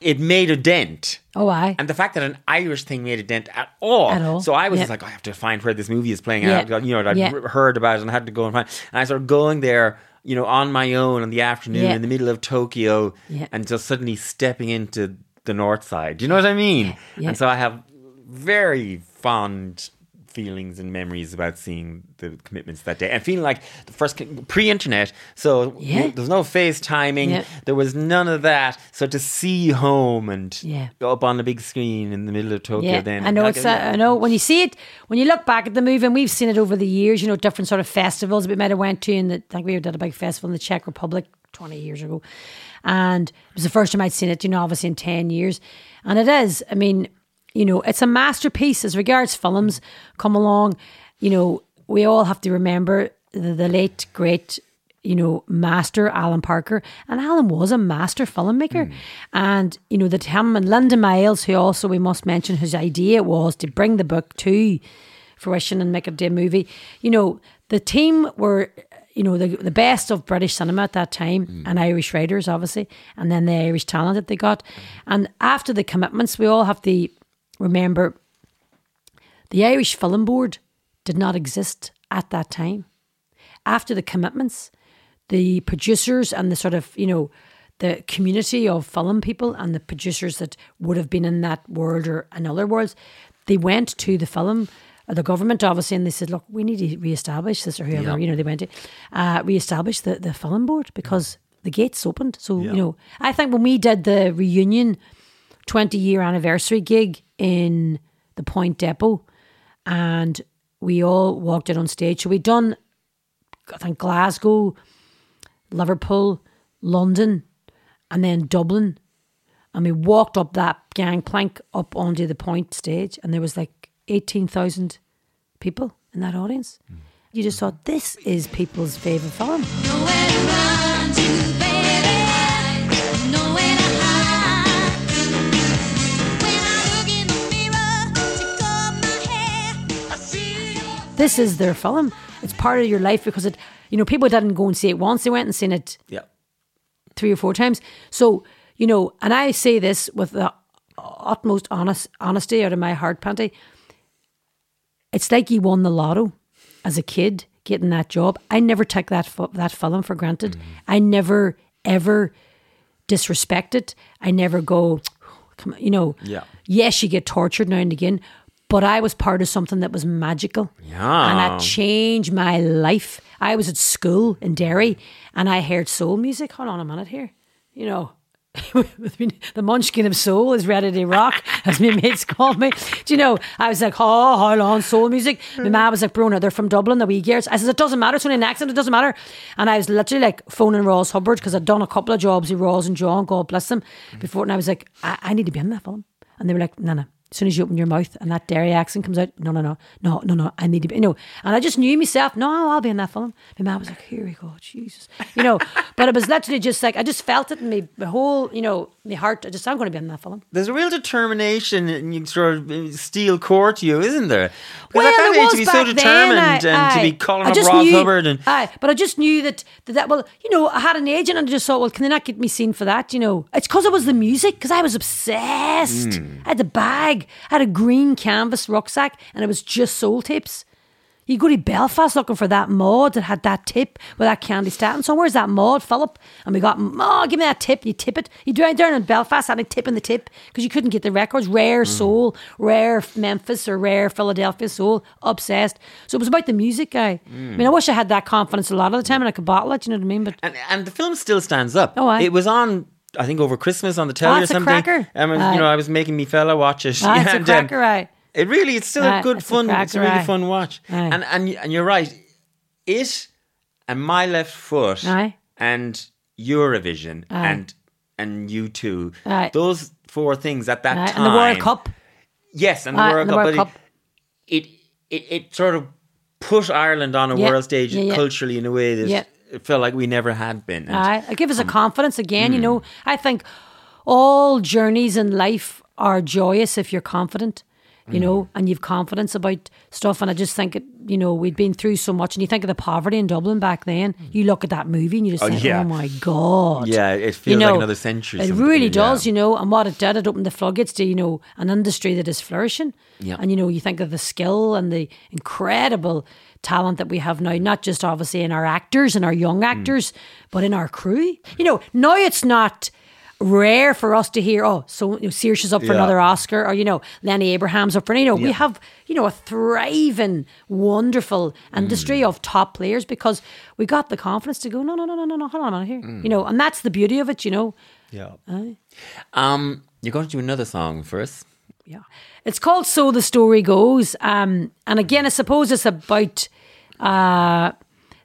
it 0.01 0.19
made 0.19 0.49
a 0.49 0.57
dent. 0.57 1.19
Oh, 1.35 1.47
I. 1.47 1.75
And 1.79 1.87
the 1.87 1.93
fact 1.93 2.15
that 2.15 2.23
an 2.23 2.37
Irish 2.47 2.83
thing 2.83 3.03
made 3.03 3.19
a 3.19 3.23
dent 3.23 3.47
at 3.55 3.69
all. 3.79 4.11
At 4.11 4.21
all, 4.21 4.41
So 4.41 4.53
I 4.53 4.69
was 4.69 4.79
just 4.79 4.89
like, 4.89 5.03
I 5.03 5.09
have 5.09 5.21
to 5.23 5.33
find 5.33 5.61
where 5.61 5.73
this 5.73 5.89
movie 5.89 6.11
is 6.11 6.19
playing 6.19 6.45
out. 6.45 6.67
You 6.83 7.01
know, 7.01 7.09
I'd 7.09 7.17
yeah. 7.17 7.31
heard 7.31 7.77
about 7.77 7.97
it 7.97 8.01
and 8.01 8.09
I 8.09 8.13
had 8.13 8.25
to 8.25 8.31
go 8.31 8.45
and 8.45 8.53
find. 8.53 8.67
And 8.91 8.99
I 8.99 9.03
started 9.03 9.27
going 9.27 9.61
there, 9.61 9.99
you 10.23 10.35
know, 10.35 10.45
on 10.45 10.71
my 10.71 10.95
own 10.95 11.23
in 11.23 11.29
the 11.29 11.41
afternoon 11.41 11.91
in 11.91 12.01
the 12.01 12.07
middle 12.07 12.29
of 12.29 12.41
Tokyo, 12.41 13.13
and 13.51 13.67
just 13.67 13.85
suddenly 13.85 14.15
stepping 14.15 14.69
into 14.69 15.17
the 15.45 15.53
north 15.53 15.83
side. 15.83 16.17
Do 16.17 16.25
you 16.25 16.29
know 16.29 16.35
what 16.35 16.45
I 16.45 16.53
mean? 16.53 16.97
And 17.15 17.37
so 17.37 17.47
I 17.47 17.55
have 17.55 17.83
very 18.27 18.97
fond 18.97 19.91
feelings 20.31 20.79
and 20.79 20.91
memories 20.91 21.33
about 21.33 21.57
seeing 21.57 22.03
the 22.17 22.37
commitments 22.43 22.81
that 22.83 22.97
day 22.99 23.09
and 23.09 23.21
feeling 23.21 23.43
like 23.43 23.59
the 23.85 23.93
first 23.93 24.19
pre-internet 24.47 25.11
so 25.35 25.75
Yeah. 25.79 26.07
there's 26.15 26.29
no 26.29 26.41
FaceTiming 26.43 27.29
Yeah. 27.29 27.43
there 27.65 27.75
was 27.75 27.93
none 27.93 28.27
of 28.27 28.41
that 28.43 28.79
so 28.91 29.05
to 29.07 29.19
see 29.19 29.69
home 29.69 30.29
and 30.29 30.57
Yeah. 30.63 30.89
up 31.01 31.23
on 31.23 31.37
the 31.37 31.43
big 31.43 31.61
screen 31.61 32.13
in 32.13 32.25
the 32.25 32.31
middle 32.31 32.53
of 32.53 32.63
Tokyo 32.63 32.91
Yeah, 32.91 33.01
then 33.01 33.25
I 33.25 33.31
know 33.31 33.43
like, 33.43 33.57
it's. 33.57 33.65
Uh, 33.65 33.91
I 33.93 33.95
know 33.95 34.15
when 34.15 34.31
you 34.31 34.39
see 34.39 34.63
it, 34.63 34.75
when 35.07 35.19
you 35.19 35.25
look 35.25 35.45
back 35.45 35.67
at 35.67 35.73
the 35.73 35.81
movie, 35.81 36.05
and 36.05 36.15
we've 36.15 36.31
seen 36.31 36.49
it 36.49 36.57
over 36.57 36.75
the 36.75 36.87
years. 36.87 37.21
You 37.21 37.27
know, 37.27 37.35
different 37.35 37.67
sort 37.67 37.79
of 37.79 37.87
festivals 37.87 38.47
we 38.47 38.55
might 38.55 38.71
have 38.71 38.79
went 38.79 39.01
to. 39.01 39.13
and 39.13 39.29
the, 39.31 39.35
I 39.35 39.41
think 39.49 39.65
we 39.65 39.79
did 39.79 39.93
a 39.95 39.97
big 39.97 40.13
festival 40.13 40.47
in 40.49 40.53
the 40.53 40.59
Czech 40.59 40.87
Republic 40.87 41.25
twenty 41.51 41.79
years 41.79 42.01
ago, 42.01 42.21
and 42.83 43.29
it 43.29 43.53
was 43.55 43.63
the 43.63 43.69
first 43.69 43.91
time 43.91 44.01
I'd 44.01 44.13
seen 44.13 44.29
it. 44.29 44.43
You 44.43 44.49
know, 44.49 44.61
obviously 44.63 44.87
in 44.87 44.95
ten 44.95 45.29
years, 45.29 45.59
and 46.03 46.17
it 46.17 46.27
is. 46.27 46.63
I 46.71 46.75
mean, 46.75 47.07
you 47.53 47.65
know, 47.65 47.81
it's 47.81 48.01
a 48.01 48.07
masterpiece 48.07 48.85
as 48.85 48.95
regards 48.95 49.35
films 49.35 49.81
come 50.17 50.35
along. 50.35 50.77
You 51.19 51.29
know, 51.29 51.63
we 51.87 52.05
all 52.05 52.25
have 52.25 52.41
to 52.41 52.51
remember 52.51 53.09
the, 53.31 53.53
the 53.53 53.67
late 53.67 54.05
great 54.13 54.59
you 55.03 55.15
know, 55.15 55.43
master 55.47 56.09
Alan 56.09 56.41
Parker. 56.41 56.83
And 57.07 57.19
Alan 57.19 57.47
was 57.47 57.71
a 57.71 57.77
master 57.77 58.25
filmmaker. 58.25 58.93
And, 59.33 59.77
you 59.89 59.97
know, 59.97 60.07
that 60.07 60.25
him 60.25 60.55
and 60.55 60.67
Lynda 60.67 60.99
Myles, 60.99 61.43
who 61.45 61.55
also 61.55 61.87
we 61.87 61.99
must 61.99 62.25
mention, 62.25 62.57
whose 62.57 62.75
idea 62.75 63.23
was 63.23 63.55
to 63.57 63.67
bring 63.67 63.97
the 63.97 64.03
book 64.03 64.35
to 64.37 64.79
fruition 65.37 65.81
and 65.81 65.91
make 65.91 66.07
it 66.07 66.21
a 66.21 66.29
movie. 66.29 66.67
You 67.01 67.09
know, 67.09 67.41
the 67.69 67.79
team 67.79 68.29
were, 68.37 68.71
you 69.13 69.23
know, 69.23 69.37
the, 69.37 69.47
the 69.47 69.71
best 69.71 70.11
of 70.11 70.25
British 70.25 70.53
cinema 70.53 70.83
at 70.83 70.93
that 70.93 71.11
time 71.11 71.47
mm. 71.47 71.63
and 71.65 71.79
Irish 71.79 72.13
writers, 72.13 72.47
obviously, 72.47 72.87
and 73.17 73.31
then 73.31 73.45
the 73.45 73.53
Irish 73.53 73.85
talent 73.85 74.15
that 74.15 74.27
they 74.27 74.35
got. 74.35 74.61
And 75.07 75.29
after 75.41 75.73
the 75.73 75.83
commitments, 75.83 76.37
we 76.37 76.45
all 76.45 76.65
have 76.65 76.81
to 76.83 77.09
remember 77.61 78.15
the 79.49 79.65
Irish 79.65 79.95
Film 79.95 80.25
Board 80.25 80.57
did 81.03 81.17
not 81.17 81.35
exist 81.35 81.91
at 82.09 82.29
that 82.29 82.49
time. 82.49 82.85
After 83.65 83.93
the 83.93 84.01
commitments, 84.01 84.71
the 85.29 85.59
producers 85.61 86.33
and 86.33 86.51
the 86.51 86.55
sort 86.55 86.73
of, 86.73 86.91
you 86.97 87.07
know, 87.07 87.29
the 87.79 88.03
community 88.07 88.67
of 88.69 88.85
film 88.85 89.21
people 89.21 89.53
and 89.53 89.73
the 89.73 89.79
producers 89.79 90.37
that 90.37 90.55
would 90.79 90.97
have 90.97 91.09
been 91.09 91.25
in 91.25 91.41
that 91.41 91.67
world 91.69 92.07
or 92.07 92.27
in 92.35 92.45
other 92.45 92.67
worlds, 92.67 92.95
they 93.47 93.57
went 93.57 93.97
to 93.97 94.17
the 94.17 94.25
film, 94.25 94.67
uh, 95.07 95.13
the 95.13 95.23
government 95.23 95.63
obviously, 95.63 95.97
and 95.97 96.05
they 96.05 96.11
said, 96.11 96.29
look, 96.29 96.43
we 96.49 96.63
need 96.63 96.77
to 96.77 96.97
re-establish 96.97 97.63
this 97.63 97.79
or 97.79 97.85
whoever, 97.85 98.03
Yeah. 98.09 98.17
you 98.17 98.27
know, 98.27 98.35
they 98.35 98.43
went 98.43 98.59
to 98.59 98.67
uh, 99.13 99.41
re-establish 99.43 100.01
the, 100.01 100.15
the 100.15 100.33
film 100.33 100.65
board 100.65 100.91
because 100.93 101.37
the 101.63 101.71
gates 101.71 102.05
opened. 102.05 102.37
So, 102.39 102.61
you 102.61 102.73
know, 102.73 102.95
I 103.19 103.31
think 103.33 103.51
when 103.53 103.63
we 103.63 103.77
did 103.77 104.03
the 104.03 104.31
reunion 104.33 104.97
20 105.71 105.97
year 105.97 106.19
anniversary 106.21 106.81
gig 106.81 107.21
in 107.37 107.97
the 108.35 108.43
Point 108.43 108.77
Depot 108.77 109.25
and 109.85 110.41
we 110.81 111.01
all 111.01 111.39
walked 111.39 111.69
out 111.69 111.77
on 111.77 111.87
stage. 111.87 112.23
So 112.23 112.29
we'd 112.29 112.43
done, 112.43 112.75
I 113.73 113.77
think, 113.77 113.97
Glasgow, 113.97 114.75
Liverpool, 115.71 116.43
London, 116.81 117.43
and 118.09 118.21
then 118.21 118.47
Dublin. 118.47 118.97
And 119.73 119.85
we 119.85 119.93
walked 119.93 120.37
up 120.37 120.51
that 120.55 120.81
gangplank 120.93 121.61
up 121.73 121.95
onto 121.95 122.27
the 122.27 122.35
Point 122.35 122.73
stage, 122.73 123.17
and 123.23 123.33
there 123.33 123.39
was 123.39 123.55
like 123.55 123.91
18,000 124.09 124.97
people 125.61 125.95
in 126.13 126.19
that 126.19 126.35
audience. 126.35 126.79
You 127.31 127.43
just 127.43 127.59
thought, 127.59 127.85
this 127.85 128.17
is 128.17 128.47
people's 128.47 128.97
favourite 128.97 129.31
film. 129.31 129.61
This 141.21 141.37
is 141.37 141.57
their 141.57 141.75
film. 141.75 142.11
It's 142.41 142.51
part 142.53 142.79
of 142.79 142.87
your 142.87 142.99
life 142.99 143.23
because 143.23 143.45
it, 143.45 143.55
you 143.91 143.97
know, 143.97 144.05
people 144.05 144.27
didn't 144.27 144.55
go 144.55 144.65
and 144.65 144.75
see 144.75 144.89
it 144.89 144.97
once, 144.97 145.23
they 145.23 145.29
went 145.29 145.45
and 145.45 145.53
seen 145.55 145.71
it 145.71 145.99
yeah 146.07 146.21
three 147.15 147.31
or 147.31 147.35
four 147.35 147.53
times. 147.53 147.79
So, 148.09 148.43
you 148.77 148.87
know, 148.87 149.13
and 149.21 149.31
I 149.31 149.51
say 149.51 149.77
this 149.77 150.09
with 150.15 150.31
the 150.31 150.51
utmost 150.97 151.67
honest 151.69 152.07
honesty 152.19 152.63
out 152.63 152.73
of 152.73 152.79
my 152.79 152.93
heart, 152.93 153.21
Panti. 153.21 153.51
It's 155.13 155.31
like 155.31 155.51
you 155.51 155.61
won 155.61 155.83
the 155.83 155.91
lotto 155.91 156.31
as 156.83 156.97
a 156.97 157.03
kid 157.03 157.45
getting 157.65 157.91
that 157.91 158.09
job. 158.09 158.39
I 158.49 158.59
never 158.59 158.83
took 158.83 159.07
that 159.07 159.31
that 159.53 159.71
film 159.71 160.01
for 160.01 160.15
granted. 160.15 160.53
Mm-hmm. 160.53 160.71
I 160.87 160.97
never 160.97 161.55
ever 161.85 162.33
disrespect 163.05 163.75
it. 163.75 163.93
I 164.21 164.31
never 164.31 164.59
go, 164.59 165.01
you 165.77 165.91
know. 165.91 166.15
Yeah. 166.23 166.45
Yes, 166.65 167.03
you 167.03 167.09
get 167.09 167.27
tortured 167.27 167.69
now 167.69 167.77
and 167.77 167.91
again, 167.91 168.21
but 168.71 168.85
I 168.85 169.01
was 169.01 169.13
part 169.13 169.41
of 169.41 169.49
something 169.49 169.81
that 169.81 169.91
was 169.91 170.05
magical. 170.05 170.71
Yeah. 170.81 171.29
And 171.29 171.37
that 171.37 171.59
changed 171.59 172.31
my 172.31 172.57
life. 172.59 173.19
I 173.41 173.57
was 173.57 173.67
at 173.67 173.75
school 173.75 174.37
in 174.39 174.55
Derry 174.55 174.97
and 175.33 175.49
I 175.49 175.59
heard 175.59 175.89
soul 175.89 176.15
music. 176.15 176.53
Hold 176.53 176.69
on 176.69 176.79
a 176.79 176.85
minute 176.85 177.09
here. 177.09 177.31
You 177.73 177.85
know, 177.87 178.11
the 178.73 179.61
munchkin 179.61 180.05
of 180.05 180.15
soul 180.15 180.53
is 180.53 180.67
ready 180.67 180.89
to 180.89 181.05
rock, 181.05 181.43
as 181.65 181.81
my 181.81 181.91
mates 181.91 182.23
called 182.23 182.59
me. 182.59 182.71
Do 183.03 183.13
you 183.13 183.17
know? 183.17 183.37
I 183.59 183.67
was 183.67 183.81
like, 183.81 183.95
oh, 183.99 184.37
hold 184.37 184.59
on, 184.59 184.81
soul 184.81 185.09
music. 185.09 185.41
My 185.57 185.69
mom 185.69 185.91
was 185.91 186.01
like, 186.01 186.13
Bronagh, 186.13 186.39
they're 186.39 186.51
from 186.51 186.69
Dublin, 186.69 186.97
the 186.97 187.05
wee 187.05 187.21
gears. 187.21 187.49
I 187.49 187.57
said, 187.57 187.69
it 187.69 187.77
doesn't 187.77 187.99
matter, 187.99 188.15
it's 188.15 188.25
only 188.25 188.35
an 188.35 188.43
accent, 188.43 188.71
it 188.71 188.73
doesn't 188.73 188.91
matter. 188.91 189.13
And 189.57 189.69
I 189.69 189.77
was 189.77 189.89
literally 189.89 190.21
like 190.21 190.49
phoning 190.49 190.83
Ros 190.83 191.11
Hubbard 191.11 191.39
because 191.39 191.55
I'd 191.55 191.65
done 191.65 191.81
a 191.81 191.87
couple 191.87 192.13
of 192.13 192.21
jobs 192.21 192.51
with 192.51 192.59
Ros 192.59 192.87
and 192.87 192.95
John, 192.95 193.25
God 193.25 193.47
bless 193.47 193.67
them, 193.67 193.83
before. 194.19 194.43
And 194.43 194.51
I 194.51 194.57
was 194.57 194.67
like, 194.67 194.89
I, 195.03 195.17
I 195.21 195.33
need 195.33 195.45
to 195.45 195.51
be 195.51 195.59
in 195.59 195.69
that 195.69 195.83
film. 195.83 196.03
And 196.39 196.49
they 196.49 196.53
were 196.53 196.59
like, 196.59 196.77
no, 196.79 196.93
no. 196.93 197.05
As 197.31 197.37
soon 197.37 197.47
as 197.47 197.57
you 197.57 197.63
open 197.63 197.77
your 197.77 197.87
mouth 197.87 198.17
and 198.19 198.29
that 198.29 198.47
Derry 198.47 198.73
accent 198.73 199.05
comes 199.05 199.17
out, 199.17 199.29
no, 199.39 199.51
no, 199.51 199.61
no, 199.61 199.77
no, 200.01 200.21
no, 200.25 200.33
no, 200.33 200.51
I 200.57 200.67
need 200.67 200.81
to 200.81 200.89
be, 200.89 200.95
you 200.95 201.01
know. 201.01 201.15
And 201.45 201.55
I 201.55 201.61
just 201.61 201.77
knew 201.77 201.97
myself, 201.97 202.35
no, 202.35 202.69
I'll 202.69 202.81
be 202.81 202.89
in 202.89 202.97
that 202.97 203.11
film. 203.11 203.33
My 203.57 203.71
mom 203.71 203.79
was 203.79 203.89
like, 203.89 204.01
here 204.01 204.25
we 204.25 204.31
go, 204.31 204.51
Jesus, 204.59 205.07
you 205.35 205.41
know. 205.41 205.57
but 205.95 206.09
it 206.09 206.13
was 206.15 206.27
literally 206.27 206.59
just 206.59 206.83
like, 206.83 206.97
I 206.97 207.03
just 207.03 207.23
felt 207.23 207.49
it 207.51 207.59
in 207.61 207.69
me, 207.69 207.87
my 207.95 208.07
whole, 208.07 208.53
you 208.53 208.61
know, 208.61 208.89
my 209.05 209.15
heart. 209.15 209.45
I 209.45 209.49
just, 209.49 209.65
I'm 209.65 209.77
going 209.77 209.87
to 209.87 209.91
be 209.91 209.97
in 209.97 210.09
that 210.09 210.19
film. 210.19 210.43
There's 210.51 210.67
a 210.67 210.73
real 210.73 210.89
determination 210.89 211.87
and 211.87 212.13
you 212.13 212.25
sort 212.25 212.55
of 212.57 212.69
uh, 212.69 212.91
steel 212.91 213.39
core 213.39 213.71
to 213.73 213.85
you, 213.85 214.01
isn't 214.01 214.27
there? 214.27 214.51
Because 214.89 214.95
Well, 214.95 215.07
I 215.07 215.29
it 215.31 215.35
you 215.37 215.41
was 215.43 215.51
to 215.53 215.57
be 215.57 215.65
so 215.65 215.71
back 215.85 215.95
then, 215.95 216.37
I- 216.37 216.89
and 216.89 216.95
to 216.95 217.01
be 217.13 217.17
calling 217.17 217.47
I 217.47 217.51
up 217.51 217.55
just 217.55 217.71
knew- 217.73 217.91
Hubbard 217.93 218.27
and 218.27 218.39
aye, 218.45 218.69
but 218.81 218.89
I 218.89 218.93
just 218.93 219.17
knew 219.17 219.41
that, 219.43 219.63
that 219.85 219.93
that 219.93 220.09
well, 220.09 220.27
you 220.43 220.49
know, 220.49 220.67
I 220.67 220.81
had 220.81 220.97
an 220.97 221.07
agent 221.07 221.37
and 221.37 221.47
I 221.47 221.51
just 221.51 221.65
thought, 221.65 221.79
well, 221.79 221.89
can 221.89 222.03
they 222.03 222.09
not 222.09 222.25
get 222.25 222.37
me 222.37 222.49
seen 222.49 222.73
for 222.73 222.83
that? 222.83 223.13
You 223.13 223.19
know, 223.19 223.45
it's 223.53 223.67
because 223.67 223.85
it 223.85 223.91
was 223.93 224.03
the 224.03 224.13
music 224.13 224.55
because 224.55 224.71
I 224.71 224.81
was 224.81 224.95
obsessed. 224.95 226.15
Hmm. 226.15 226.37
I 226.45 226.49
had 226.49 226.57
the 226.57 226.63
bag, 226.65 227.20
I 227.49 227.55
had 227.55 227.61
a 227.61 227.65
green 227.65 228.15
canvas 228.15 228.69
rucksack, 228.69 229.19
and 229.33 229.43
it 229.43 229.47
was 229.47 229.61
just 229.61 229.97
soul 229.97 230.21
tips. 230.21 230.65
You 231.27 231.37
go 231.37 231.47
to 231.47 231.57
Belfast 231.57 232.15
looking 232.15 232.35
for 232.35 232.47
that 232.47 232.69
mod 232.69 233.13
that 233.13 233.21
had 233.21 233.43
that 233.43 233.65
tip 233.65 233.99
with 234.17 234.25
that 234.25 234.41
Candi 234.41 234.71
Staton 234.71 235.03
song. 235.03 235.17
Where's 235.17 235.33
that 235.33 235.49
mod, 235.49 235.81
Philip? 235.81 236.19
And 236.45 236.53
we 236.53 236.59
got, 236.59 236.75
oh, 236.79 237.27
give 237.29 237.39
me 237.39 237.45
that 237.45 237.61
tip. 237.61 237.85
You 237.85 237.93
tip 237.93 238.17
it. 238.17 238.27
You 238.43 238.53
drive 238.53 238.75
down 238.75 238.93
in 238.93 239.03
Belfast 239.03 239.47
had 239.47 239.59
a 239.59 239.63
tip 239.63 239.87
in 239.87 239.93
the 239.93 240.01
tip 240.01 240.29
because 240.47 240.63
you 240.63 240.69
couldn't 240.69 240.89
get 240.89 241.03
the 241.03 241.11
records. 241.11 241.47
Rare 241.47 241.83
mm. 241.83 241.87
soul, 241.87 242.35
rare 242.57 243.03
Memphis 243.15 243.69
or 243.69 243.77
rare 243.77 244.09
Philadelphia 244.09 244.67
soul. 244.67 245.05
Obsessed. 245.21 245.79
So 246.07 246.17
it 246.17 246.19
was 246.19 246.27
about 246.27 246.47
the 246.47 246.53
music 246.53 246.91
guy. 246.91 247.21
I 247.25 247.29
mean, 247.29 247.61
I 247.61 247.69
mm. 247.69 247.73
wish 247.73 247.87
I 247.87 247.93
had 247.93 248.09
that 248.09 248.25
confidence 248.25 248.69
a 248.71 248.75
lot 248.75 248.93
of 248.93 248.99
the 248.99 249.07
time 249.07 249.21
and 249.21 249.29
I 249.29 249.31
could 249.31 249.45
bottle 249.45 249.71
it. 249.71 249.85
You 249.85 249.91
know 249.91 249.97
what 249.97 250.05
I 250.05 250.07
mean? 250.07 250.23
But 250.23 250.35
And, 250.43 250.55
and 250.69 250.85
the 250.85 250.91
film 250.91 251.15
still 251.15 251.39
stands 251.39 251.75
up. 251.75 251.93
Oh, 251.95 252.07
aye. 252.07 252.23
It 252.23 252.33
was 252.33 252.47
on, 252.47 252.87
I 253.17 253.25
think, 253.25 253.39
over 253.39 253.57
Christmas 253.57 253.97
on 253.97 254.07
the 254.07 254.13
telly 254.13 254.35
Ah, 254.35 254.39
or 254.39 254.41
it's 254.43 254.51
a 254.51 254.53
something. 254.53 254.83
cracker. 254.83 255.07
You 255.15 255.27
know, 255.59 255.65
I 255.65 255.75
was 255.75 255.89
making 255.89 256.15
me 256.15 256.25
fella 256.25 256.55
watch 256.55 256.85
it. 256.85 256.99
ah, 257.03 257.19
it's 257.21 257.27
a 257.27 257.35
And, 257.35 257.49
um, 257.49 257.67
cracker, 257.67 257.77
right? 257.77 258.09
It 258.33 258.47
really, 258.47 258.75
it's 258.77 258.87
still 258.87 259.03
a 259.03 259.21
good 259.21 259.37
it's 259.37 259.45
a 259.51 259.53
fun. 259.53 259.69
it's 259.69 259.95
a 259.95 259.99
really 259.99 260.23
fun 260.23 260.47
watch. 260.47 260.81
And 260.87 261.23
and 261.23 261.49
and 261.49 261.71
you're 261.73 261.83
right. 261.83 262.13
It 262.85 263.27
and 263.87 264.01
my 264.01 264.25
left 264.25 264.53
foot 264.53 265.03
and 265.57 266.05
Eurovision 266.39 267.25
and 267.29 267.73
and 268.17 268.49
U2. 268.49 269.51
Those 269.51 269.91
four 270.07 270.35
things 270.35 270.69
at 270.69 270.83
that 270.83 270.95
time. 271.09 271.17
and 271.17 271.25
the 271.25 271.37
World 271.37 271.59
Cup. 271.59 271.89
Yes, 272.53 272.85
and 272.85 272.97
the 272.97 273.01
World 273.01 273.21
and 273.21 273.29
the 273.29 273.33
Cup. 273.33 273.43
World 273.45 273.55
but 273.57 273.65
Cup. 273.73 273.79
It, 274.47 274.67
it 275.09 275.23
it 275.29 275.55
sort 275.55 275.75
of 275.75 275.87
put 276.39 276.69
Ireland 276.69 277.15
on 277.15 277.31
a 277.31 277.35
Yeah, 277.37 277.49
world 277.49 277.63
stage 277.65 277.93
yeah, 277.93 278.01
yeah. 278.03 278.15
culturally 278.15 278.57
in 278.57 278.65
a 278.65 278.71
way 278.71 278.95
that. 278.95 279.07
It 279.51 279.65
felt 279.65 279.81
like 279.81 279.93
we 279.93 280.07
never 280.07 280.33
had 280.33 280.65
been. 280.65 280.87
And 280.87 280.95
Aye, 280.95 281.23
it 281.29 281.41
us 281.51 281.59
a 281.59 281.65
confidence 281.65 282.17
again. 282.19 282.51
You 282.53 282.59
Hmm. 282.59 282.63
know, 282.63 282.81
I 283.05 283.17
think 283.17 283.43
all 284.05 284.59
journeys 284.59 285.17
in 285.17 285.31
life 285.31 285.81
are 285.97 286.21
joyous 286.21 286.77
if 286.77 286.91
you're 286.91 287.01
confident. 287.01 287.63
You 288.07 288.17
Hmm. 288.19 288.25
know, 288.25 288.47
and 288.55 288.67
you've 288.67 288.81
confidence 288.81 289.35
about 289.35 289.69
stuff. 289.91 290.21
And 290.21 290.31
I 290.31 290.33
just 290.33 290.55
think, 290.55 290.75
it, 290.75 290.83
you 291.05 291.17
know, 291.17 291.33
we'd 291.35 291.55
been 291.55 291.73
through 291.73 291.97
so 291.97 292.11
much. 292.11 292.35
And 292.35 292.41
you 292.41 292.47
think 292.47 292.63
of 292.63 292.67
the 292.67 292.75
poverty 292.75 293.17
in 293.19 293.27
Dublin 293.27 293.59
back 293.59 293.85
then. 293.85 294.15
You 294.31 294.43
look 294.43 294.63
at 294.63 294.69
that 294.71 294.87
movie 294.87 295.19
and 295.19 295.27
you 295.27 295.33
just 295.33 295.43
Oh, 295.43 295.47
think, 295.49 295.63
yeah. 295.63 295.81
oh 295.81 295.83
my 295.83 296.07
God. 296.19 296.87
Yeah, 296.87 297.13
it 297.13 297.35
feels 297.35 297.53
You 297.53 297.59
like 297.59 297.69
know, 297.69 297.75
another 297.77 297.95
century. 297.95 298.41
It 298.41 298.53
really 298.53 298.85
yeah. 298.85 298.91
does, 299.03 299.25
you 299.27 299.31
know. 299.31 299.55
And 299.55 299.71
what 299.71 299.85
it 299.87 299.97
did, 299.99 300.17
it 300.17 300.27
opened 300.27 300.47
the 300.47 300.51
floodgates 300.51 300.91
to, 300.93 301.05
you 301.05 301.15
know, 301.15 301.41
an 301.57 301.69
industry 301.69 302.15
that 302.15 302.27
is 302.27 302.41
flourishing. 302.41 302.93
Yeah. 303.19 303.37
And, 303.39 303.51
you 303.51 303.55
know, 303.55 303.67
you 303.69 303.79
think 303.79 303.99
of 303.99 304.09
the 304.09 304.17
skill 304.17 304.73
and 304.75 304.91
the 304.91 305.07
incredible 305.29 306.25
talent 306.61 306.97
that 306.99 307.09
we 307.09 307.17
have 307.19 307.41
now, 307.41 307.53
not 307.57 307.81
just 307.81 308.03
obviously 308.03 308.41
in 308.41 308.51
our 308.51 308.65
actors 308.65 309.15
and 309.15 309.25
our 309.25 309.33
young 309.33 309.57
Hmm. 309.57 309.63
actors, 309.63 310.13
but 310.51 310.63
in 310.63 310.73
our 310.73 310.87
crew. 310.87 311.35
You 311.57 311.65
know, 311.65 311.79
now 311.93 312.15
it's 312.15 312.43
not 312.45 312.89
rare 313.39 313.95
for 313.95 314.13
us 314.13 314.29
to 314.29 314.39
hear, 314.39 314.63
oh, 314.63 314.83
so 314.85 315.13
you 315.17 315.21
know, 315.23 315.29
Saoirse 315.29 315.65
is 315.65 315.73
up 315.73 315.81
for 315.81 315.87
Yeah. 315.87 315.93
another 315.95 316.19
Oscar, 316.19 316.63
or 316.63 316.75
you 316.75 316.83
know, 316.85 317.01
Lenny 317.23 317.55
Abrahamson's 317.55 317.95
up 317.97 318.05
for. 318.05 318.13
You 318.13 318.25
know, 318.25 318.35
we 318.35 318.51
have 318.51 318.79
you 319.07 319.15
know 319.15 319.25
a 319.25 319.31
thriving, 319.31 320.45
wonderful 320.69 321.55
industry 321.75 322.19
Mm. 322.19 322.27
of 322.27 322.41
top 322.43 322.75
players 322.75 323.03
because 323.05 323.41
we 323.77 323.85
got 323.87 324.09
the 324.09 324.17
confidence 324.17 324.59
to 324.59 324.69
go, 324.69 324.83
no, 324.83 324.93
no, 324.93 325.05
no, 325.05 325.15
no, 325.15 325.25
no, 325.25 325.35
no, 325.35 325.47
hold 325.47 325.63
on 325.63 325.71
minute 325.73 325.87
here. 325.87 326.01
Mm. 326.01 326.23
You 326.23 326.29
know, 326.29 326.45
and 326.45 326.59
that's 326.59 326.81
the 326.81 326.91
beauty 326.91 327.17
of 327.19 327.29
it. 327.29 327.43
You 327.45 327.51
know, 327.51 327.73
Yeah. 328.11 328.31
Aye. 328.47 328.75
Um, 329.33 329.83
you're 330.03 330.11
going 330.11 330.25
to 330.27 330.31
do 330.31 330.39
another 330.39 330.65
song 330.65 331.01
for 331.01 331.19
us. 331.21 331.43
Yeah, 331.85 332.03
it's 332.45 332.59
called 332.59 332.85
"So 332.85 333.11
the 333.11 333.21
Story 333.21 333.61
Goes," 333.61 334.15
um, 334.21 334.71
and 334.87 334.99
again, 334.99 335.25
I 335.25 335.29
suppose 335.29 335.71
it's 335.71 335.85
about. 335.85 336.47
Uh, 336.99 337.71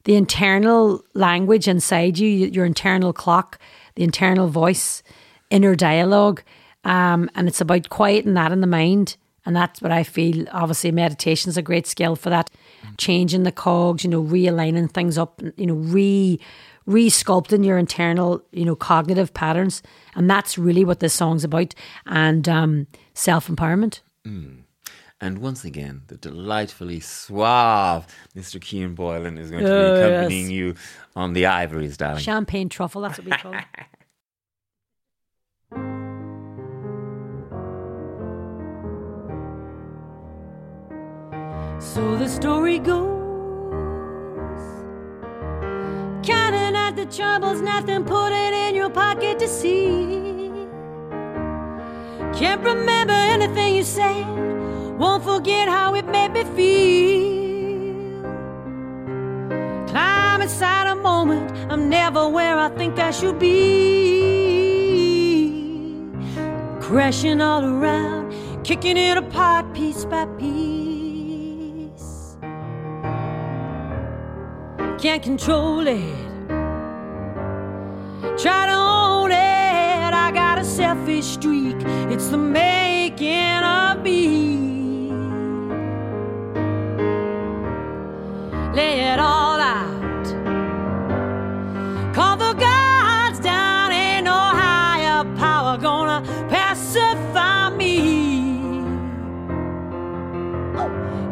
the 0.07 0.15
internal 0.15 1.03
language 1.15 1.67
inside 1.67 2.17
you, 2.17 2.29
your 2.29 2.65
internal 2.65 3.13
clock, 3.13 3.59
the 3.97 4.05
internal 4.05 4.47
voice, 4.47 5.03
inner 5.51 5.75
dialogue. 5.75 6.43
Um, 6.85 7.29
and 7.35 7.49
it's 7.49 7.61
about 7.61 7.89
quieting 7.89 8.35
that 8.35 8.53
in 8.53 8.61
the 8.61 8.69
mind. 8.69 9.17
And 9.45 9.55
that's 9.55 9.83
what 9.83 9.91
I 9.91 10.05
feel. 10.05 10.47
Obviously, 10.53 10.93
meditation 10.93 11.49
is 11.49 11.57
a 11.57 11.63
great 11.63 11.89
skill 11.89 12.15
for 12.15 12.31
that. 12.31 12.51
Changing 12.99 13.43
the 13.43 13.53
cogs, 13.53 14.05
you 14.05 14.11
know, 14.11 14.23
realigning 14.23 14.91
things 14.91 15.19
up, 15.19 15.43
you 15.57 15.67
know, 15.67 15.75
re 15.75 16.39
re-sculpting 16.87 17.65
your 17.65 17.77
internal, 17.79 18.43
you 18.53 18.65
know, 18.65 18.77
cognitive 18.77 19.35
patterns. 19.35 19.83
And 20.15 20.31
that's 20.31 20.57
really 20.57 20.85
what 20.85 21.01
this 21.01 21.13
song's 21.15 21.45
about. 21.45 21.75
And 22.07 22.49
um, 22.49 22.87
self-empowerment. 23.15 24.01
And 25.21 25.39
once 25.39 25.65
again, 25.65 26.03
the 26.09 26.17
delightfully 26.17 27.01
suave 27.01 28.07
Mr. 28.37 28.63
Cian 28.63 28.95
Boylan 28.95 29.39
is 29.39 29.51
going 29.51 29.65
to 29.65 29.71
Oh, 29.71 29.95
be 29.95 29.99
yes. 30.01 30.09
accompanying 30.11 30.51
you 30.51 30.75
on 31.15 31.33
the 31.33 31.47
ivories, 31.47 31.97
darling. 31.97 32.21
Champagne 32.23 32.69
truffle, 32.69 33.03
that's 33.03 33.19
what 33.19 33.25
we 33.27 33.33
call 33.33 33.55
it. 33.55 33.65
So 41.79 42.17
the 42.17 42.29
story 42.29 42.79
goes 42.79 43.07
out 46.29 46.66
the 46.97 47.05
troubles, 47.07 47.61
nothing, 47.61 48.05
put 48.05 48.33
it 48.33 48.55
in 48.55 48.75
your 48.75 48.89
pocket 48.89 49.39
to 49.39 49.47
see. 49.47 50.67
Can't 52.35 52.63
remember 52.65 53.13
anything 53.13 53.75
you 53.75 53.83
said, 53.83 54.25
won't 54.99 55.23
forget 55.23 55.69
how 55.69 55.95
it 55.95 56.07
made 56.07 56.33
me 56.33 56.45
feel. 56.57 58.23
Climb 59.87 60.41
inside 60.41 60.87
a 60.87 60.97
moment, 60.97 61.53
I'm 61.71 61.91
never 61.91 62.29
where 62.31 62.59
I 62.59 62.71
think 62.71 62.99
I 62.99 63.11
should 63.11 63.39
be. 63.39 63.53
Crashing 66.81 67.43
all 67.43 67.63
around, 67.63 68.33
kicking 68.65 68.97
it 68.97 69.19
apart 69.19 69.75
piece 69.75 70.07
by 70.07 70.25
piece. 70.39 70.57
Can't 74.99 75.23
control 75.23 75.87
it. 75.87 76.26
Try 78.39 78.67
to 78.67 78.73
own 78.73 79.31
it. 79.31 80.15
I 80.15 80.31
got 80.31 80.59
a 80.59 80.65
selfish 80.65 81.25
streak. 81.25 81.77
It's 82.13 82.29
the 82.29 82.37
making 82.37 83.63
of 83.65 84.03
me. 84.03 85.11
Lay 88.75 89.01
it 89.01 89.19
all 89.19 89.59
out. 89.59 90.27
Call 92.15 92.37
the 92.37 92.53
gods 92.53 93.41
down. 93.41 93.93
Ain't 93.93 94.25
no 94.27 94.33
higher 94.33 95.25
power 95.37 95.79
gonna 95.79 96.21
pacify 96.51 97.71
me. 97.71 98.37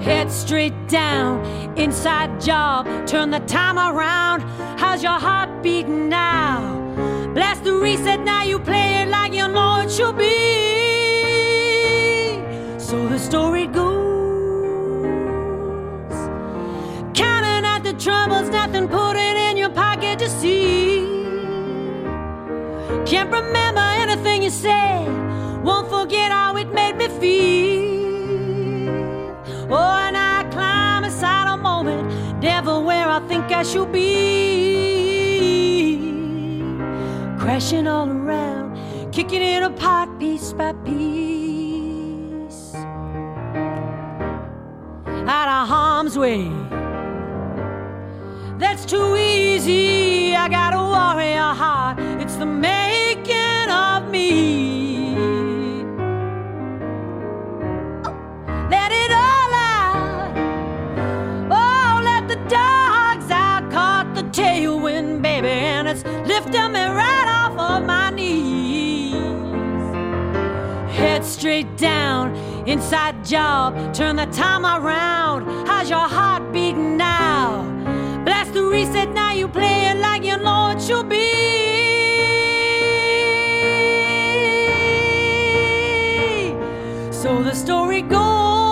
Head 0.03 0.33
straight 0.33 0.89
down, 0.89 1.45
inside 1.79 2.41
job, 2.41 2.87
turn 3.07 3.31
the 3.31 3.41
time 3.41 3.79
around. 3.79 4.41
How's 4.79 5.03
your 5.03 5.19
heart 5.19 5.63
beating 5.63 6.09
now? 6.09 6.84
the 7.65 7.73
reset, 7.73 8.21
now 8.21 8.43
you 8.43 8.59
play 8.59 9.03
it 9.03 9.09
like 9.09 9.33
you 9.33 9.49
know 9.49 9.81
it 9.81 9.91
should 9.91 10.17
be. 10.19 10.35
So 12.79 13.09
the 13.09 13.19
story 13.19 13.67
goes. 13.67 14.05
Counting 17.15 17.65
out 17.65 17.83
the 17.83 17.95
troubles, 17.95 18.51
nothing 18.51 18.87
put 18.87 19.17
it 19.17 19.37
in 19.49 19.57
your 19.57 19.71
pocket 19.71 20.19
to 20.19 20.29
see. 20.29 21.07
Can't 23.07 23.33
remember 23.33 23.81
anything 23.81 24.43
you 24.43 24.51
said, 24.51 25.09
won't 25.65 25.89
forget 25.89 26.31
how 26.31 26.57
it 26.57 26.71
made 26.73 26.97
me 26.97 27.09
feel. 27.09 27.83
Oh, 29.71 29.97
and 30.07 30.17
I 30.17 30.45
climb 30.51 31.05
inside 31.05 31.49
a 31.55 31.57
moment, 31.57 32.13
never 32.43 32.79
where 32.81 33.09
I 33.09 33.21
think 33.21 33.51
I 33.51 33.63
should 33.63 33.91
be. 33.91 34.85
Crashing 37.55 37.87
all 37.87 38.09
around, 38.09 39.13
kicking 39.13 39.41
it 39.41 39.63
apart 39.63 40.19
piece 40.19 40.53
by 40.53 40.73
piece. 40.85 42.75
Out 45.07 45.49
of 45.49 45.69
harm's 45.69 46.19
way. 46.19 46.51
That's 48.59 48.85
too 48.85 49.15
easy. 49.15 50.35
I 50.35 50.49
got 50.49 50.75
a 50.75 50.79
warrior 50.79 51.55
heart. 51.55 52.01
It's 52.21 52.35
the 52.35 52.47
making 52.47 53.71
of 53.71 54.11
me. 54.11 55.15
Oh, 58.05 58.67
let 58.69 58.91
it 58.91 59.13
all 59.13 59.55
out. 59.55 60.37
Oh, 61.53 62.01
let 62.03 62.27
the 62.27 62.35
dogs 62.49 63.31
out. 63.31 63.71
Caught 63.71 64.17
the 64.17 64.23
tailwind, 64.23 65.23
baby, 65.23 65.47
and 65.47 65.87
it's 65.87 66.03
lifting 66.27 66.73
me 66.73 66.81
right 66.81 67.29
off 67.29 67.34
of 67.75 67.85
my 67.85 68.11
knees. 68.11 69.15
Head 70.97 71.25
straight 71.25 71.77
down, 71.77 72.35
inside 72.67 73.25
job, 73.25 73.93
turn 73.93 74.17
the 74.17 74.27
time 74.27 74.65
around. 74.65 75.67
How's 75.67 75.91
your 75.91 76.09
heart 76.17 76.53
beating 76.53 76.97
now? 76.97 77.63
Blast 78.25 78.55
the 78.55 78.63
reset, 78.65 79.13
now 79.13 79.33
you 79.33 79.49
play 79.49 79.87
it 79.91 79.97
like 79.97 80.25
you 80.25 80.37
know 80.37 80.71
it 80.71 80.81
should 80.81 81.09
be. 81.09 81.25
So 87.11 87.43
the 87.43 87.55
story 87.55 88.03
goes. 88.03 88.64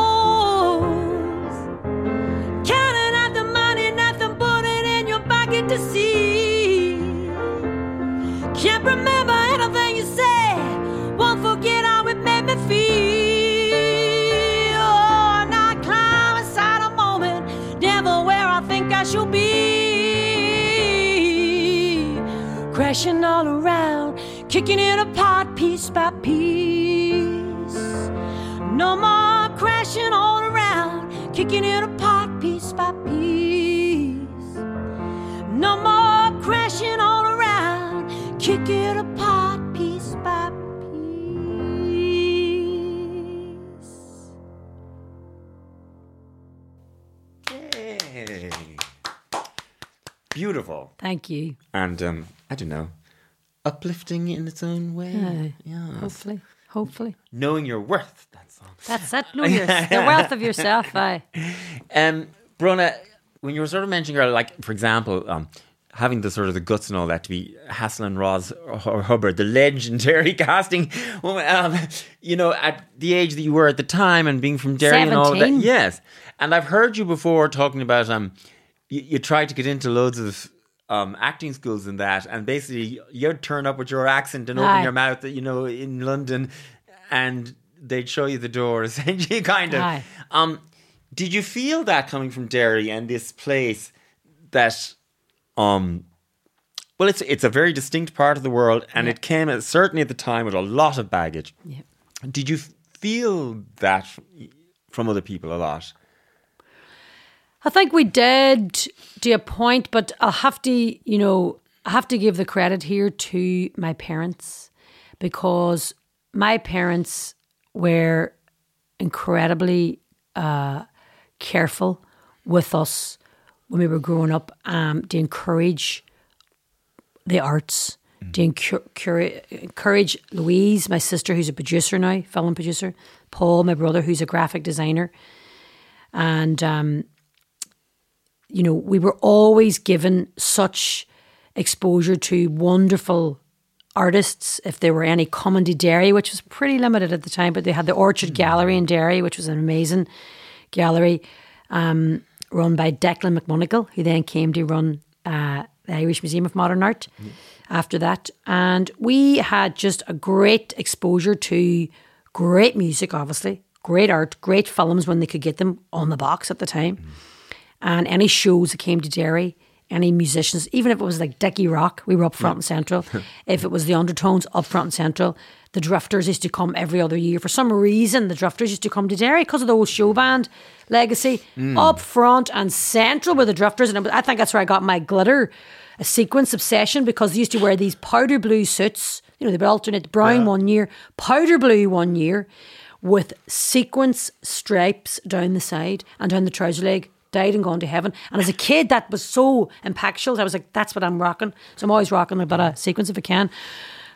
Crashing 23.03 23.25
all 23.25 23.49
around, 23.49 24.21
kicking 24.49 24.79
it 24.79 24.97
apart 24.97 25.57
piece 25.57 25.91
by 25.91 26.13
piece. 26.23 27.75
No 28.71 28.95
more 28.95 29.49
crashing 29.59 30.13
all 30.13 30.45
around, 30.45 31.11
kicking 31.35 31.65
it 31.65 31.83
apart 31.83 32.41
piece 32.41 32.73
by 32.73 32.93
piece. 33.05 34.55
No 35.51 35.83
more 35.83 36.31
crashing 36.43 37.01
all 37.01 37.25
around, 37.25 38.39
kick 38.39 38.69
it 38.69 38.97
apart 38.97 39.75
piece 39.75 40.15
by 40.23 40.53
piece. 40.93 41.11
Yay. 47.51 47.99
Beautiful. 50.31 50.93
Thank 50.99 51.29
you. 51.29 51.57
And 51.75 52.01
um, 52.01 52.29
I 52.53 52.55
don't 52.55 52.69
know, 52.69 52.91
uplifting 53.65 54.29
in 54.29 54.47
its 54.47 54.63
own 54.63 54.95
way. 54.95 55.55
Yeah. 55.65 55.93
Hopefully, 56.01 56.43
hopefully. 56.69 57.17
Knowing 57.33 57.65
your 57.65 57.81
worth, 57.81 58.27
that 58.33 58.53
song. 58.53 58.69
That's 58.87 59.15
it. 59.15 59.25
Know 59.35 59.45
your, 59.45 59.65
the 59.65 59.87
wealth 60.07 60.33
of 60.33 60.43
yourself. 60.43 60.95
Aye. 60.95 61.23
Um, 61.95 62.29
Bronagh, 62.59 62.95
when 63.41 63.55
you 63.55 63.63
were 63.63 63.67
sort 63.67 63.85
of 63.85 63.89
mentioning 63.89 64.19
earlier, 64.21 64.35
like 64.35 64.63
for 64.63 64.71
example, 64.71 65.25
um, 65.31 65.49
having 65.95 66.21
the 66.21 66.31
sort 66.31 66.49
of 66.49 66.53
the 66.53 66.61
guts 66.61 66.91
and 66.91 66.99
all 66.99 67.07
that 67.07 67.25
to 67.25 67.31
be 67.31 67.57
Hassel 67.71 68.05
and 68.05 68.19
Roz 68.19 68.53
or 68.53 69.01
Hubbard, 69.01 69.39
the 69.39 69.45
legendary 69.45 70.35
casting 70.47 70.93
woman, 71.23 71.47
um, 71.49 71.79
you 72.21 72.37
know, 72.37 72.53
at 72.53 72.85
the 72.99 73.15
age 73.15 73.33
that 73.37 73.41
you 73.43 73.55
were 73.55 73.67
at 73.67 73.79
the 73.79 73.83
time 73.83 74.27
and 74.27 74.43
being 74.43 74.59
from 74.59 74.77
Derry 74.77 75.01
and 75.01 75.15
all 75.15 75.35
that. 75.39 75.51
Yes, 75.53 76.03
and 76.39 76.55
I've 76.55 76.65
heard 76.65 76.99
you 76.99 77.07
before 77.07 77.49
talking 77.49 77.81
about 77.81 78.11
um, 78.11 78.33
you, 78.91 79.01
you 79.01 79.19
tried 79.19 79.49
to 79.49 79.55
get 79.55 79.67
into 79.67 79.89
loads 79.89 80.19
of. 80.19 80.51
Um, 80.89 81.17
acting 81.21 81.55
schools 81.55 81.87
and 81.87 82.01
that, 82.01 82.27
and 82.27 82.45
basically 82.45 83.01
you'd 83.13 83.41
turn 83.41 83.67
up 83.67 83.79
with 83.79 83.91
your 83.91 84.07
accent 84.07 84.51
and 84.51 84.59
open 84.59 84.71
Aye. 84.71 84.83
your 84.83 84.93
mouth, 84.93 85.25
you 85.25 85.41
know, 85.41 85.65
in 85.65 86.01
London, 86.01 86.51
and 87.11 87.55
they'd 87.81 88.09
show 88.09 88.27
you 88.27 88.37
the 88.37 88.49
door, 88.49 88.85
essentially, 88.85 89.41
kind 89.57 89.73
of. 89.73 89.81
Aye. 89.81 90.05
Um, 90.31 90.61
did 91.15 91.33
you 91.33 91.43
feel 91.43 91.85
that 91.85 92.09
coming 92.09 92.31
from 92.31 92.47
Derry 92.47 92.91
and 92.91 93.09
this 93.09 93.33
place 93.33 93.93
that, 94.51 94.95
um, 95.57 96.05
well, 96.99 97.09
it's 97.09 97.23
it's 97.23 97.45
a 97.45 97.51
very 97.51 97.73
distinct 97.73 98.15
part 98.15 98.37
of 98.37 98.43
the 98.43 98.51
world, 98.51 98.87
and 98.95 99.09
it 99.09 99.23
came 99.23 99.49
at, 99.49 99.63
certainly 99.63 100.03
at 100.03 100.09
the 100.09 100.15
time 100.15 100.45
with 100.47 100.55
a 100.55 100.61
lot 100.61 100.99
of 100.99 101.11
baggage. 101.11 101.55
Yeah. 101.65 101.83
Did 102.31 102.49
you 102.49 102.59
feel 102.99 103.63
that 103.77 104.07
from 104.91 105.09
other 105.09 105.21
people 105.21 105.53
a 105.53 105.57
lot? 105.57 105.93
I 107.65 107.71
think 107.71 107.93
we 107.93 108.05
did 108.05 108.73
to 109.21 109.33
a 109.33 109.39
point, 109.39 109.91
but 109.91 110.13
I'll 110.21 110.33
have 110.33 110.61
to, 110.63 110.71
you 110.71 111.19
know, 111.19 111.61
I 111.85 111.91
have 111.91 112.09
to 112.09 112.19
give 112.19 112.37
the 112.37 112.45
credit 112.45 112.83
here 112.83 113.11
to 113.11 113.71
my 113.77 113.93
parents 113.95 114.71
because 115.19 115.95
my 116.33 116.59
parents 116.59 117.35
were 117.75 118.33
incredibly 118.99 120.01
uh, 120.35 120.85
careful 121.39 122.05
with 122.45 122.75
us 122.75 123.19
when 123.69 123.81
we 123.81 123.87
were 123.87 123.99
growing 123.99 124.31
up 124.33 124.57
um, 124.65 125.03
to 125.07 125.19
encourage 125.19 126.05
the 127.27 127.41
arts, 127.41 127.97
to 128.33 128.43
encourage, 128.43 129.43
encourage 129.51 130.19
Louise, 130.33 130.89
my 130.89 130.99
sister, 130.99 131.35
who's 131.35 131.49
a 131.49 131.53
producer 131.53 131.99
now, 131.99 132.21
film 132.23 132.55
producer, 132.55 132.95
Paul, 133.31 133.65
my 133.65 133.75
brother, 133.75 134.03
who's 134.03 134.21
a 134.21 134.27
graphic 134.27 134.63
designer, 134.63 135.11
and 136.13 136.63
um, 136.63 137.05
you 138.53 138.63
know, 138.63 138.75
we 138.75 138.99
were 138.99 139.17
always 139.21 139.79
given 139.79 140.29
such 140.37 141.09
exposure 141.57 142.17
to 142.17 142.49
wonderful 142.49 143.41
artists. 143.97 144.61
If 144.65 144.79
there 144.81 144.95
were 144.95 145.05
any 145.05 145.27
comedy 145.27 145.75
Derry, 145.75 146.13
which 146.13 146.31
was 146.31 146.41
pretty 146.43 146.79
limited 146.79 147.13
at 147.13 147.23
the 147.23 147.31
time, 147.31 147.53
but 147.53 147.65
they 147.65 147.73
had 147.73 147.87
the 147.87 147.93
Orchard 147.93 148.35
Gallery 148.35 148.77
in 148.77 148.87
Derry, 148.87 149.23
which 149.23 149.37
was 149.39 149.49
an 149.49 149.59
amazing 149.59 150.07
gallery 150.71 151.23
um, 151.71 152.25
run 152.51 152.77
by 152.77 152.93
Declan 152.93 153.39
McGonagle, 153.39 153.89
who 153.95 154.03
then 154.03 154.23
came 154.23 154.53
to 154.53 154.65
run 154.65 155.01
uh, 155.25 155.65
the 155.87 155.95
Irish 155.95 156.23
Museum 156.23 156.45
of 156.45 156.55
Modern 156.55 156.83
Art 156.83 157.09
after 157.71 157.99
that. 157.99 158.31
And 158.47 158.91
we 158.99 159.39
had 159.39 159.75
just 159.77 160.03
a 160.07 160.13
great 160.13 160.75
exposure 160.77 161.35
to 161.35 161.89
great 162.35 162.77
music, 162.77 163.15
obviously, 163.15 163.63
great 163.83 164.11
art, 164.11 164.37
great 164.43 164.69
films 164.69 165.07
when 165.07 165.21
they 165.21 165.27
could 165.27 165.41
get 165.41 165.57
them 165.57 165.81
on 165.93 166.11
the 166.11 166.17
box 166.17 166.51
at 166.51 166.59
the 166.59 166.67
time 166.67 166.99
and 167.83 168.07
any 168.07 168.27
shows 168.27 168.73
that 168.73 168.79
came 168.79 169.01
to 169.01 169.09
Derry, 169.09 169.57
any 169.91 170.11
musicians, 170.11 170.69
even 170.69 170.91
if 170.91 171.01
it 171.01 171.05
was 171.05 171.21
like 171.21 171.39
Dickie 171.39 171.69
Rock, 171.69 172.03
we 172.07 172.17
were 172.17 172.25
up 172.25 172.35
front 172.35 172.57
and 172.57 172.65
central. 172.65 173.05
if 173.47 173.63
it 173.65 173.71
was 173.71 173.85
the 173.85 173.95
Undertones, 173.95 174.47
up 174.55 174.65
front 174.65 174.87
and 174.87 174.95
central. 174.95 175.37
The 175.73 175.81
Drifters 175.81 176.29
used 176.29 176.43
to 176.43 176.49
come 176.49 176.75
every 176.77 177.01
other 177.01 177.17
year. 177.17 177.39
For 177.39 177.49
some 177.49 177.73
reason, 177.73 178.29
the 178.29 178.35
Drifters 178.35 178.71
used 178.71 178.83
to 178.83 178.91
come 178.91 179.09
to 179.09 179.17
Derry 179.17 179.43
because 179.43 179.63
of 179.63 179.69
the 179.69 179.75
old 179.75 179.89
show 179.89 180.13
band 180.13 180.49
legacy. 180.89 181.43
Hmm. 181.55 181.79
Up 181.79 181.99
front 181.99 182.51
and 182.55 182.73
central 182.73 183.35
with 183.35 183.49
the 183.49 183.55
Drifters. 183.55 183.91
And 183.91 184.09
I 184.09 184.21
think 184.21 184.39
that's 184.39 184.55
where 184.55 184.61
I 184.61 184.67
got 184.67 184.83
my 184.83 184.99
glitter 184.99 185.51
a 185.99 186.05
sequence 186.05 186.53
obsession 186.53 187.05
because 187.05 187.33
they 187.33 187.39
used 187.39 187.53
to 187.53 187.59
wear 187.59 187.77
these 187.77 187.95
powder 187.97 188.39
blue 188.39 188.65
suits. 188.65 189.23
You 189.39 189.47
know, 189.47 189.51
they 189.51 189.57
would 189.57 189.69
alternate 189.69 190.11
brown 190.11 190.47
one 190.47 190.69
year, 190.69 190.89
powder 191.17 191.59
blue 191.59 191.89
one 191.89 192.17
year, 192.17 192.49
with 193.01 193.33
sequence 193.47 194.31
stripes 194.43 195.21
down 195.27 195.55
the 195.55 195.61
side 195.61 196.05
and 196.19 196.31
down 196.31 196.45
the 196.45 196.51
trouser 196.51 196.85
leg. 196.85 197.11
Died 197.33 197.55
and 197.55 197.65
gone 197.65 197.81
to 197.81 197.87
heaven. 197.87 198.13
And 198.31 198.41
as 198.41 198.49
a 198.49 198.53
kid, 198.53 198.89
that 198.91 199.11
was 199.11 199.25
so 199.25 199.71
impactful. 199.85 200.39
I 200.39 200.45
was 200.45 200.53
like, 200.53 200.73
that's 200.73 200.95
what 200.95 201.03
I'm 201.03 201.21
rocking. 201.21 201.53
So 201.77 201.85
I'm 201.85 201.91
always 201.91 202.13
rocking 202.13 202.41
about 202.41 202.61
a 202.61 202.65
bit 202.65 202.73
of 202.73 202.79
sequence 202.79 203.11
if 203.11 203.19
I 203.19 203.23
can. 203.23 203.51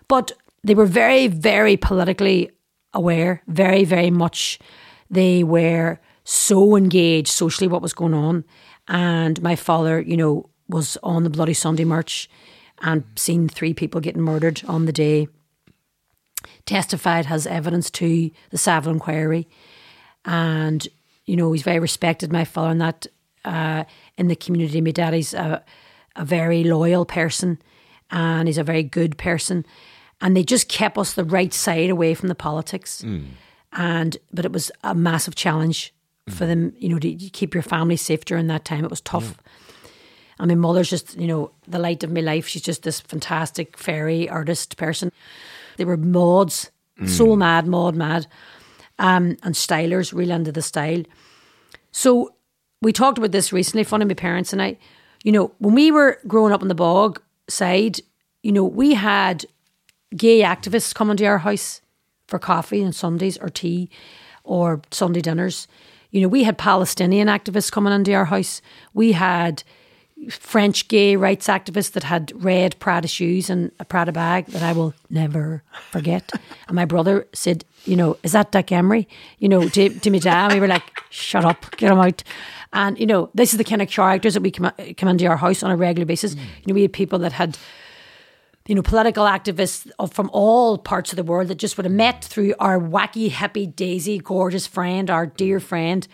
But 0.06 0.32
they 0.62 0.74
were 0.74 0.86
very, 0.86 1.26
very 1.26 1.76
politically 1.76 2.50
aware, 2.92 3.42
very, 3.48 3.84
very 3.84 4.10
much. 4.10 4.58
They 5.10 5.42
were 5.42 5.98
so 6.24 6.76
engaged 6.76 7.28
socially 7.28 7.68
what 7.68 7.82
was 7.82 7.92
going 7.92 8.14
on. 8.14 8.44
And 8.88 9.42
my 9.42 9.56
father, 9.56 10.00
you 10.00 10.16
know, 10.16 10.50
was 10.68 10.98
on 11.02 11.24
the 11.24 11.30
Bloody 11.30 11.54
Sunday 11.54 11.84
March 11.84 12.28
and 12.82 13.04
seen 13.16 13.48
three 13.48 13.72
people 13.72 14.00
getting 14.00 14.22
murdered 14.22 14.62
on 14.68 14.86
the 14.86 14.92
day. 14.92 15.28
Testified 16.66 17.26
has 17.26 17.46
evidence 17.46 17.90
to 17.92 18.30
the 18.50 18.58
Saville 18.58 18.92
inquiry. 18.92 19.48
And, 20.24 20.86
you 21.26 21.36
know, 21.36 21.52
he's 21.52 21.62
very 21.62 21.80
respected, 21.80 22.32
my 22.32 22.44
father, 22.44 22.70
in 22.70 22.78
that 22.78 23.06
uh, 23.44 23.84
in 24.16 24.28
the 24.28 24.36
community. 24.36 24.80
My 24.80 24.90
daddy's 24.90 25.34
a, 25.34 25.64
a 26.16 26.24
very 26.24 26.64
loyal 26.64 27.04
person 27.04 27.58
and 28.10 28.48
he's 28.48 28.58
a 28.58 28.64
very 28.64 28.82
good 28.82 29.18
person. 29.18 29.64
And 30.20 30.36
they 30.36 30.42
just 30.42 30.68
kept 30.68 30.98
us 30.98 31.14
the 31.14 31.24
right 31.24 31.52
side 31.52 31.90
away 31.90 32.14
from 32.14 32.28
the 32.28 32.34
politics. 32.34 33.02
Hmm. 33.02 33.24
And 33.72 34.16
but 34.32 34.44
it 34.44 34.52
was 34.52 34.70
a 34.82 34.94
massive 34.94 35.34
challenge 35.34 35.92
for 36.28 36.44
hmm. 36.44 36.50
them, 36.50 36.74
you 36.78 36.88
know, 36.88 36.98
to 36.98 37.14
keep 37.14 37.54
your 37.54 37.62
family 37.62 37.96
safe 37.96 38.24
during 38.24 38.46
that 38.46 38.64
time. 38.64 38.84
It 38.84 38.90
was 38.90 39.00
tough. 39.00 39.36
And 40.38 40.48
my 40.48 40.54
mother's 40.54 40.90
just, 40.90 41.18
you 41.18 41.26
know, 41.26 41.52
the 41.66 41.78
light 41.78 42.04
of 42.04 42.10
my 42.10 42.20
life. 42.20 42.46
She's 42.46 42.62
just 42.62 42.82
this 42.82 43.00
fantastic 43.00 43.76
fairy 43.76 44.28
artist 44.28 44.76
person. 44.76 45.10
They 45.76 45.84
were 45.84 45.96
mods, 45.96 46.70
hmm. 46.98 47.06
so 47.06 47.36
mad, 47.36 47.66
mod 47.66 47.94
mad, 47.94 48.26
um, 48.98 49.36
and 49.42 49.54
stylers, 49.54 50.12
real 50.12 50.30
into 50.30 50.52
the 50.52 50.62
style. 50.62 51.02
So 51.92 52.34
we 52.82 52.92
talked 52.92 53.18
about 53.18 53.32
this 53.32 53.52
recently, 53.52 53.84
fun 53.84 54.02
of 54.02 54.08
my 54.08 54.14
parents 54.14 54.52
and 54.52 54.62
I. 54.62 54.76
You 55.24 55.32
know, 55.32 55.52
when 55.58 55.74
we 55.74 55.90
were 55.90 56.18
growing 56.26 56.52
up 56.52 56.62
on 56.62 56.68
the 56.68 56.74
bog 56.74 57.20
side, 57.48 58.00
you 58.42 58.52
know, 58.52 58.64
we 58.64 58.94
had 58.94 59.44
gay 60.16 60.42
activists 60.42 60.94
coming 60.94 61.16
to 61.16 61.24
our 61.24 61.38
house 61.38 61.80
for 62.28 62.38
coffee 62.38 62.84
on 62.84 62.92
Sundays 62.92 63.36
or 63.38 63.48
tea 63.48 63.90
or 64.44 64.80
Sunday 64.90 65.20
dinners. 65.20 65.66
You 66.10 66.20
know, 66.20 66.28
we 66.28 66.44
had 66.44 66.58
Palestinian 66.58 67.28
activists 67.28 67.72
coming 67.72 67.92
into 67.92 68.14
our 68.14 68.26
house. 68.26 68.62
We 68.94 69.12
had 69.12 69.62
French 70.30 70.88
gay 70.88 71.16
rights 71.16 71.48
activists 71.48 71.92
that 71.92 72.02
had 72.02 72.32
red 72.34 72.78
Prada 72.78 73.08
shoes 73.08 73.50
and 73.50 73.70
a 73.78 73.84
Prada 73.84 74.12
bag 74.12 74.46
that 74.46 74.62
I 74.62 74.72
will 74.72 74.94
never 75.10 75.62
forget. 75.90 76.30
and 76.68 76.76
my 76.76 76.84
brother 76.84 77.26
said, 77.32 77.64
you 77.84 77.96
know, 77.96 78.16
is 78.22 78.32
that 78.32 78.52
Dick 78.52 78.72
Emery? 78.72 79.08
You 79.38 79.48
know, 79.48 79.68
to, 79.68 79.88
to 79.88 80.10
me 80.10 80.18
dad, 80.18 80.52
we 80.52 80.60
were 80.60 80.68
like, 80.68 80.82
shut 81.10 81.44
up, 81.44 81.76
get 81.76 81.92
him 81.92 81.98
out. 81.98 82.22
And, 82.72 82.98
you 82.98 83.06
know, 83.06 83.30
this 83.34 83.52
is 83.52 83.58
the 83.58 83.64
kind 83.64 83.80
of 83.82 83.88
characters 83.88 84.34
that 84.34 84.42
we 84.42 84.50
come, 84.50 84.70
come 84.96 85.08
into 85.08 85.26
our 85.26 85.36
house 85.36 85.62
on 85.62 85.70
a 85.70 85.76
regular 85.76 86.06
basis. 86.06 86.34
Mm. 86.34 86.38
You 86.40 86.64
know, 86.66 86.74
we 86.74 86.82
had 86.82 86.92
people 86.92 87.18
that 87.20 87.32
had 87.32 87.56
you 88.66 88.74
know, 88.74 88.82
political 88.82 89.24
activists 89.24 89.88
from 90.12 90.28
all 90.32 90.76
parts 90.76 91.12
of 91.12 91.16
the 91.16 91.22
world 91.22 91.48
that 91.48 91.54
just 91.54 91.76
would 91.76 91.86
have 91.86 91.92
met 91.92 92.24
through 92.24 92.54
our 92.58 92.80
wacky, 92.80 93.30
happy, 93.30 93.66
daisy, 93.66 94.18
gorgeous 94.18 94.66
friend, 94.66 95.08
our 95.08 95.26
dear 95.26 95.60
mm. 95.60 95.62
friend, 95.62 96.08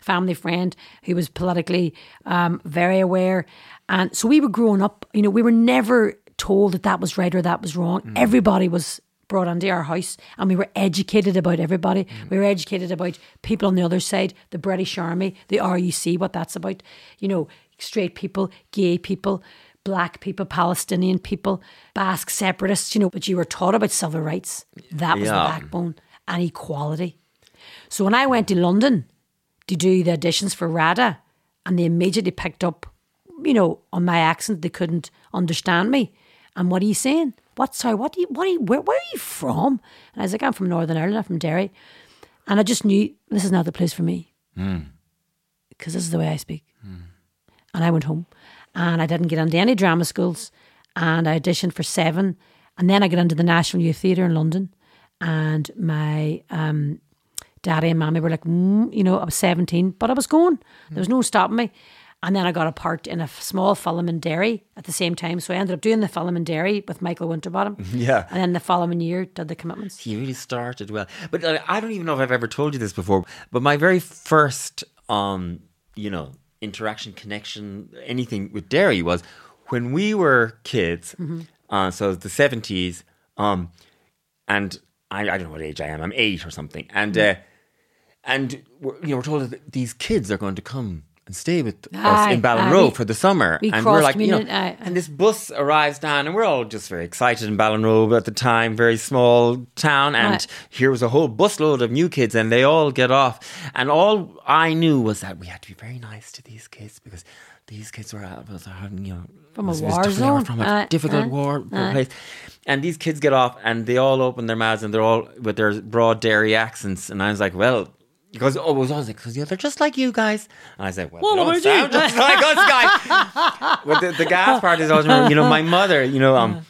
family 0.00 0.34
friend, 0.34 0.74
who 1.04 1.14
was 1.14 1.28
politically 1.28 1.94
um, 2.26 2.60
very 2.64 3.00
aware. 3.00 3.46
And 3.88 4.14
so 4.16 4.28
we 4.28 4.40
were 4.40 4.48
growing 4.48 4.82
up, 4.82 5.06
you 5.12 5.22
know, 5.22 5.30
we 5.30 5.42
were 5.42 5.50
never 5.50 6.14
told 6.36 6.72
that 6.72 6.82
that 6.84 7.00
was 7.00 7.18
right 7.18 7.34
or 7.34 7.42
that 7.42 7.62
was 7.62 7.76
wrong. 7.76 8.12
Everybody 8.16 8.68
was 8.68 9.00
brought 9.28 9.46
into 9.46 9.68
our 9.70 9.84
house 9.84 10.16
and 10.38 10.48
we 10.48 10.56
were 10.56 10.68
educated 10.74 11.36
about 11.36 11.60
everybody. 11.60 12.06
We 12.30 12.38
were 12.38 12.44
educated 12.44 12.90
about 12.90 13.18
people 13.42 13.68
on 13.68 13.74
the 13.76 13.82
other 13.82 14.00
side, 14.00 14.34
the 14.50 14.58
British 14.58 14.98
Army, 14.98 15.36
the 15.48 15.58
RUC, 15.58 16.18
what 16.18 16.32
that's 16.32 16.56
about, 16.56 16.82
you 17.18 17.28
know, 17.28 17.46
straight 17.78 18.14
people, 18.16 18.50
gay 18.72 18.98
people, 18.98 19.42
black 19.84 20.20
people, 20.20 20.44
Palestinian 20.46 21.18
people, 21.18 21.62
Basque 21.94 22.28
separatists, 22.30 22.94
you 22.94 23.00
know, 23.00 23.10
but 23.10 23.28
you 23.28 23.36
were 23.36 23.44
taught 23.44 23.74
about 23.74 23.90
civil 23.90 24.20
rights. 24.20 24.64
That 24.90 25.18
was 25.18 25.28
Yeah. 25.28 25.34
the 25.44 25.48
backbone 25.60 25.94
and 26.26 26.42
equality. 26.42 27.16
So 27.88 28.04
when 28.04 28.14
I 28.14 28.26
went 28.26 28.48
to 28.48 28.56
London 28.58 29.04
to 29.66 29.76
do 29.76 30.02
the 30.02 30.12
auditions 30.12 30.54
for 30.54 30.68
RADA, 30.68 31.18
and 31.66 31.78
they 31.78 31.84
immediately 31.84 32.30
picked 32.32 32.64
up, 32.64 32.86
you 33.44 33.54
know, 33.54 33.80
on 33.92 34.04
my 34.04 34.18
accent, 34.18 34.62
they 34.62 34.68
couldn't 34.68 35.10
understand 35.32 35.90
me. 35.90 36.12
And 36.56 36.70
what 36.70 36.82
are 36.82 36.86
you 36.86 36.94
saying? 36.94 37.34
What 37.56 37.74
sorry? 37.74 37.94
What 37.94 38.12
do 38.12 38.20
you? 38.20 38.26
What 38.30 38.46
are 38.46 38.50
you? 38.50 38.60
Where, 38.60 38.80
where 38.80 38.96
are 38.96 39.10
you 39.12 39.18
from? 39.18 39.80
And 40.14 40.22
I 40.22 40.24
was 40.24 40.32
like, 40.32 40.42
I'm 40.42 40.52
from 40.52 40.68
Northern 40.68 40.96
Ireland. 40.96 41.16
I'm 41.18 41.24
from 41.24 41.38
Derry, 41.38 41.70
and 42.46 42.58
I 42.58 42.62
just 42.62 42.84
knew 42.84 43.12
this 43.28 43.44
is 43.44 43.52
not 43.52 43.64
the 43.66 43.72
place 43.72 43.92
for 43.92 44.02
me 44.02 44.32
because 45.68 45.92
this 45.94 46.02
is 46.02 46.10
the 46.10 46.18
way 46.18 46.28
I 46.28 46.36
speak. 46.36 46.64
And 47.72 47.84
I 47.84 47.90
went 47.90 48.04
home, 48.04 48.26
and 48.74 49.00
I 49.00 49.06
didn't 49.06 49.28
get 49.28 49.38
into 49.38 49.56
any 49.58 49.74
drama 49.74 50.04
schools, 50.04 50.50
and 50.96 51.28
I 51.28 51.38
auditioned 51.38 51.72
for 51.72 51.82
seven, 51.84 52.36
and 52.76 52.90
then 52.90 53.02
I 53.02 53.08
got 53.08 53.20
into 53.20 53.34
the 53.36 53.44
National 53.44 53.82
Youth 53.82 53.98
Theatre 53.98 54.24
in 54.24 54.34
London, 54.34 54.74
and 55.20 55.70
my 55.78 56.42
um, 56.50 57.00
daddy 57.62 57.90
and 57.90 57.98
mommy 57.98 58.20
were 58.20 58.30
like, 58.30 58.44
mm, 58.44 58.94
you 58.94 59.04
know, 59.04 59.18
I 59.18 59.24
was 59.24 59.34
17, 59.34 59.90
but 59.98 60.10
I 60.10 60.12
was 60.14 60.26
going. 60.26 60.58
There 60.90 61.00
was 61.00 61.08
no 61.08 61.22
stopping 61.22 61.56
me. 61.56 61.72
And 62.22 62.36
then 62.36 62.46
I 62.46 62.52
got 62.52 62.66
a 62.66 62.72
part 62.72 63.06
in 63.06 63.20
a 63.22 63.28
small 63.28 63.74
film 63.74 64.06
in 64.06 64.20
Derry 64.20 64.62
at 64.76 64.84
the 64.84 64.92
same 64.92 65.14
time. 65.14 65.40
So 65.40 65.54
I 65.54 65.56
ended 65.56 65.72
up 65.72 65.80
doing 65.80 66.00
the 66.00 66.08
film 66.08 66.36
in 66.36 66.44
Derry 66.44 66.84
with 66.86 67.00
Michael 67.00 67.28
Winterbottom. 67.28 67.76
Yeah. 67.94 68.26
And 68.30 68.38
then 68.40 68.52
the 68.52 68.60
following 68.60 69.00
year 69.00 69.24
did 69.24 69.48
the 69.48 69.54
commitments. 69.54 69.98
He 69.98 70.16
really 70.16 70.34
started 70.34 70.90
well. 70.90 71.06
But 71.30 71.44
uh, 71.44 71.60
I 71.66 71.80
don't 71.80 71.92
even 71.92 72.04
know 72.04 72.14
if 72.14 72.20
I've 72.20 72.30
ever 72.30 72.46
told 72.46 72.74
you 72.74 72.78
this 72.78 72.92
before. 72.92 73.24
But 73.50 73.62
my 73.62 73.78
very 73.78 74.00
first, 74.00 74.84
um, 75.08 75.60
you 75.96 76.10
know, 76.10 76.32
interaction, 76.60 77.14
connection, 77.14 77.90
anything 78.04 78.52
with 78.52 78.68
Derry 78.68 79.00
was 79.00 79.22
when 79.68 79.92
we 79.92 80.12
were 80.12 80.58
kids. 80.64 81.16
Uh, 81.70 81.90
so 81.90 82.14
the 82.14 82.28
seventies, 82.28 83.02
um, 83.38 83.70
and 84.46 84.78
I, 85.10 85.22
I 85.22 85.38
don't 85.38 85.44
know 85.44 85.50
what 85.50 85.62
age 85.62 85.80
I 85.80 85.86
am. 85.86 86.02
I'm 86.02 86.12
eight 86.14 86.44
or 86.44 86.50
something, 86.50 86.86
and 86.90 87.16
uh, 87.16 87.34
and 88.24 88.62
we're, 88.80 88.96
you 89.02 89.08
know 89.08 89.16
we're 89.16 89.22
told 89.22 89.50
that 89.50 89.72
these 89.72 89.92
kids 89.92 90.30
are 90.30 90.38
going 90.38 90.54
to 90.56 90.62
come. 90.62 91.04
And 91.26 91.36
stay 91.36 91.62
with 91.62 91.86
Aye, 91.94 91.98
us 92.30 92.34
in 92.34 92.42
Ballinrobe 92.42 92.80
aye, 92.80 92.84
we- 92.88 92.90
for 92.90 93.04
the 93.04 93.14
summer, 93.14 93.60
we 93.62 93.70
and 93.70 93.86
we're 93.86 94.02
like, 94.02 94.16
you 94.16 94.26
know, 94.32 94.38
aye, 94.40 94.70
aye. 94.70 94.76
and 94.80 94.96
this 94.96 95.06
bus 95.06 95.52
arrives 95.52 96.00
down, 96.00 96.26
and 96.26 96.34
we're 96.34 96.42
all 96.44 96.64
just 96.64 96.88
very 96.88 97.04
excited 97.04 97.46
in 97.46 97.56
Ballinrobe 97.56 98.16
at 98.16 98.24
the 98.24 98.32
time, 98.32 98.74
very 98.74 98.96
small 98.96 99.64
town, 99.76 100.16
and 100.16 100.32
Right. 100.32 100.46
here 100.70 100.90
was 100.90 101.02
a 101.02 101.08
whole 101.10 101.28
busload 101.28 101.82
of 101.82 101.92
new 101.92 102.08
kids, 102.08 102.34
and 102.34 102.50
they 102.50 102.64
all 102.64 102.90
get 102.90 103.12
off, 103.12 103.38
and 103.76 103.88
all 103.90 104.42
I 104.44 104.74
knew 104.74 105.00
was 105.00 105.20
that 105.20 105.38
we 105.38 105.46
had 105.46 105.62
to 105.62 105.68
be 105.68 105.74
very 105.74 106.00
nice 106.00 106.32
to 106.32 106.42
these 106.42 106.66
kids 106.66 106.98
because 106.98 107.22
these 107.68 107.92
kids 107.92 108.12
were, 108.12 108.26
was, 108.50 108.66
uh, 108.66 108.88
you 108.96 109.14
know, 109.14 109.22
From 109.52 109.68
a 109.68 109.72
war 109.72 109.90
tough, 110.02 110.14
they 110.16 110.22
were 110.22 110.38
zone. 110.40 110.44
from 110.44 110.60
a 110.62 110.64
Uh, 110.64 110.86
difficult 110.86 111.26
uh, 111.26 111.28
war 111.28 111.62
uh. 111.72 111.92
place, 111.92 112.08
and 112.66 112.82
these 112.82 112.96
kids 112.96 113.20
get 113.20 113.32
off, 113.32 113.56
and 113.62 113.86
they 113.86 113.98
all 113.98 114.20
open 114.20 114.46
their 114.46 114.56
mouths, 114.56 114.82
and 114.82 114.92
they're 114.92 115.00
all 115.12 115.28
with 115.40 115.54
their 115.54 115.80
broad 115.80 116.20
Derry 116.20 116.56
accents, 116.56 117.08
and 117.08 117.22
I 117.22 117.30
was 117.30 117.38
like, 117.38 117.54
well. 117.54 117.86
Because 118.32 118.56
oh, 118.56 118.70
it 118.70 118.74
was 118.74 118.90
like, 118.90 119.06
because 119.06 119.36
yeah, 119.36 119.44
they're 119.44 119.58
just 119.58 119.80
like 119.80 119.96
you 119.96 120.12
guys. 120.12 120.48
And 120.78 120.86
I 120.86 120.90
said, 120.92 121.10
well, 121.10 121.20
Well, 121.22 121.36
they 121.36 121.44
what 121.44 121.60
about 121.66 121.82
you? 121.82 121.88
just 121.92 122.16
like 122.28 122.38
us 122.38 122.54
guys. 122.54 123.78
but 123.84 124.00
the, 124.00 124.12
the 124.12 124.24
gas 124.26 124.60
part 124.60 124.80
is 124.80 124.90
always, 124.90 125.06
you 125.28 125.34
know, 125.34 125.48
my 125.48 125.62
mother, 125.62 126.04
you 126.04 126.20
know, 126.20 126.36
um, 126.36 126.64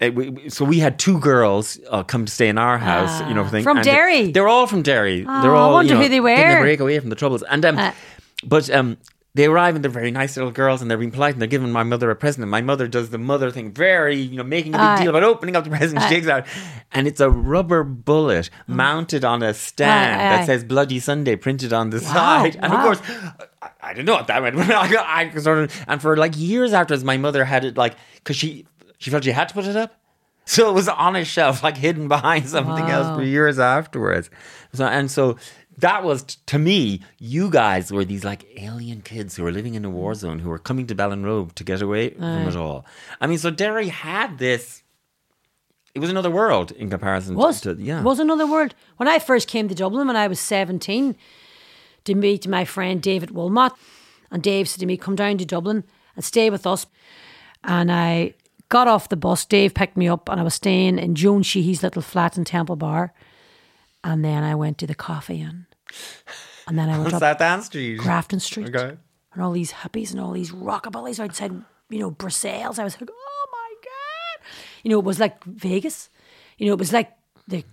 eh, 0.00 0.10
we, 0.10 0.50
so 0.50 0.64
we 0.64 0.78
had 0.78 0.98
two 0.98 1.18
girls 1.18 1.78
uh, 1.88 2.02
come 2.02 2.26
to 2.26 2.32
stay 2.32 2.48
in 2.48 2.58
our 2.58 2.76
house, 2.78 3.20
you 3.28 3.34
know, 3.34 3.46
thing, 3.48 3.62
From 3.64 3.78
and 3.78 3.84
Derry? 3.84 4.30
They're 4.30 4.48
all 4.48 4.66
from 4.66 4.82
Derry. 4.82 5.24
Oh, 5.26 5.42
they're 5.42 5.54
I 5.56 5.58
all, 5.58 5.72
wonder 5.72 5.94
you 5.94 5.98
know, 5.98 6.02
who 6.04 6.08
they 6.10 6.20
were. 6.20 6.60
break 6.60 6.80
away 6.80 6.98
from 6.98 7.08
the 7.10 7.16
troubles. 7.16 7.42
And 7.44 7.64
um, 7.64 7.78
Uh. 7.78 7.92
but 8.44 8.68
um, 8.70 8.98
they 9.34 9.46
arrive 9.46 9.76
and 9.76 9.84
they're 9.84 9.90
very 9.90 10.10
nice 10.10 10.36
little 10.36 10.50
girls 10.50 10.82
and 10.82 10.90
they're 10.90 10.98
being 10.98 11.12
polite 11.12 11.34
and 11.34 11.40
they're 11.40 11.48
giving 11.48 11.70
my 11.70 11.84
mother 11.84 12.10
a 12.10 12.16
present. 12.16 12.42
And 12.42 12.50
my 12.50 12.62
mother 12.62 12.88
does 12.88 13.10
the 13.10 13.18
mother 13.18 13.50
thing, 13.50 13.72
very, 13.72 14.16
you 14.16 14.36
know, 14.36 14.42
making 14.42 14.74
a 14.74 14.78
big 14.78 14.80
Aye. 14.80 15.02
deal 15.02 15.10
about 15.10 15.22
opening 15.22 15.54
up 15.54 15.64
the 15.64 15.70
present. 15.70 16.00
She 16.00 16.06
uh, 16.06 16.08
takes 16.08 16.26
out, 16.26 16.46
and 16.90 17.06
it's 17.06 17.20
a 17.20 17.30
rubber 17.30 17.84
bullet 17.84 18.50
mm. 18.68 18.74
mounted 18.74 19.24
on 19.24 19.42
a 19.42 19.48
uh, 19.48 19.52
stand 19.52 20.20
Aye, 20.20 20.24
aye, 20.24 20.36
that 20.36 20.46
says 20.46 20.64
"Bloody 20.64 20.98
Sunday" 20.98 21.36
printed 21.36 21.72
on 21.72 21.90
the 21.90 22.00
side. 22.00 22.56
And 22.56 22.72
of 22.72 22.80
course, 22.80 23.00
I, 23.62 23.70
I 23.80 23.94
didn't 23.94 24.06
know 24.06 24.14
what 24.14 24.26
that 24.26 24.42
meant. 24.42 24.56
But 24.60 24.70
I, 24.70 25.30
I 25.32 25.38
sort 25.38 25.58
of, 25.58 25.84
and 25.86 26.02
for 26.02 26.16
like 26.16 26.36
years 26.36 26.72
afterwards, 26.72 27.04
my 27.04 27.16
mother 27.16 27.44
had 27.44 27.64
it 27.64 27.76
like 27.76 27.94
because 28.16 28.36
she 28.36 28.66
she 28.98 29.10
felt 29.10 29.22
she 29.22 29.30
had 29.30 29.48
to 29.48 29.54
put 29.54 29.66
it 29.66 29.76
up. 29.76 29.94
So 30.44 30.68
it 30.68 30.72
was 30.72 30.88
on 30.88 31.14
a 31.14 31.24
shelf, 31.24 31.62
like 31.62 31.76
hidden 31.76 32.08
behind 32.08 32.48
something 32.48 32.90
else 32.90 33.16
for 33.16 33.22
years 33.22 33.60
afterwards. 33.60 34.30
So 34.72 34.84
and 34.84 35.08
so 35.08 35.36
that 35.80 36.04
was 36.04 36.22
to 36.46 36.58
me, 36.58 37.02
you 37.18 37.50
guys 37.50 37.92
were 37.92 38.04
these 38.04 38.24
like 38.24 38.46
alien 38.56 39.02
kids 39.02 39.36
who 39.36 39.42
were 39.42 39.52
living 39.52 39.74
in 39.74 39.84
a 39.84 39.90
war 39.90 40.14
zone 40.14 40.38
who 40.38 40.48
were 40.48 40.58
coming 40.58 40.86
to 40.86 40.94
Ballinrobe 40.94 41.54
to 41.54 41.64
get 41.64 41.82
away 41.82 42.10
from 42.10 42.48
it 42.48 42.56
all. 42.56 42.84
I 43.20 43.26
mean, 43.26 43.38
so 43.38 43.50
Derry 43.50 43.88
had 43.88 44.38
this. 44.38 44.82
It 45.94 45.98
was 45.98 46.10
another 46.10 46.30
world 46.30 46.70
in 46.72 46.88
comparison 46.88 47.34
was 47.34 47.60
to 47.62 47.74
yeah. 47.74 48.00
It 48.00 48.04
was 48.04 48.20
another 48.20 48.46
world. 48.46 48.74
When 48.96 49.08
I 49.08 49.18
first 49.18 49.48
came 49.48 49.68
to 49.68 49.74
Dublin 49.74 50.06
when 50.06 50.16
I 50.16 50.28
was 50.28 50.38
seventeen 50.40 51.16
to 52.04 52.14
meet 52.14 52.46
my 52.46 52.64
friend 52.64 53.02
David 53.02 53.32
Wilmot, 53.32 53.72
and 54.30 54.42
Dave 54.42 54.68
said 54.68 54.80
to 54.80 54.86
me, 54.86 54.96
"Come 54.96 55.16
down 55.16 55.38
to 55.38 55.44
Dublin 55.44 55.84
and 56.14 56.24
stay 56.24 56.48
with 56.50 56.66
us." 56.66 56.86
And 57.64 57.90
I 57.90 58.34
got 58.68 58.88
off 58.88 59.08
the 59.08 59.16
bus. 59.16 59.44
Dave 59.44 59.74
picked 59.74 59.96
me 59.96 60.08
up, 60.08 60.28
and 60.28 60.40
I 60.40 60.44
was 60.44 60.54
staying 60.54 60.98
in 60.98 61.14
Joan 61.14 61.42
Sheehy's 61.42 61.82
little 61.82 62.02
flat 62.02 62.38
in 62.38 62.44
Temple 62.44 62.76
Bar. 62.76 63.12
And 64.02 64.24
then 64.24 64.42
I 64.44 64.54
went 64.54 64.78
to 64.78 64.86
the 64.86 64.94
coffee 64.94 65.42
inn, 65.42 65.66
and 66.66 66.78
then 66.78 66.88
I 66.88 66.98
went 66.98 67.12
up 67.14 67.20
that 67.20 67.38
Dan 67.38 67.62
Street? 67.62 67.98
Grafton 67.98 68.40
Street, 68.40 68.74
Okay. 68.74 68.96
and 69.32 69.42
all 69.42 69.52
these 69.52 69.72
hippies 69.72 70.10
and 70.12 70.20
all 70.20 70.32
these 70.32 70.52
rockabillys 70.52 71.18
outside, 71.20 71.52
you 71.88 71.98
know, 71.98 72.10
Brussels. 72.10 72.78
I 72.78 72.84
was 72.84 73.00
like, 73.00 73.10
oh 73.10 73.46
my 73.52 73.74
god, 73.82 74.46
you 74.82 74.90
know, 74.90 74.98
it 74.98 75.04
was 75.04 75.18
like 75.20 75.42
Vegas. 75.44 76.08
You 76.58 76.66
know, 76.66 76.72
it 76.74 76.78
was 76.78 76.92
like 76.92 77.10
the 77.48 77.64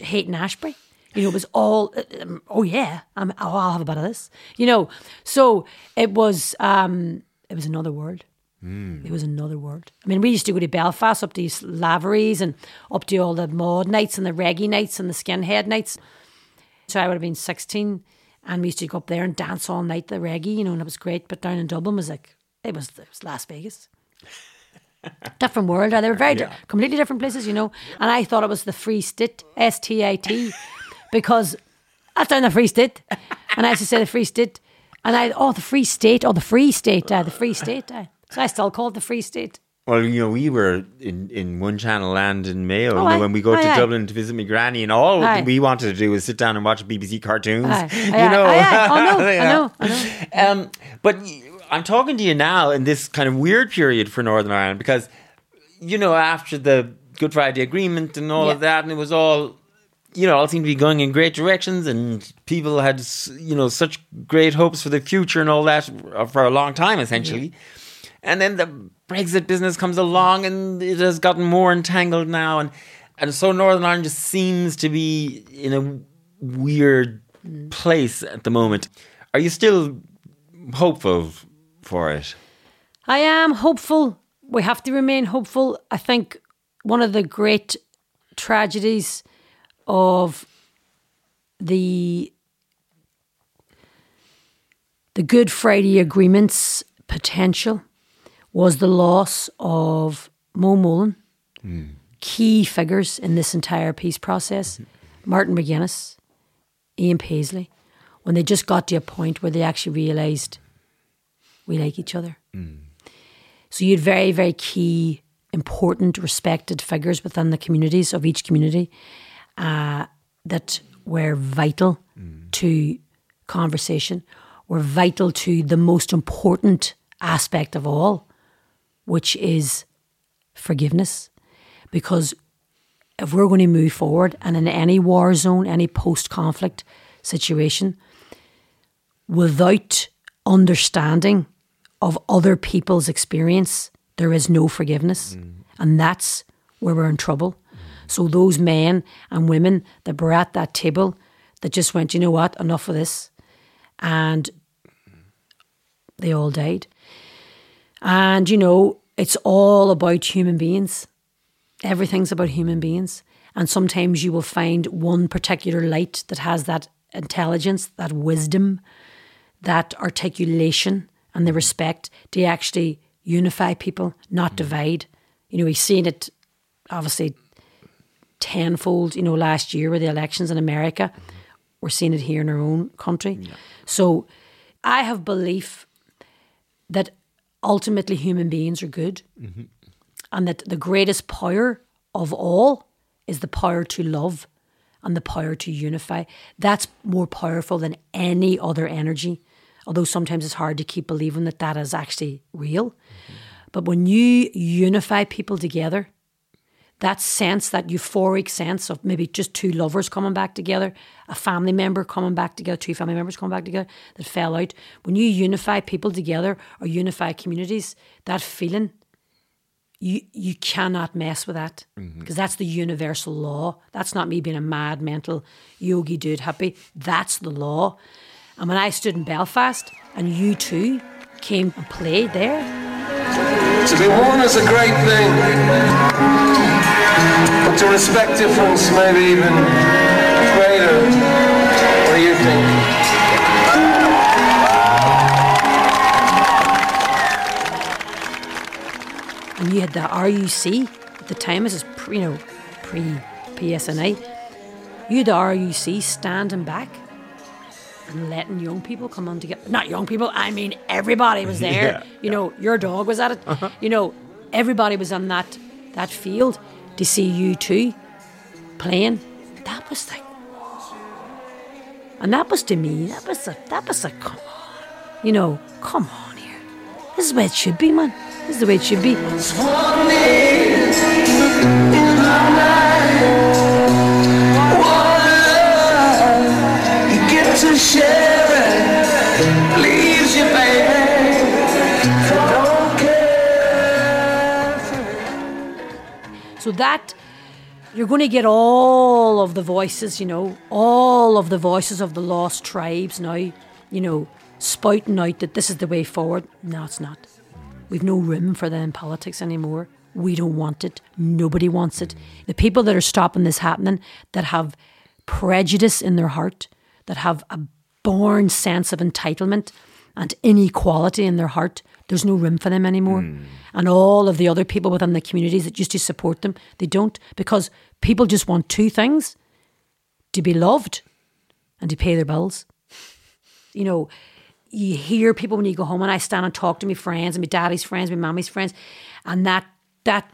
Haight-Ashbury. 0.00 0.76
You 1.14 1.22
know, 1.24 1.28
it 1.30 1.34
was 1.34 1.46
all. 1.52 1.92
Um, 2.20 2.40
oh 2.48 2.62
yeah, 2.62 3.00
I'm, 3.16 3.32
oh, 3.40 3.56
I'll 3.56 3.72
have 3.72 3.80
a 3.80 3.84
bit 3.84 3.96
of 3.96 4.04
this. 4.04 4.30
You 4.56 4.66
know, 4.66 4.88
so 5.24 5.66
it 5.96 6.12
was. 6.12 6.54
um 6.60 7.22
It 7.48 7.56
was 7.56 7.66
another 7.66 7.90
world. 7.92 8.24
It 8.62 9.10
was 9.10 9.22
another 9.22 9.58
world. 9.58 9.90
I 10.04 10.08
mean, 10.08 10.20
we 10.20 10.28
used 10.30 10.44
to 10.46 10.52
go 10.52 10.58
to 10.60 10.68
Belfast 10.68 11.24
up 11.24 11.32
to 11.32 11.40
these 11.40 11.62
laveries 11.62 12.42
and 12.42 12.54
up 12.92 13.04
to 13.06 13.16
all 13.16 13.34
the 13.34 13.48
mod 13.48 13.88
nights 13.88 14.18
and 14.18 14.26
the 14.26 14.32
reggae 14.32 14.68
nights 14.68 15.00
and 15.00 15.08
the 15.08 15.14
skinhead 15.14 15.66
nights. 15.66 15.96
So 16.90 17.00
I 17.00 17.06
would 17.06 17.14
have 17.14 17.22
been 17.22 17.34
16 17.34 18.02
and 18.46 18.62
we 18.62 18.68
used 18.68 18.78
to 18.78 18.86
go 18.86 18.98
up 18.98 19.06
there 19.06 19.24
and 19.24 19.36
dance 19.36 19.68
all 19.68 19.82
night, 19.82 20.08
the 20.08 20.16
reggae, 20.16 20.56
you 20.56 20.64
know, 20.64 20.72
and 20.72 20.80
it 20.80 20.84
was 20.84 20.96
great. 20.96 21.28
But 21.28 21.40
down 21.40 21.58
in 21.58 21.66
Dublin 21.66 21.96
was 21.96 22.08
like, 22.08 22.36
it 22.64 22.74
was, 22.74 22.88
it 22.90 23.08
was 23.08 23.22
Las 23.22 23.44
Vegas. 23.44 23.88
different 25.38 25.68
world. 25.68 25.92
They 25.92 26.08
were 26.08 26.14
very 26.14 26.34
di- 26.34 26.52
completely 26.68 26.96
different 26.96 27.20
places, 27.20 27.46
you 27.46 27.52
know. 27.52 27.72
And 27.98 28.10
I 28.10 28.24
thought 28.24 28.42
it 28.42 28.48
was 28.48 28.64
the 28.64 28.72
Free 28.72 29.00
Stit, 29.00 29.44
S 29.56 29.78
T 29.78 30.04
I 30.04 30.16
T, 30.16 30.52
because 31.12 31.56
that's 32.16 32.28
down 32.28 32.42
the 32.42 32.50
Free 32.50 32.66
Stit. 32.66 33.02
And 33.56 33.66
I 33.66 33.70
used 33.70 33.80
to 33.82 33.86
say 33.86 33.98
the 33.98 34.06
Free 34.06 34.24
Stit. 34.24 34.60
And 35.04 35.16
I, 35.16 35.30
oh, 35.30 35.52
the 35.52 35.62
Free 35.62 35.84
State, 35.84 36.24
oh, 36.24 36.32
the 36.32 36.42
Free 36.42 36.72
State, 36.72 37.10
uh, 37.10 37.22
the 37.22 37.30
Free 37.30 37.54
State. 37.54 37.90
Uh. 37.90 38.04
So 38.30 38.42
I 38.42 38.46
still 38.46 38.70
call 38.70 38.88
it 38.88 38.94
the 38.94 39.00
Free 39.00 39.22
State. 39.22 39.58
Well, 39.90 40.04
you 40.04 40.20
know, 40.20 40.30
we 40.30 40.48
were 40.50 40.84
in, 41.00 41.28
in 41.30 41.58
one 41.58 41.76
channel 41.76 42.12
land 42.12 42.46
in 42.46 42.68
Mayo. 42.68 42.94
Oh, 42.96 43.02
you 43.02 43.08
know, 43.08 43.18
when 43.18 43.32
we 43.32 43.42
go 43.42 43.54
Aye, 43.54 43.62
to 43.62 43.68
aye. 43.70 43.76
Dublin 43.76 44.06
to 44.06 44.14
visit 44.14 44.34
my 44.36 44.44
granny, 44.44 44.84
and 44.84 44.92
all 44.92 45.24
Aye. 45.24 45.42
we 45.42 45.58
wanted 45.58 45.92
to 45.92 45.98
do 45.98 46.12
was 46.12 46.22
sit 46.22 46.36
down 46.36 46.54
and 46.54 46.64
watch 46.64 46.86
BBC 46.86 47.20
cartoons. 47.20 47.66
You 47.92 48.10
know. 48.12 48.44
Oh, 48.44 49.16
no, 49.18 49.26
I 49.26 49.32
Yeah. 49.32 49.52
know, 49.52 49.72
I 49.80 49.88
know. 49.88 50.50
Um, 50.52 50.70
but 51.02 51.18
y- 51.18 51.42
I'm 51.72 51.82
talking 51.82 52.16
to 52.18 52.22
you 52.22 52.34
now 52.36 52.70
in 52.70 52.84
this 52.84 53.08
kind 53.08 53.28
of 53.28 53.34
weird 53.34 53.72
period 53.72 54.12
for 54.12 54.22
Northern 54.22 54.52
Ireland 54.52 54.78
because, 54.78 55.08
you 55.80 55.98
know, 55.98 56.14
after 56.14 56.56
the 56.56 56.92
Good 57.18 57.32
Friday 57.32 57.60
Agreement 57.62 58.16
and 58.16 58.30
all 58.30 58.48
of 58.48 58.60
that, 58.60 58.84
and 58.84 58.92
it 58.92 58.96
was 58.96 59.10
all, 59.10 59.56
you 60.14 60.24
know, 60.28 60.36
all 60.38 60.46
seemed 60.46 60.66
to 60.66 60.68
be 60.70 60.76
going 60.76 61.00
in 61.00 61.10
great 61.10 61.34
directions, 61.34 61.88
and 61.88 62.32
people 62.46 62.78
had, 62.78 63.04
you 63.40 63.56
know, 63.56 63.68
such 63.68 63.98
great 64.28 64.54
hopes 64.54 64.82
for 64.84 64.88
the 64.88 65.00
future 65.00 65.40
and 65.40 65.50
all 65.50 65.64
that 65.64 65.90
uh, 66.14 66.26
for 66.26 66.44
a 66.44 66.50
long 66.50 66.74
time, 66.74 67.00
essentially. 67.00 67.52
And 68.22 68.40
then 68.40 68.56
the 68.56 68.90
Brexit 69.10 69.48
business 69.48 69.76
comes 69.76 69.98
along, 69.98 70.46
and 70.46 70.80
it 70.80 70.98
has 70.98 71.18
gotten 71.18 71.42
more 71.42 71.72
entangled 71.72 72.28
now, 72.28 72.60
and 72.60 72.70
and 73.18 73.34
so 73.34 73.50
Northern 73.50 73.84
Ireland 73.84 74.04
just 74.04 74.20
seems 74.20 74.76
to 74.76 74.88
be 74.88 75.44
in 75.52 75.72
a 75.72 76.00
weird 76.40 77.20
place 77.70 78.22
at 78.22 78.44
the 78.44 78.50
moment. 78.50 78.88
Are 79.34 79.40
you 79.40 79.50
still 79.50 80.00
hopeful 80.74 81.32
for 81.82 82.12
it? 82.12 82.36
I 83.08 83.18
am 83.18 83.52
hopeful. 83.52 84.16
We 84.42 84.62
have 84.62 84.80
to 84.84 84.92
remain 84.92 85.24
hopeful. 85.24 85.80
I 85.90 85.96
think 85.96 86.40
one 86.84 87.02
of 87.02 87.12
the 87.12 87.24
great 87.24 87.76
tragedies 88.36 89.24
of 89.88 90.46
the 91.58 92.32
the 95.14 95.22
Good 95.24 95.50
Friday 95.50 95.98
Agreement's 95.98 96.84
potential 97.08 97.82
was 98.52 98.78
the 98.78 98.88
loss 98.88 99.48
of 99.58 100.30
Mo 100.54 100.76
Mowlam, 100.76 101.16
key 102.20 102.64
figures 102.64 103.18
in 103.18 103.34
this 103.34 103.54
entire 103.54 103.92
peace 103.92 104.18
process, 104.18 104.80
Martin 105.24 105.54
McGuinness, 105.56 106.16
Ian 106.98 107.18
Paisley, 107.18 107.70
when 108.22 108.34
they 108.34 108.42
just 108.42 108.66
got 108.66 108.88
to 108.88 108.96
a 108.96 109.00
point 109.00 109.42
where 109.42 109.50
they 109.50 109.62
actually 109.62 109.92
realised 109.92 110.58
we 111.66 111.78
like 111.78 111.98
each 111.98 112.14
other. 112.14 112.36
So 113.70 113.84
you 113.84 113.92
had 113.92 114.00
very, 114.00 114.32
very 114.32 114.52
key, 114.52 115.22
important, 115.52 116.18
respected 116.18 116.82
figures 116.82 117.22
within 117.22 117.50
the 117.50 117.58
communities 117.58 118.12
of 118.12 118.26
each 118.26 118.42
community 118.44 118.90
uh, 119.56 120.06
that 120.44 120.80
were 121.04 121.36
vital 121.36 122.00
to 122.52 122.98
conversation, 123.46 124.22
were 124.66 124.80
vital 124.80 125.30
to 125.32 125.62
the 125.62 125.76
most 125.76 126.12
important 126.12 126.94
aspect 127.20 127.76
of 127.76 127.86
all, 127.86 128.26
which 129.10 129.34
is 129.36 129.84
forgiveness. 130.54 131.30
Because 131.90 132.32
if 133.18 133.34
we're 133.34 133.48
going 133.48 133.58
to 133.58 133.66
move 133.66 133.92
forward 133.92 134.36
and 134.40 134.56
in 134.56 134.68
any 134.68 135.00
war 135.00 135.34
zone, 135.34 135.66
any 135.66 135.88
post 135.88 136.30
conflict 136.30 136.84
situation, 137.20 137.96
without 139.26 140.08
understanding 140.46 141.46
of 142.00 142.16
other 142.28 142.54
people's 142.54 143.08
experience, 143.08 143.90
there 144.16 144.32
is 144.32 144.48
no 144.48 144.68
forgiveness. 144.68 145.34
Mm. 145.34 145.64
And 145.80 145.98
that's 145.98 146.44
where 146.78 146.94
we're 146.94 147.08
in 147.08 147.16
trouble. 147.16 147.52
Mm. 147.52 147.76
So 148.06 148.28
those 148.28 148.60
men 148.60 149.02
and 149.32 149.48
women 149.48 149.82
that 150.04 150.20
were 150.20 150.32
at 150.32 150.52
that 150.52 150.72
table 150.72 151.18
that 151.62 151.72
just 151.72 151.94
went, 151.94 152.14
you 152.14 152.20
know 152.20 152.30
what, 152.30 152.54
enough 152.60 152.88
of 152.88 152.94
this. 152.94 153.32
And 153.98 154.48
they 156.16 156.32
all 156.32 156.52
died. 156.52 156.86
And, 158.02 158.48
you 158.48 158.56
know, 158.56 159.00
it's 159.16 159.36
all 159.44 159.90
about 159.90 160.34
human 160.34 160.56
beings. 160.56 161.06
Everything's 161.82 162.32
about 162.32 162.48
human 162.48 162.80
beings. 162.80 163.22
And 163.54 163.68
sometimes 163.68 164.24
you 164.24 164.32
will 164.32 164.42
find 164.42 164.86
one 164.86 165.28
particular 165.28 165.82
light 165.82 166.24
that 166.28 166.38
has 166.38 166.64
that 166.64 166.88
intelligence, 167.12 167.86
that 167.96 168.12
wisdom, 168.12 168.80
that 169.62 169.94
articulation, 170.00 171.10
and 171.34 171.46
the 171.46 171.52
respect 171.52 172.10
to 172.32 172.42
actually 172.44 173.00
unify 173.22 173.74
people, 173.74 174.14
not 174.30 174.52
hmm. 174.52 174.56
divide. 174.56 175.06
You 175.48 175.58
know, 175.58 175.64
we've 175.64 175.76
seen 175.76 176.06
it 176.06 176.30
obviously 176.90 177.34
tenfold, 178.38 179.14
you 179.14 179.22
know, 179.22 179.34
last 179.34 179.74
year 179.74 179.90
with 179.90 180.00
the 180.00 180.08
elections 180.08 180.50
in 180.50 180.58
America. 180.58 181.12
Hmm. 181.14 181.22
We're 181.80 181.88
seeing 181.88 182.12
it 182.12 182.20
here 182.20 182.42
in 182.42 182.48
our 182.48 182.58
own 182.58 182.90
country. 182.90 183.40
So 183.86 184.26
I 184.84 185.02
have 185.02 185.24
belief 185.24 185.86
that 186.90 187.10
ultimately 187.62 188.16
human 188.16 188.48
beings 188.48 188.82
are 188.82 188.88
good 188.88 189.22
mm-hmm. 189.40 189.62
and 190.32 190.48
that 190.48 190.62
the 190.66 190.76
greatest 190.76 191.26
power 191.26 191.82
of 192.14 192.32
all 192.32 192.88
is 193.26 193.40
the 193.40 193.48
power 193.48 193.84
to 193.84 194.02
love 194.02 194.46
and 195.02 195.16
the 195.16 195.20
power 195.20 195.54
to 195.54 195.70
unify. 195.70 196.24
That's 196.58 196.88
more 197.04 197.26
powerful 197.26 197.78
than 197.78 197.96
any 198.12 198.58
other 198.58 198.86
energy, 198.86 199.40
although 199.86 200.04
sometimes 200.04 200.44
it's 200.44 200.54
hard 200.54 200.78
to 200.78 200.84
keep 200.84 201.06
believing 201.06 201.44
that 201.44 201.58
that 201.58 201.76
is 201.76 201.94
actually 201.94 202.42
real. 202.52 202.90
Mm-hmm. 202.90 203.34
But 203.72 203.84
when 203.84 204.06
you 204.06 204.50
unify 204.52 205.24
people 205.24 205.56
together, 205.56 206.08
that 207.00 207.20
sense, 207.20 207.70
that 207.70 207.88
euphoric 207.88 208.48
sense 208.48 208.90
of 208.90 209.04
maybe 209.04 209.26
just 209.26 209.54
two 209.54 209.72
lovers 209.72 210.08
coming 210.08 210.34
back 210.34 210.54
together, 210.54 210.92
a 211.28 211.34
family 211.34 211.72
member 211.72 212.04
coming 212.04 212.34
back 212.34 212.56
together, 212.56 212.76
two 212.76 212.94
family 212.94 213.14
members 213.14 213.36
coming 213.36 213.50
back 213.50 213.64
together 213.64 213.88
that 214.16 214.26
fell 214.26 214.54
out. 214.54 214.72
When 215.04 215.16
you 215.16 215.24
unify 215.24 215.80
people 215.80 216.10
together 216.10 216.56
or 216.80 216.86
unify 216.86 217.32
communities, 217.32 217.96
that 218.26 218.42
feeling, 218.42 218.92
you 219.98 220.22
you 220.32 220.54
cannot 220.54 221.14
mess 221.14 221.46
with 221.46 221.56
that 221.56 221.84
mm-hmm. 221.98 222.20
because 222.20 222.36
that's 222.36 222.56
the 222.56 222.64
universal 222.64 223.34
law. 223.34 223.78
That's 223.92 224.14
not 224.14 224.28
me 224.28 224.40
being 224.40 224.56
a 224.56 224.60
mad 224.60 225.02
mental 225.02 225.44
yogi 225.78 226.16
dude 226.16 226.40
happy. 226.40 226.76
That's 226.94 227.38
the 227.38 227.50
law. 227.50 227.98
And 228.58 228.68
when 228.68 228.78
I 228.78 228.90
stood 228.90 229.14
in 229.14 229.24
Belfast 229.24 229.90
and 230.14 230.28
U2 230.28 231.02
came 231.40 231.72
and 231.76 231.88
played 231.88 232.32
there, 232.34 232.60
To 233.86 233.98
be 233.98 234.08
one 234.08 234.40
is 234.40 234.56
a 234.56 234.66
great 234.66 234.94
thing. 235.06 236.89
But 237.64 237.76
to 237.78 237.86
respect 237.86 238.38
difference, 238.38 238.90
maybe 238.92 239.20
even 239.20 239.54
greater. 240.56 240.96
What 242.06 242.16
do 242.16 242.22
you 242.22 242.34
think? 242.34 242.90
and 249.60 249.72
you 249.74 249.80
had 249.80 249.92
the 249.92 250.00
RUC 250.00 250.88
at 251.20 251.28
the 251.28 251.34
time, 251.34 251.64
this 251.64 251.74
is 251.74 251.84
pre, 251.96 252.18
you 252.18 252.30
know 252.30 252.38
pre 252.82 253.02
PSNI. 253.56 254.16
You 255.10 255.18
had 255.18 255.26
the 255.26 255.32
RUC 255.32 256.02
standing 256.02 256.64
back 256.64 256.88
and 258.08 258.30
letting 258.30 258.58
young 258.60 258.80
people 258.80 259.08
come 259.08 259.28
on 259.28 259.38
together. 259.38 259.60
Not 259.68 259.88
young 259.88 260.06
people, 260.06 260.30
I 260.32 260.50
mean 260.50 260.74
everybody 260.88 261.46
was 261.46 261.60
there. 261.68 261.92
Yeah, 261.92 262.02
you 262.22 262.30
know, 262.30 262.52
your 262.58 262.78
dog 262.78 263.06
was 263.06 263.20
at 263.20 263.32
it. 263.32 263.38
Uh-huh. 263.46 263.70
You 263.80 263.90
know, 263.90 264.14
everybody 264.52 264.96
was 264.96 265.12
on 265.12 265.28
that 265.28 265.58
that 265.92 266.08
field 266.08 266.58
to 267.00 267.06
see 267.06 267.30
U2 267.30 267.94
playing. 268.76 269.20
That 269.64 269.88
was 269.88 270.10
like, 270.10 270.22
and 272.20 272.30
that 272.34 272.50
was 272.50 272.62
to 272.64 272.76
me. 272.76 273.06
That 273.06 273.26
was 273.26 273.48
a 273.48 273.56
that 273.70 273.88
was 273.88 274.04
a, 274.04 274.10
come 274.10 274.36
on, 274.36 275.26
you 275.26 275.32
know, 275.32 275.58
come 275.80 276.10
on 276.26 276.36
here. 276.36 276.60
This 277.16 277.24
is 277.24 277.32
the 277.32 277.38
way 277.38 277.46
it 277.46 277.54
should 277.54 277.78
be, 277.78 277.90
man. 277.90 278.12
This 278.46 278.56
is 278.56 278.60
the 278.60 278.66
way 278.66 278.74
it 278.74 278.82
should 278.82 279.02
be. 279.02 279.16
That 296.80 297.14
you're 297.94 298.06
going 298.06 298.20
to 298.20 298.28
get 298.28 298.44
all 298.44 299.40
of 299.40 299.54
the 299.54 299.62
voices, 299.62 300.20
you 300.20 300.26
know, 300.26 300.56
all 300.70 301.36
of 301.36 301.50
the 301.50 301.58
voices 301.58 302.00
of 302.00 302.14
the 302.14 302.22
lost 302.22 302.64
tribes 302.64 303.20
now, 303.20 303.34
you 303.34 304.00
know, 304.00 304.28
spouting 304.58 305.18
out 305.18 305.40
that 305.40 305.54
this 305.54 305.70
is 305.70 305.78
the 305.78 305.86
way 305.86 306.04
forward. 306.04 306.46
No, 306.62 306.84
it's 306.84 307.00
not. 307.00 307.18
We've 307.88 308.02
no 308.02 308.16
room 308.16 308.54
for 308.54 308.70
that 308.70 308.80
in 308.80 308.92
politics 308.92 309.42
anymore. 309.42 309.88
We 310.14 310.34
don't 310.36 310.56
want 310.56 310.84
it. 310.84 311.00
Nobody 311.16 311.68
wants 311.68 312.00
it. 312.00 312.14
The 312.46 312.54
people 312.54 312.82
that 312.84 312.96
are 312.96 313.00
stopping 313.00 313.44
this 313.44 313.58
happening, 313.58 314.00
that 314.32 314.44
have 314.44 314.76
prejudice 315.26 316.00
in 316.00 316.16
their 316.16 316.28
heart, 316.28 316.68
that 317.06 317.18
have 317.18 317.42
a 317.50 317.60
born 318.02 318.48
sense 318.48 318.92
of 318.92 319.00
entitlement 319.00 319.72
and 320.16 320.34
inequality 320.42 321.24
in 321.24 321.36
their 321.36 321.46
heart, 321.48 321.82
there's 322.08 322.24
no 322.24 322.34
room 322.34 322.58
for 322.58 322.70
them 322.70 322.84
anymore. 322.84 323.22
Hmm. 323.22 323.44
And 323.72 323.88
all 323.88 324.28
of 324.28 324.36
the 324.36 324.48
other 324.48 324.64
people 324.64 324.90
within 324.90 325.12
the 325.12 325.20
communities 325.20 325.64
that 325.64 325.78
used 325.78 325.92
to 325.92 325.98
support 325.98 326.42
them, 326.42 326.54
they 326.78 326.86
don't 326.86 327.18
because 327.36 327.70
people 328.00 328.26
just 328.26 328.48
want 328.48 328.68
two 328.68 328.90
things 328.90 329.36
to 330.32 330.42
be 330.42 330.54
loved 330.54 331.02
and 331.80 331.88
to 331.90 331.96
pay 331.96 332.14
their 332.14 332.24
bills. 332.24 332.66
You 333.72 333.84
know, 333.84 334.08
you 334.70 334.96
hear 334.96 335.34
people 335.34 335.56
when 335.56 335.66
you 335.66 335.74
go 335.74 335.84
home, 335.84 336.02
and 336.02 336.10
I 336.10 336.18
stand 336.18 336.44
and 336.44 336.54
talk 336.54 336.80
to 336.80 336.86
my 336.86 336.94
friends, 336.94 337.36
and 337.36 337.42
my 337.42 337.48
daddy's 337.48 337.84
friends, 337.84 338.10
my 338.10 338.16
mommy's 338.16 338.48
friends, 338.48 338.74
and 339.24 339.46
that 339.46 339.66
that 340.04 340.30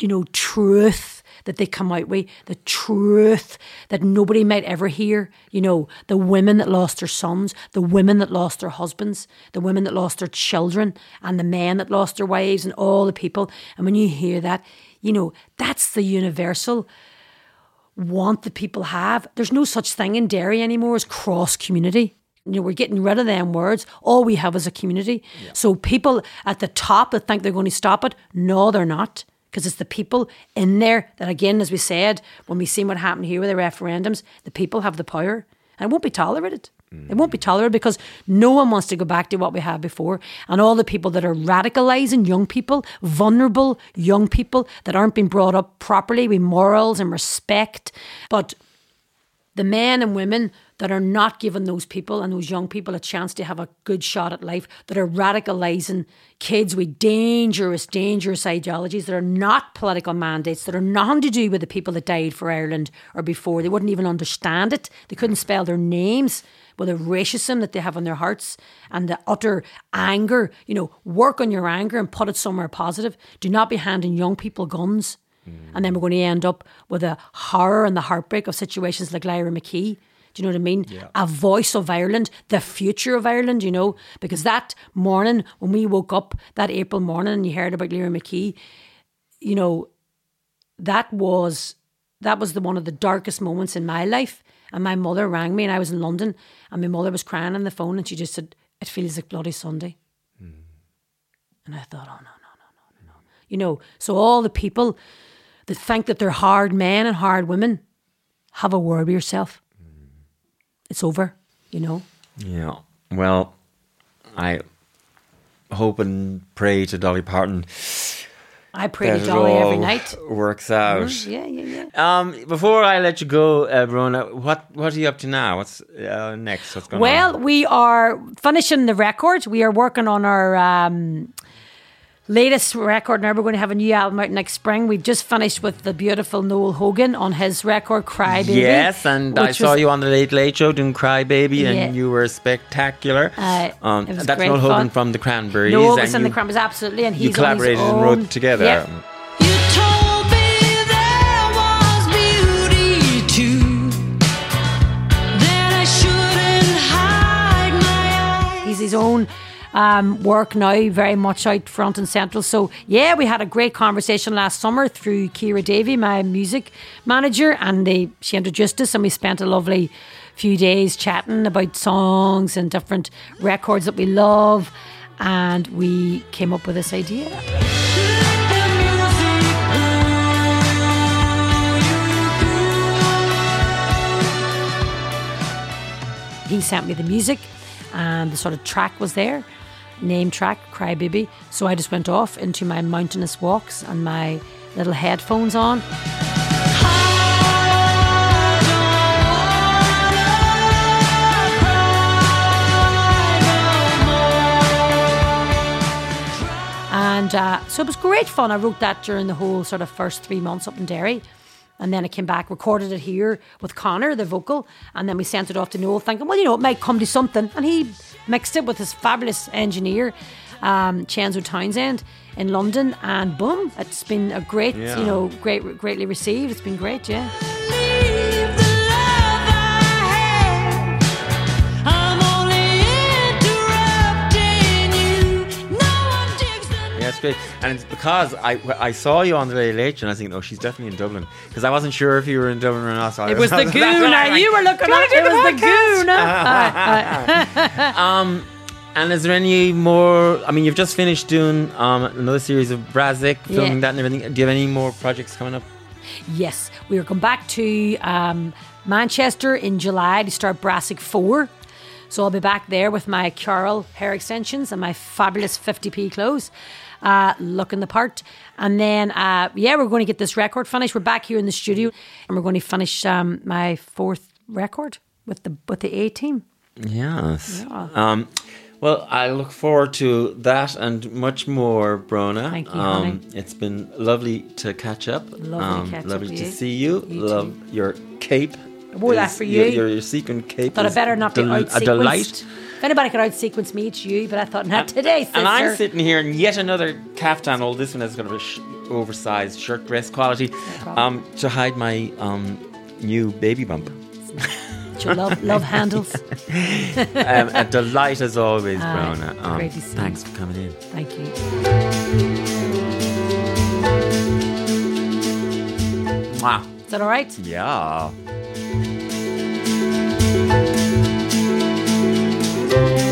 you 0.00 0.08
know 0.08 0.24
truth 0.32 1.17
that 1.48 1.56
they 1.56 1.66
come 1.66 1.90
out 1.90 2.08
with, 2.08 2.26
the 2.44 2.56
truth 2.56 3.56
that 3.88 4.02
nobody 4.02 4.44
might 4.44 4.64
ever 4.64 4.88
hear. 4.88 5.30
You 5.50 5.62
know, 5.62 5.88
the 6.06 6.18
women 6.18 6.58
that 6.58 6.68
lost 6.68 7.00
their 7.00 7.08
sons, 7.08 7.54
the 7.72 7.80
women 7.80 8.18
that 8.18 8.30
lost 8.30 8.60
their 8.60 8.68
husbands, 8.68 9.26
the 9.52 9.60
women 9.60 9.84
that 9.84 9.94
lost 9.94 10.18
their 10.18 10.28
children, 10.28 10.92
and 11.22 11.40
the 11.40 11.44
men 11.44 11.78
that 11.78 11.90
lost 11.90 12.18
their 12.18 12.26
wives, 12.26 12.66
and 12.66 12.74
all 12.74 13.06
the 13.06 13.14
people. 13.14 13.50
And 13.78 13.86
when 13.86 13.94
you 13.94 14.10
hear 14.10 14.42
that, 14.42 14.62
you 15.00 15.10
know, 15.10 15.32
that's 15.56 15.90
the 15.94 16.02
universal 16.02 16.86
want 17.96 18.42
that 18.42 18.52
people 18.52 18.82
have. 18.84 19.26
There's 19.34 19.52
no 19.52 19.64
such 19.64 19.94
thing 19.94 20.16
in 20.16 20.26
Derry 20.26 20.62
anymore 20.62 20.96
as 20.96 21.04
cross 21.04 21.56
community. 21.56 22.14
You 22.44 22.52
know, 22.52 22.62
we're 22.62 22.72
getting 22.72 23.02
rid 23.02 23.18
of 23.18 23.24
them 23.24 23.54
words. 23.54 23.86
All 24.02 24.22
we 24.22 24.34
have 24.34 24.54
is 24.54 24.66
a 24.66 24.70
community. 24.70 25.24
So 25.54 25.74
people 25.74 26.22
at 26.44 26.60
the 26.60 26.68
top 26.68 27.10
that 27.12 27.26
think 27.26 27.42
they're 27.42 27.52
going 27.52 27.64
to 27.64 27.70
stop 27.70 28.04
it, 28.04 28.14
no, 28.34 28.70
they're 28.70 28.84
not. 28.84 29.24
Because 29.50 29.66
it's 29.66 29.76
the 29.76 29.84
people 29.84 30.28
in 30.54 30.78
there 30.78 31.10
that, 31.16 31.28
again, 31.28 31.60
as 31.60 31.70
we 31.70 31.78
said, 31.78 32.20
when 32.46 32.58
we 32.58 32.66
seen 32.66 32.88
what 32.88 32.98
happened 32.98 33.26
here 33.26 33.40
with 33.40 33.48
the 33.48 33.56
referendums, 33.56 34.22
the 34.44 34.50
people 34.50 34.82
have 34.82 34.96
the 34.96 35.04
power. 35.04 35.46
And 35.78 35.88
it 35.88 35.92
won't 35.92 36.02
be 36.02 36.10
tolerated. 36.10 36.70
It 36.90 37.16
won't 37.16 37.32
be 37.32 37.38
tolerated 37.38 37.72
because 37.72 37.98
no 38.26 38.50
one 38.50 38.70
wants 38.70 38.86
to 38.88 38.96
go 38.96 39.04
back 39.04 39.28
to 39.30 39.36
what 39.36 39.52
we 39.52 39.60
had 39.60 39.82
before. 39.82 40.20
And 40.48 40.58
all 40.58 40.74
the 40.74 40.84
people 40.84 41.10
that 41.10 41.24
are 41.24 41.34
radicalising 41.34 42.26
young 42.26 42.46
people, 42.46 42.84
vulnerable 43.02 43.78
young 43.94 44.26
people 44.26 44.66
that 44.84 44.96
aren't 44.96 45.14
being 45.14 45.28
brought 45.28 45.54
up 45.54 45.78
properly 45.80 46.26
with 46.28 46.40
morals 46.40 46.98
and 46.98 47.12
respect. 47.12 47.92
But 48.30 48.54
the 49.54 49.64
men 49.64 50.02
and 50.02 50.14
women 50.14 50.50
that 50.78 50.90
are 50.90 51.00
not 51.00 51.40
giving 51.40 51.64
those 51.64 51.84
people 51.84 52.22
and 52.22 52.32
those 52.32 52.50
young 52.50 52.68
people 52.68 52.94
a 52.94 53.00
chance 53.00 53.34
to 53.34 53.44
have 53.44 53.60
a 53.60 53.68
good 53.84 54.02
shot 54.02 54.32
at 54.32 54.42
life, 54.42 54.66
that 54.86 54.96
are 54.96 55.06
radicalising 55.06 56.06
kids 56.38 56.74
with 56.74 56.98
dangerous, 56.98 57.86
dangerous 57.86 58.46
ideologies 58.46 59.06
that 59.06 59.14
are 59.14 59.20
not 59.20 59.74
political 59.74 60.14
mandates, 60.14 60.64
that 60.64 60.74
are 60.74 60.80
nothing 60.80 61.20
to 61.20 61.30
do 61.30 61.50
with 61.50 61.60
the 61.60 61.66
people 61.66 61.92
that 61.94 62.06
died 62.06 62.32
for 62.32 62.50
Ireland 62.50 62.90
or 63.14 63.22
before. 63.22 63.62
They 63.62 63.68
wouldn't 63.68 63.90
even 63.90 64.06
understand 64.06 64.72
it. 64.72 64.88
They 65.08 65.16
couldn't 65.16 65.36
spell 65.36 65.64
their 65.64 65.76
names. 65.76 66.42
With 66.78 66.88
the 66.88 66.94
racism 66.94 67.58
that 67.58 67.72
they 67.72 67.80
have 67.80 67.96
in 67.96 68.04
their 68.04 68.14
hearts 68.14 68.56
and 68.88 69.08
the 69.08 69.18
utter 69.26 69.64
anger, 69.92 70.52
you 70.64 70.76
know, 70.76 70.92
work 71.04 71.40
on 71.40 71.50
your 71.50 71.66
anger 71.66 71.98
and 71.98 72.08
put 72.08 72.28
it 72.28 72.36
somewhere 72.36 72.68
positive. 72.68 73.16
Do 73.40 73.48
not 73.48 73.68
be 73.68 73.78
handing 73.78 74.12
young 74.12 74.36
people 74.36 74.64
guns. 74.66 75.16
And 75.74 75.84
then 75.84 75.92
we're 75.94 76.00
going 76.00 76.12
to 76.12 76.18
end 76.18 76.44
up 76.44 76.62
with 76.88 77.00
the 77.00 77.18
horror 77.32 77.84
and 77.84 77.96
the 77.96 78.02
heartbreak 78.02 78.46
of 78.46 78.54
situations 78.54 79.12
like 79.12 79.24
Lyra 79.24 79.50
McKee. 79.50 79.96
Do 80.38 80.44
you 80.44 80.48
know 80.48 80.52
what 80.52 80.60
I 80.60 80.62
mean? 80.62 80.84
A 81.16 81.26
voice 81.26 81.74
of 81.74 81.90
Ireland, 81.90 82.30
the 82.46 82.60
future 82.60 83.16
of 83.16 83.26
Ireland, 83.26 83.64
you 83.64 83.72
know? 83.72 83.96
Because 84.20 84.44
that 84.44 84.72
morning 84.94 85.42
when 85.58 85.72
we 85.72 85.84
woke 85.84 86.12
up, 86.12 86.36
that 86.54 86.70
April 86.70 87.00
morning, 87.00 87.34
and 87.34 87.44
you 87.44 87.54
heard 87.54 87.74
about 87.74 87.90
Lyra 87.90 88.08
McKee, 88.08 88.54
you 89.40 89.56
know, 89.56 89.88
that 90.78 91.12
was 91.12 91.74
that 92.20 92.38
was 92.38 92.52
the 92.52 92.60
one 92.60 92.76
of 92.76 92.84
the 92.84 92.92
darkest 92.92 93.40
moments 93.40 93.74
in 93.74 93.84
my 93.84 94.04
life. 94.04 94.44
And 94.72 94.84
my 94.84 94.94
mother 94.94 95.28
rang 95.28 95.56
me, 95.56 95.64
and 95.64 95.72
I 95.72 95.80
was 95.80 95.90
in 95.90 96.00
London, 96.00 96.36
and 96.70 96.82
my 96.82 96.88
mother 96.88 97.10
was 97.10 97.24
crying 97.24 97.56
on 97.56 97.64
the 97.64 97.70
phone, 97.72 97.98
and 97.98 98.06
she 98.06 98.14
just 98.14 98.34
said, 98.34 98.54
"It 98.80 98.86
feels 98.86 99.16
like 99.16 99.28
bloody 99.28 99.50
Sunday." 99.50 99.96
Hmm. 100.38 100.62
And 101.66 101.74
I 101.74 101.80
thought, 101.80 102.06
"Oh 102.06 102.22
no, 102.22 102.34
no, 102.44 102.50
no, 102.62 102.68
no, 102.78 102.84
no, 102.94 103.06
no!" 103.06 103.12
You 103.48 103.56
know, 103.56 103.80
so 103.98 104.16
all 104.16 104.40
the 104.42 104.50
people 104.50 104.96
that 105.66 105.76
think 105.76 106.06
that 106.06 106.20
they're 106.20 106.30
hard 106.30 106.72
men 106.72 107.06
and 107.06 107.16
hard 107.16 107.48
women, 107.48 107.80
have 108.52 108.72
a 108.72 108.78
word 108.78 109.06
with 109.06 109.14
yourself. 109.14 109.62
It's 110.90 111.04
over. 111.04 111.34
You 111.70 111.80
know. 111.80 112.02
Yeah. 112.38 112.76
Well, 113.10 113.54
I 114.36 114.60
hope 115.70 115.98
and 115.98 116.42
pray 116.54 116.86
to 116.86 116.98
Dolly 116.98 117.22
Parton 117.22 117.64
I 118.74 118.86
pray 118.86 119.10
that 119.10 119.20
to 119.20 119.26
Dolly 119.26 119.52
every 119.52 119.78
night. 119.78 120.14
works 120.30 120.70
out. 120.70 121.10
Yeah, 121.26 121.46
yeah, 121.46 121.84
yeah. 121.94 122.18
Um, 122.20 122.44
before 122.46 122.84
I 122.84 123.00
let 123.00 123.20
you 123.20 123.26
go, 123.26 123.64
uh, 123.64 123.86
what 124.32 124.70
what 124.74 124.94
are 124.94 124.98
you 125.00 125.08
up 125.08 125.18
to 125.18 125.26
now? 125.26 125.56
What's 125.56 125.80
uh, 125.80 126.36
next? 126.36 126.74
What's 126.76 126.86
going 126.86 127.00
Well, 127.00 127.28
on? 127.28 127.34
Well, 127.34 127.42
we 127.42 127.66
are 127.66 128.20
finishing 128.40 128.86
the 128.86 128.94
record. 128.94 129.46
We 129.46 129.62
are 129.62 129.70
working 129.72 130.06
on 130.06 130.24
our 130.24 130.54
um, 130.54 131.32
latest 132.28 132.74
record 132.74 133.22
now. 133.22 133.32
We're 133.32 133.42
going 133.42 133.54
to 133.54 133.58
have 133.58 133.70
a 133.70 133.74
new 133.74 133.92
album 133.92 134.20
out 134.20 134.30
next 134.30 134.52
spring. 134.52 134.86
We've 134.86 135.02
just 135.02 135.24
finished 135.24 135.62
with 135.62 135.82
the 135.82 135.92
beautiful 135.94 136.42
Noel 136.42 136.72
Hogan 136.72 137.14
on 137.14 137.32
his 137.32 137.64
record, 137.64 138.04
Cry 138.04 138.42
Baby. 138.42 138.60
Yes, 138.60 139.04
and 139.06 139.38
I 139.38 139.52
saw 139.52 139.72
was- 139.72 139.80
you 139.80 139.88
on 139.90 140.00
the 140.00 140.06
Late 140.08 140.32
Late 140.32 140.56
Show 140.56 140.72
doing 140.72 140.92
Cry 140.92 141.24
Baby, 141.24 141.64
and 141.66 141.76
Yeah. 141.76 141.90
you 141.90 142.10
were 142.10 142.28
spectacular. 142.28 143.32
Uh, 143.36 143.70
um, 143.82 144.06
that's 144.06 144.26
great 144.26 144.48
Noel 144.48 144.58
Hogan 144.58 144.76
fun. 144.76 144.90
from 144.90 145.12
the 145.12 145.18
Cranberries. 145.18 145.72
Noel 145.72 145.92
and 145.92 146.00
was 146.02 146.14
in 146.14 146.22
the 146.22 146.30
Cranberries, 146.30 146.56
absolutely. 146.56 147.04
And 147.06 147.16
he's 147.16 147.28
You 147.28 147.32
collaborated 147.34 147.78
on 147.78 147.84
his 147.86 147.92
and 147.94 148.02
wrote 148.02 148.30
together. 148.30 148.64
Yep. 148.64 148.88
You 149.40 149.46
told 149.72 150.26
me 150.30 150.58
there 150.88 151.50
was 151.54 152.06
beauty 152.08 153.26
too. 153.26 153.88
That 155.38 155.70
I 155.80 155.84
shouldn't 155.84 156.78
hide. 156.92 158.66
He's 158.66 158.78
his 158.78 158.94
own 158.94 159.26
um, 159.78 160.20
work 160.24 160.56
now, 160.56 160.90
very 160.90 161.14
much 161.14 161.46
out 161.46 161.68
front 161.68 161.98
and 161.98 162.08
central. 162.08 162.42
So, 162.42 162.68
yeah, 162.88 163.14
we 163.14 163.26
had 163.26 163.40
a 163.40 163.46
great 163.46 163.74
conversation 163.74 164.34
last 164.34 164.58
summer 164.58 164.88
through 164.88 165.28
Kira 165.28 165.64
Davey, 165.64 165.96
my 165.96 166.24
music 166.24 166.72
manager, 167.06 167.52
and 167.60 167.86
they, 167.86 168.10
she 168.20 168.36
introduced 168.36 168.80
us, 168.80 168.96
and 168.96 169.02
we 169.02 169.08
spent 169.08 169.40
a 169.40 169.46
lovely 169.46 169.88
few 170.34 170.56
days 170.56 170.96
chatting 170.96 171.46
about 171.46 171.76
songs 171.76 172.56
and 172.56 172.72
different 172.72 173.08
records 173.40 173.84
that 173.84 173.94
we 173.94 174.04
love. 174.04 174.72
And 175.20 175.68
we 175.68 176.24
came 176.32 176.52
up 176.52 176.66
with 176.66 176.74
this 176.74 176.92
idea. 176.92 177.28
he 186.48 186.62
sent 186.62 186.86
me 186.86 186.94
the 186.94 187.02
music 187.02 187.38
and 187.92 188.32
the 188.32 188.36
sort 188.36 188.54
of 188.54 188.64
track 188.64 188.98
was 188.98 189.12
there 189.12 189.44
name 190.02 190.30
track 190.30 190.58
cry 190.70 190.94
baby. 190.94 191.28
So 191.50 191.66
i 191.66 191.74
just 191.74 191.90
went 191.90 192.08
off 192.08 192.38
into 192.38 192.64
my 192.64 192.82
mountainous 192.82 193.40
walks 193.40 193.82
and 193.82 194.04
my 194.04 194.40
little 194.76 194.92
headphones 194.92 195.54
on. 195.54 195.82
And 206.90 207.34
uh, 207.34 207.64
so 207.66 207.82
it 207.82 207.86
was 207.86 207.96
great 207.96 208.28
fun. 208.28 208.50
I 208.50 208.56
wrote 208.56 208.80
that 208.80 209.02
during 209.02 209.26
the 209.26 209.34
whole 209.34 209.62
sort 209.64 209.82
of 209.82 209.90
first 209.90 210.22
three 210.22 210.40
months 210.40 210.66
up 210.66 210.78
in 210.78 210.86
derry 210.86 211.22
and 211.78 211.92
then 211.92 212.04
I 212.04 212.08
came 212.08 212.26
back, 212.26 212.50
recorded 212.50 212.92
it 212.92 213.00
here 213.00 213.38
with 213.60 213.74
Connor, 213.74 214.14
the 214.14 214.24
vocal, 214.24 214.66
and 214.94 215.08
then 215.08 215.16
we 215.16 215.24
sent 215.24 215.50
it 215.50 215.56
off 215.56 215.70
to 215.70 215.78
Noel, 215.78 216.00
thinking, 216.00 216.26
well, 216.26 216.38
you 216.38 216.44
know, 216.44 216.54
it 216.54 216.60
might 216.60 216.80
come 216.80 216.98
to 216.98 217.06
something. 217.06 217.50
And 217.56 217.64
he 217.64 217.90
mixed 218.26 218.56
it 218.56 218.64
with 218.64 218.78
his 218.78 218.92
fabulous 218.92 219.48
engineer, 219.52 220.12
um, 220.62 221.06
Cenzo 221.06 221.42
Townsend, 221.42 222.02
in 222.36 222.48
London, 222.48 222.96
and 223.02 223.36
boom, 223.38 223.70
it's 223.78 224.02
been 224.04 224.32
a 224.32 224.40
great, 224.40 224.74
Yeah. 224.76 224.98
you 224.98 225.06
know, 225.06 225.28
great, 225.42 225.78
greatly 225.78 226.06
received. 226.06 226.50
It's 226.50 226.60
been 226.60 226.76
great, 226.76 227.08
yeah. 227.08 227.77
The 237.20 237.28
Yeah, 237.28 237.34
it's 237.34 237.38
great, 237.40 237.62
and 237.62 237.72
it's 237.74 237.84
because 237.84 238.34
I 238.34 238.60
I 238.88 238.92
saw 238.92 239.22
you 239.22 239.36
on 239.36 239.48
the 239.48 239.54
Late 239.54 239.74
Late 239.74 239.98
Show, 239.98 240.06
and 240.06 240.12
I 240.12 240.14
think, 240.18 240.32
oh, 240.32 240.40
she's 240.40 240.58
definitely 240.58 240.92
in 240.92 240.96
Dublin, 240.98 241.26
because 241.48 241.64
I 241.64 241.70
wasn't 241.70 241.94
sure 241.94 242.18
if 242.18 242.26
you 242.26 242.38
were 242.40 242.50
in 242.50 242.58
Dublin 242.58 242.84
or 242.84 242.94
not. 242.94 243.14
So 243.14 243.26
It 243.26 243.36
was 243.38 243.50
the 243.50 243.56
that's 243.64 243.72
goo. 243.72 243.80
what 243.80 244.12
I 244.12 244.36
you 244.36 244.52
were 244.52 244.62
looking 244.62 244.86
"Can 244.86 244.92
at 244.92 245.10
it. 245.10 245.18
It 245.18 245.22
was 245.24 245.60
the 245.60 245.66
podcast?" 245.66 245.98
goo. 246.00 246.04
No? 246.06 246.16
Aye, 246.16 247.46
aye. 247.56 248.42
And 248.94 249.12
is 249.12 249.22
there 249.22 249.32
any 249.32 249.72
more? 249.72 250.42
I 250.44 250.50
mean, 250.50 250.64
you've 250.64 250.74
just 250.74 250.96
finished 250.96 251.28
doing 251.28 251.70
um, 251.76 252.02
another 252.04 252.40
series 252.40 252.70
of 252.72 252.92
Brassic, 252.92 253.38
filming 253.46 253.74
Yeah. 253.74 253.80
that 253.80 253.90
and 253.90 253.98
everything. 254.00 254.32
Do 254.34 254.40
you 254.40 254.46
have 254.46 254.56
any 254.56 254.66
more 254.66 254.90
projects 254.92 255.36
coming 255.36 255.54
up? 255.54 255.62
Yes, 256.34 256.70
we 256.88 256.98
are 256.98 257.04
going 257.04 257.20
back 257.20 257.46
to 257.48 257.96
um, 257.98 258.52
Manchester 258.86 259.54
in 259.54 259.78
July 259.78 260.22
to 260.24 260.30
start 260.30 260.60
Brassic 260.60 260.98
4. 261.00 261.48
So 262.08 262.24
I'll 262.24 262.30
be 262.30 262.40
back 262.40 262.66
there 262.68 262.90
with 262.90 263.06
my 263.06 263.28
Carol 263.30 263.84
hair 263.94 264.14
extensions 264.14 264.72
and 264.72 264.80
my 264.80 264.94
fabulous 264.94 265.58
50p 265.58 266.10
clothes, 266.10 266.50
uh, 267.02 267.34
looking 267.38 267.80
the 267.80 267.86
part. 267.86 268.22
And 268.58 268.78
then, 268.78 269.10
uh, 269.12 269.50
yeah, 269.54 269.76
we're 269.76 269.86
going 269.86 270.00
to 270.00 270.06
get 270.12 270.18
this 270.18 270.36
record 270.36 270.66
finished. 270.68 270.94
We're 270.94 271.00
back 271.00 271.24
here 271.26 271.38
in 271.38 271.46
the 271.46 271.52
studio 271.52 271.90
and 272.28 272.36
we're 272.36 272.42
going 272.42 272.54
to 272.54 272.60
finish 272.60 273.04
um, 273.06 273.40
my 273.44 273.76
fourth 273.76 274.28
record 274.48 274.98
with 275.26 275.42
the 275.42 275.56
with 275.68 275.80
the 275.80 275.92
A 275.92 276.08
team. 276.08 276.42
Yes. 276.76 277.64
Yeah. 277.68 277.88
Um, 277.94 278.28
well, 278.80 279.06
I 279.10 279.30
look 279.30 279.50
forward 279.50 279.92
to 279.94 280.34
that 280.34 280.76
and 280.76 281.10
much 281.10 281.48
more, 281.48 281.98
Bronagh. 281.98 282.50
Thank 282.50 282.72
you, 282.72 282.80
Um, 282.80 283.20
it's 283.34 283.52
been 283.52 283.90
lovely 283.98 284.42
to 284.62 284.72
catch 284.72 285.08
up. 285.08 285.28
Lovely 285.30 285.48
to 285.48 285.56
um, 285.58 285.90
catch 285.90 286.04
lovely 286.04 286.28
with 286.30 286.38
to 286.38 286.44
you. 286.44 286.50
see 286.52 286.70
you. 286.74 287.04
You 287.08 287.20
Love 287.20 287.74
your 287.74 287.94
cape. 288.20 288.56
wore 288.94 289.14
that 289.16 289.30
is- 289.32 289.36
for 289.36 289.42
you. 289.44 289.64
your, 289.64 289.88
your 289.88 290.00
sequin 290.00 290.42
cape. 290.42 290.74
Thought 290.74 290.86
I 290.86 290.94
better 290.94 291.16
not 291.16 291.34
be 291.34 291.42
del- 291.42 291.52
out 291.52 291.76
a 291.76 291.84
delight. 291.84 292.44
If 292.78 292.84
anybody 292.84 293.10
could 293.10 293.18
out 293.18 293.34
sequence 293.34 293.74
me, 293.74 293.88
it's 293.88 294.06
you, 294.06 294.28
but 294.28 294.38
I 294.38 294.44
thought, 294.44 294.64
not 294.64 294.86
today, 294.86 295.24
sister. 295.24 295.40
And 295.40 295.48
I'm 295.48 295.74
sitting 295.74 295.98
here 295.98 296.20
in 296.20 296.32
yet 296.34 296.58
another 296.58 296.96
caftan. 297.16 297.60
All 297.60 297.74
this 297.74 297.92
one 297.92 298.02
has 298.02 298.14
kind 298.14 298.28
of 298.28 298.34
a 298.34 298.38
sh- 298.38 298.60
oversized 298.88 299.58
shirt 299.58 299.84
dress 299.88 300.10
quality 300.10 300.46
problem. 300.46 300.98
um, 300.98 301.32
to 301.38 301.48
hide 301.48 301.76
my 301.76 302.12
um, 302.18 302.56
new 303.00 303.32
baby 303.32 303.64
bump. 303.64 303.90
Your 305.00 305.16
love, 305.16 305.42
love 305.42 305.64
handles. 305.64 306.14
um, 306.14 307.50
a 307.52 307.66
delight 307.68 308.20
as 308.20 308.36
always, 308.36 308.80
Aye, 308.80 309.16
Bronagh. 309.16 309.42
Um, 309.42 309.56
great 309.56 309.72
to 309.72 309.80
see 309.80 309.88
you. 309.90 309.96
thanks 309.96 310.22
for 310.22 310.38
coming 310.38 310.54
in. 310.54 310.72
Thank 310.72 311.18
you. 311.18 311.24
Mwah. 316.38 316.64
Is 316.84 316.90
that 316.92 317.00
all 317.00 317.08
right? 317.08 317.36
Yeah. 317.40 318.12
Thank 322.70 323.00
you. 323.00 323.07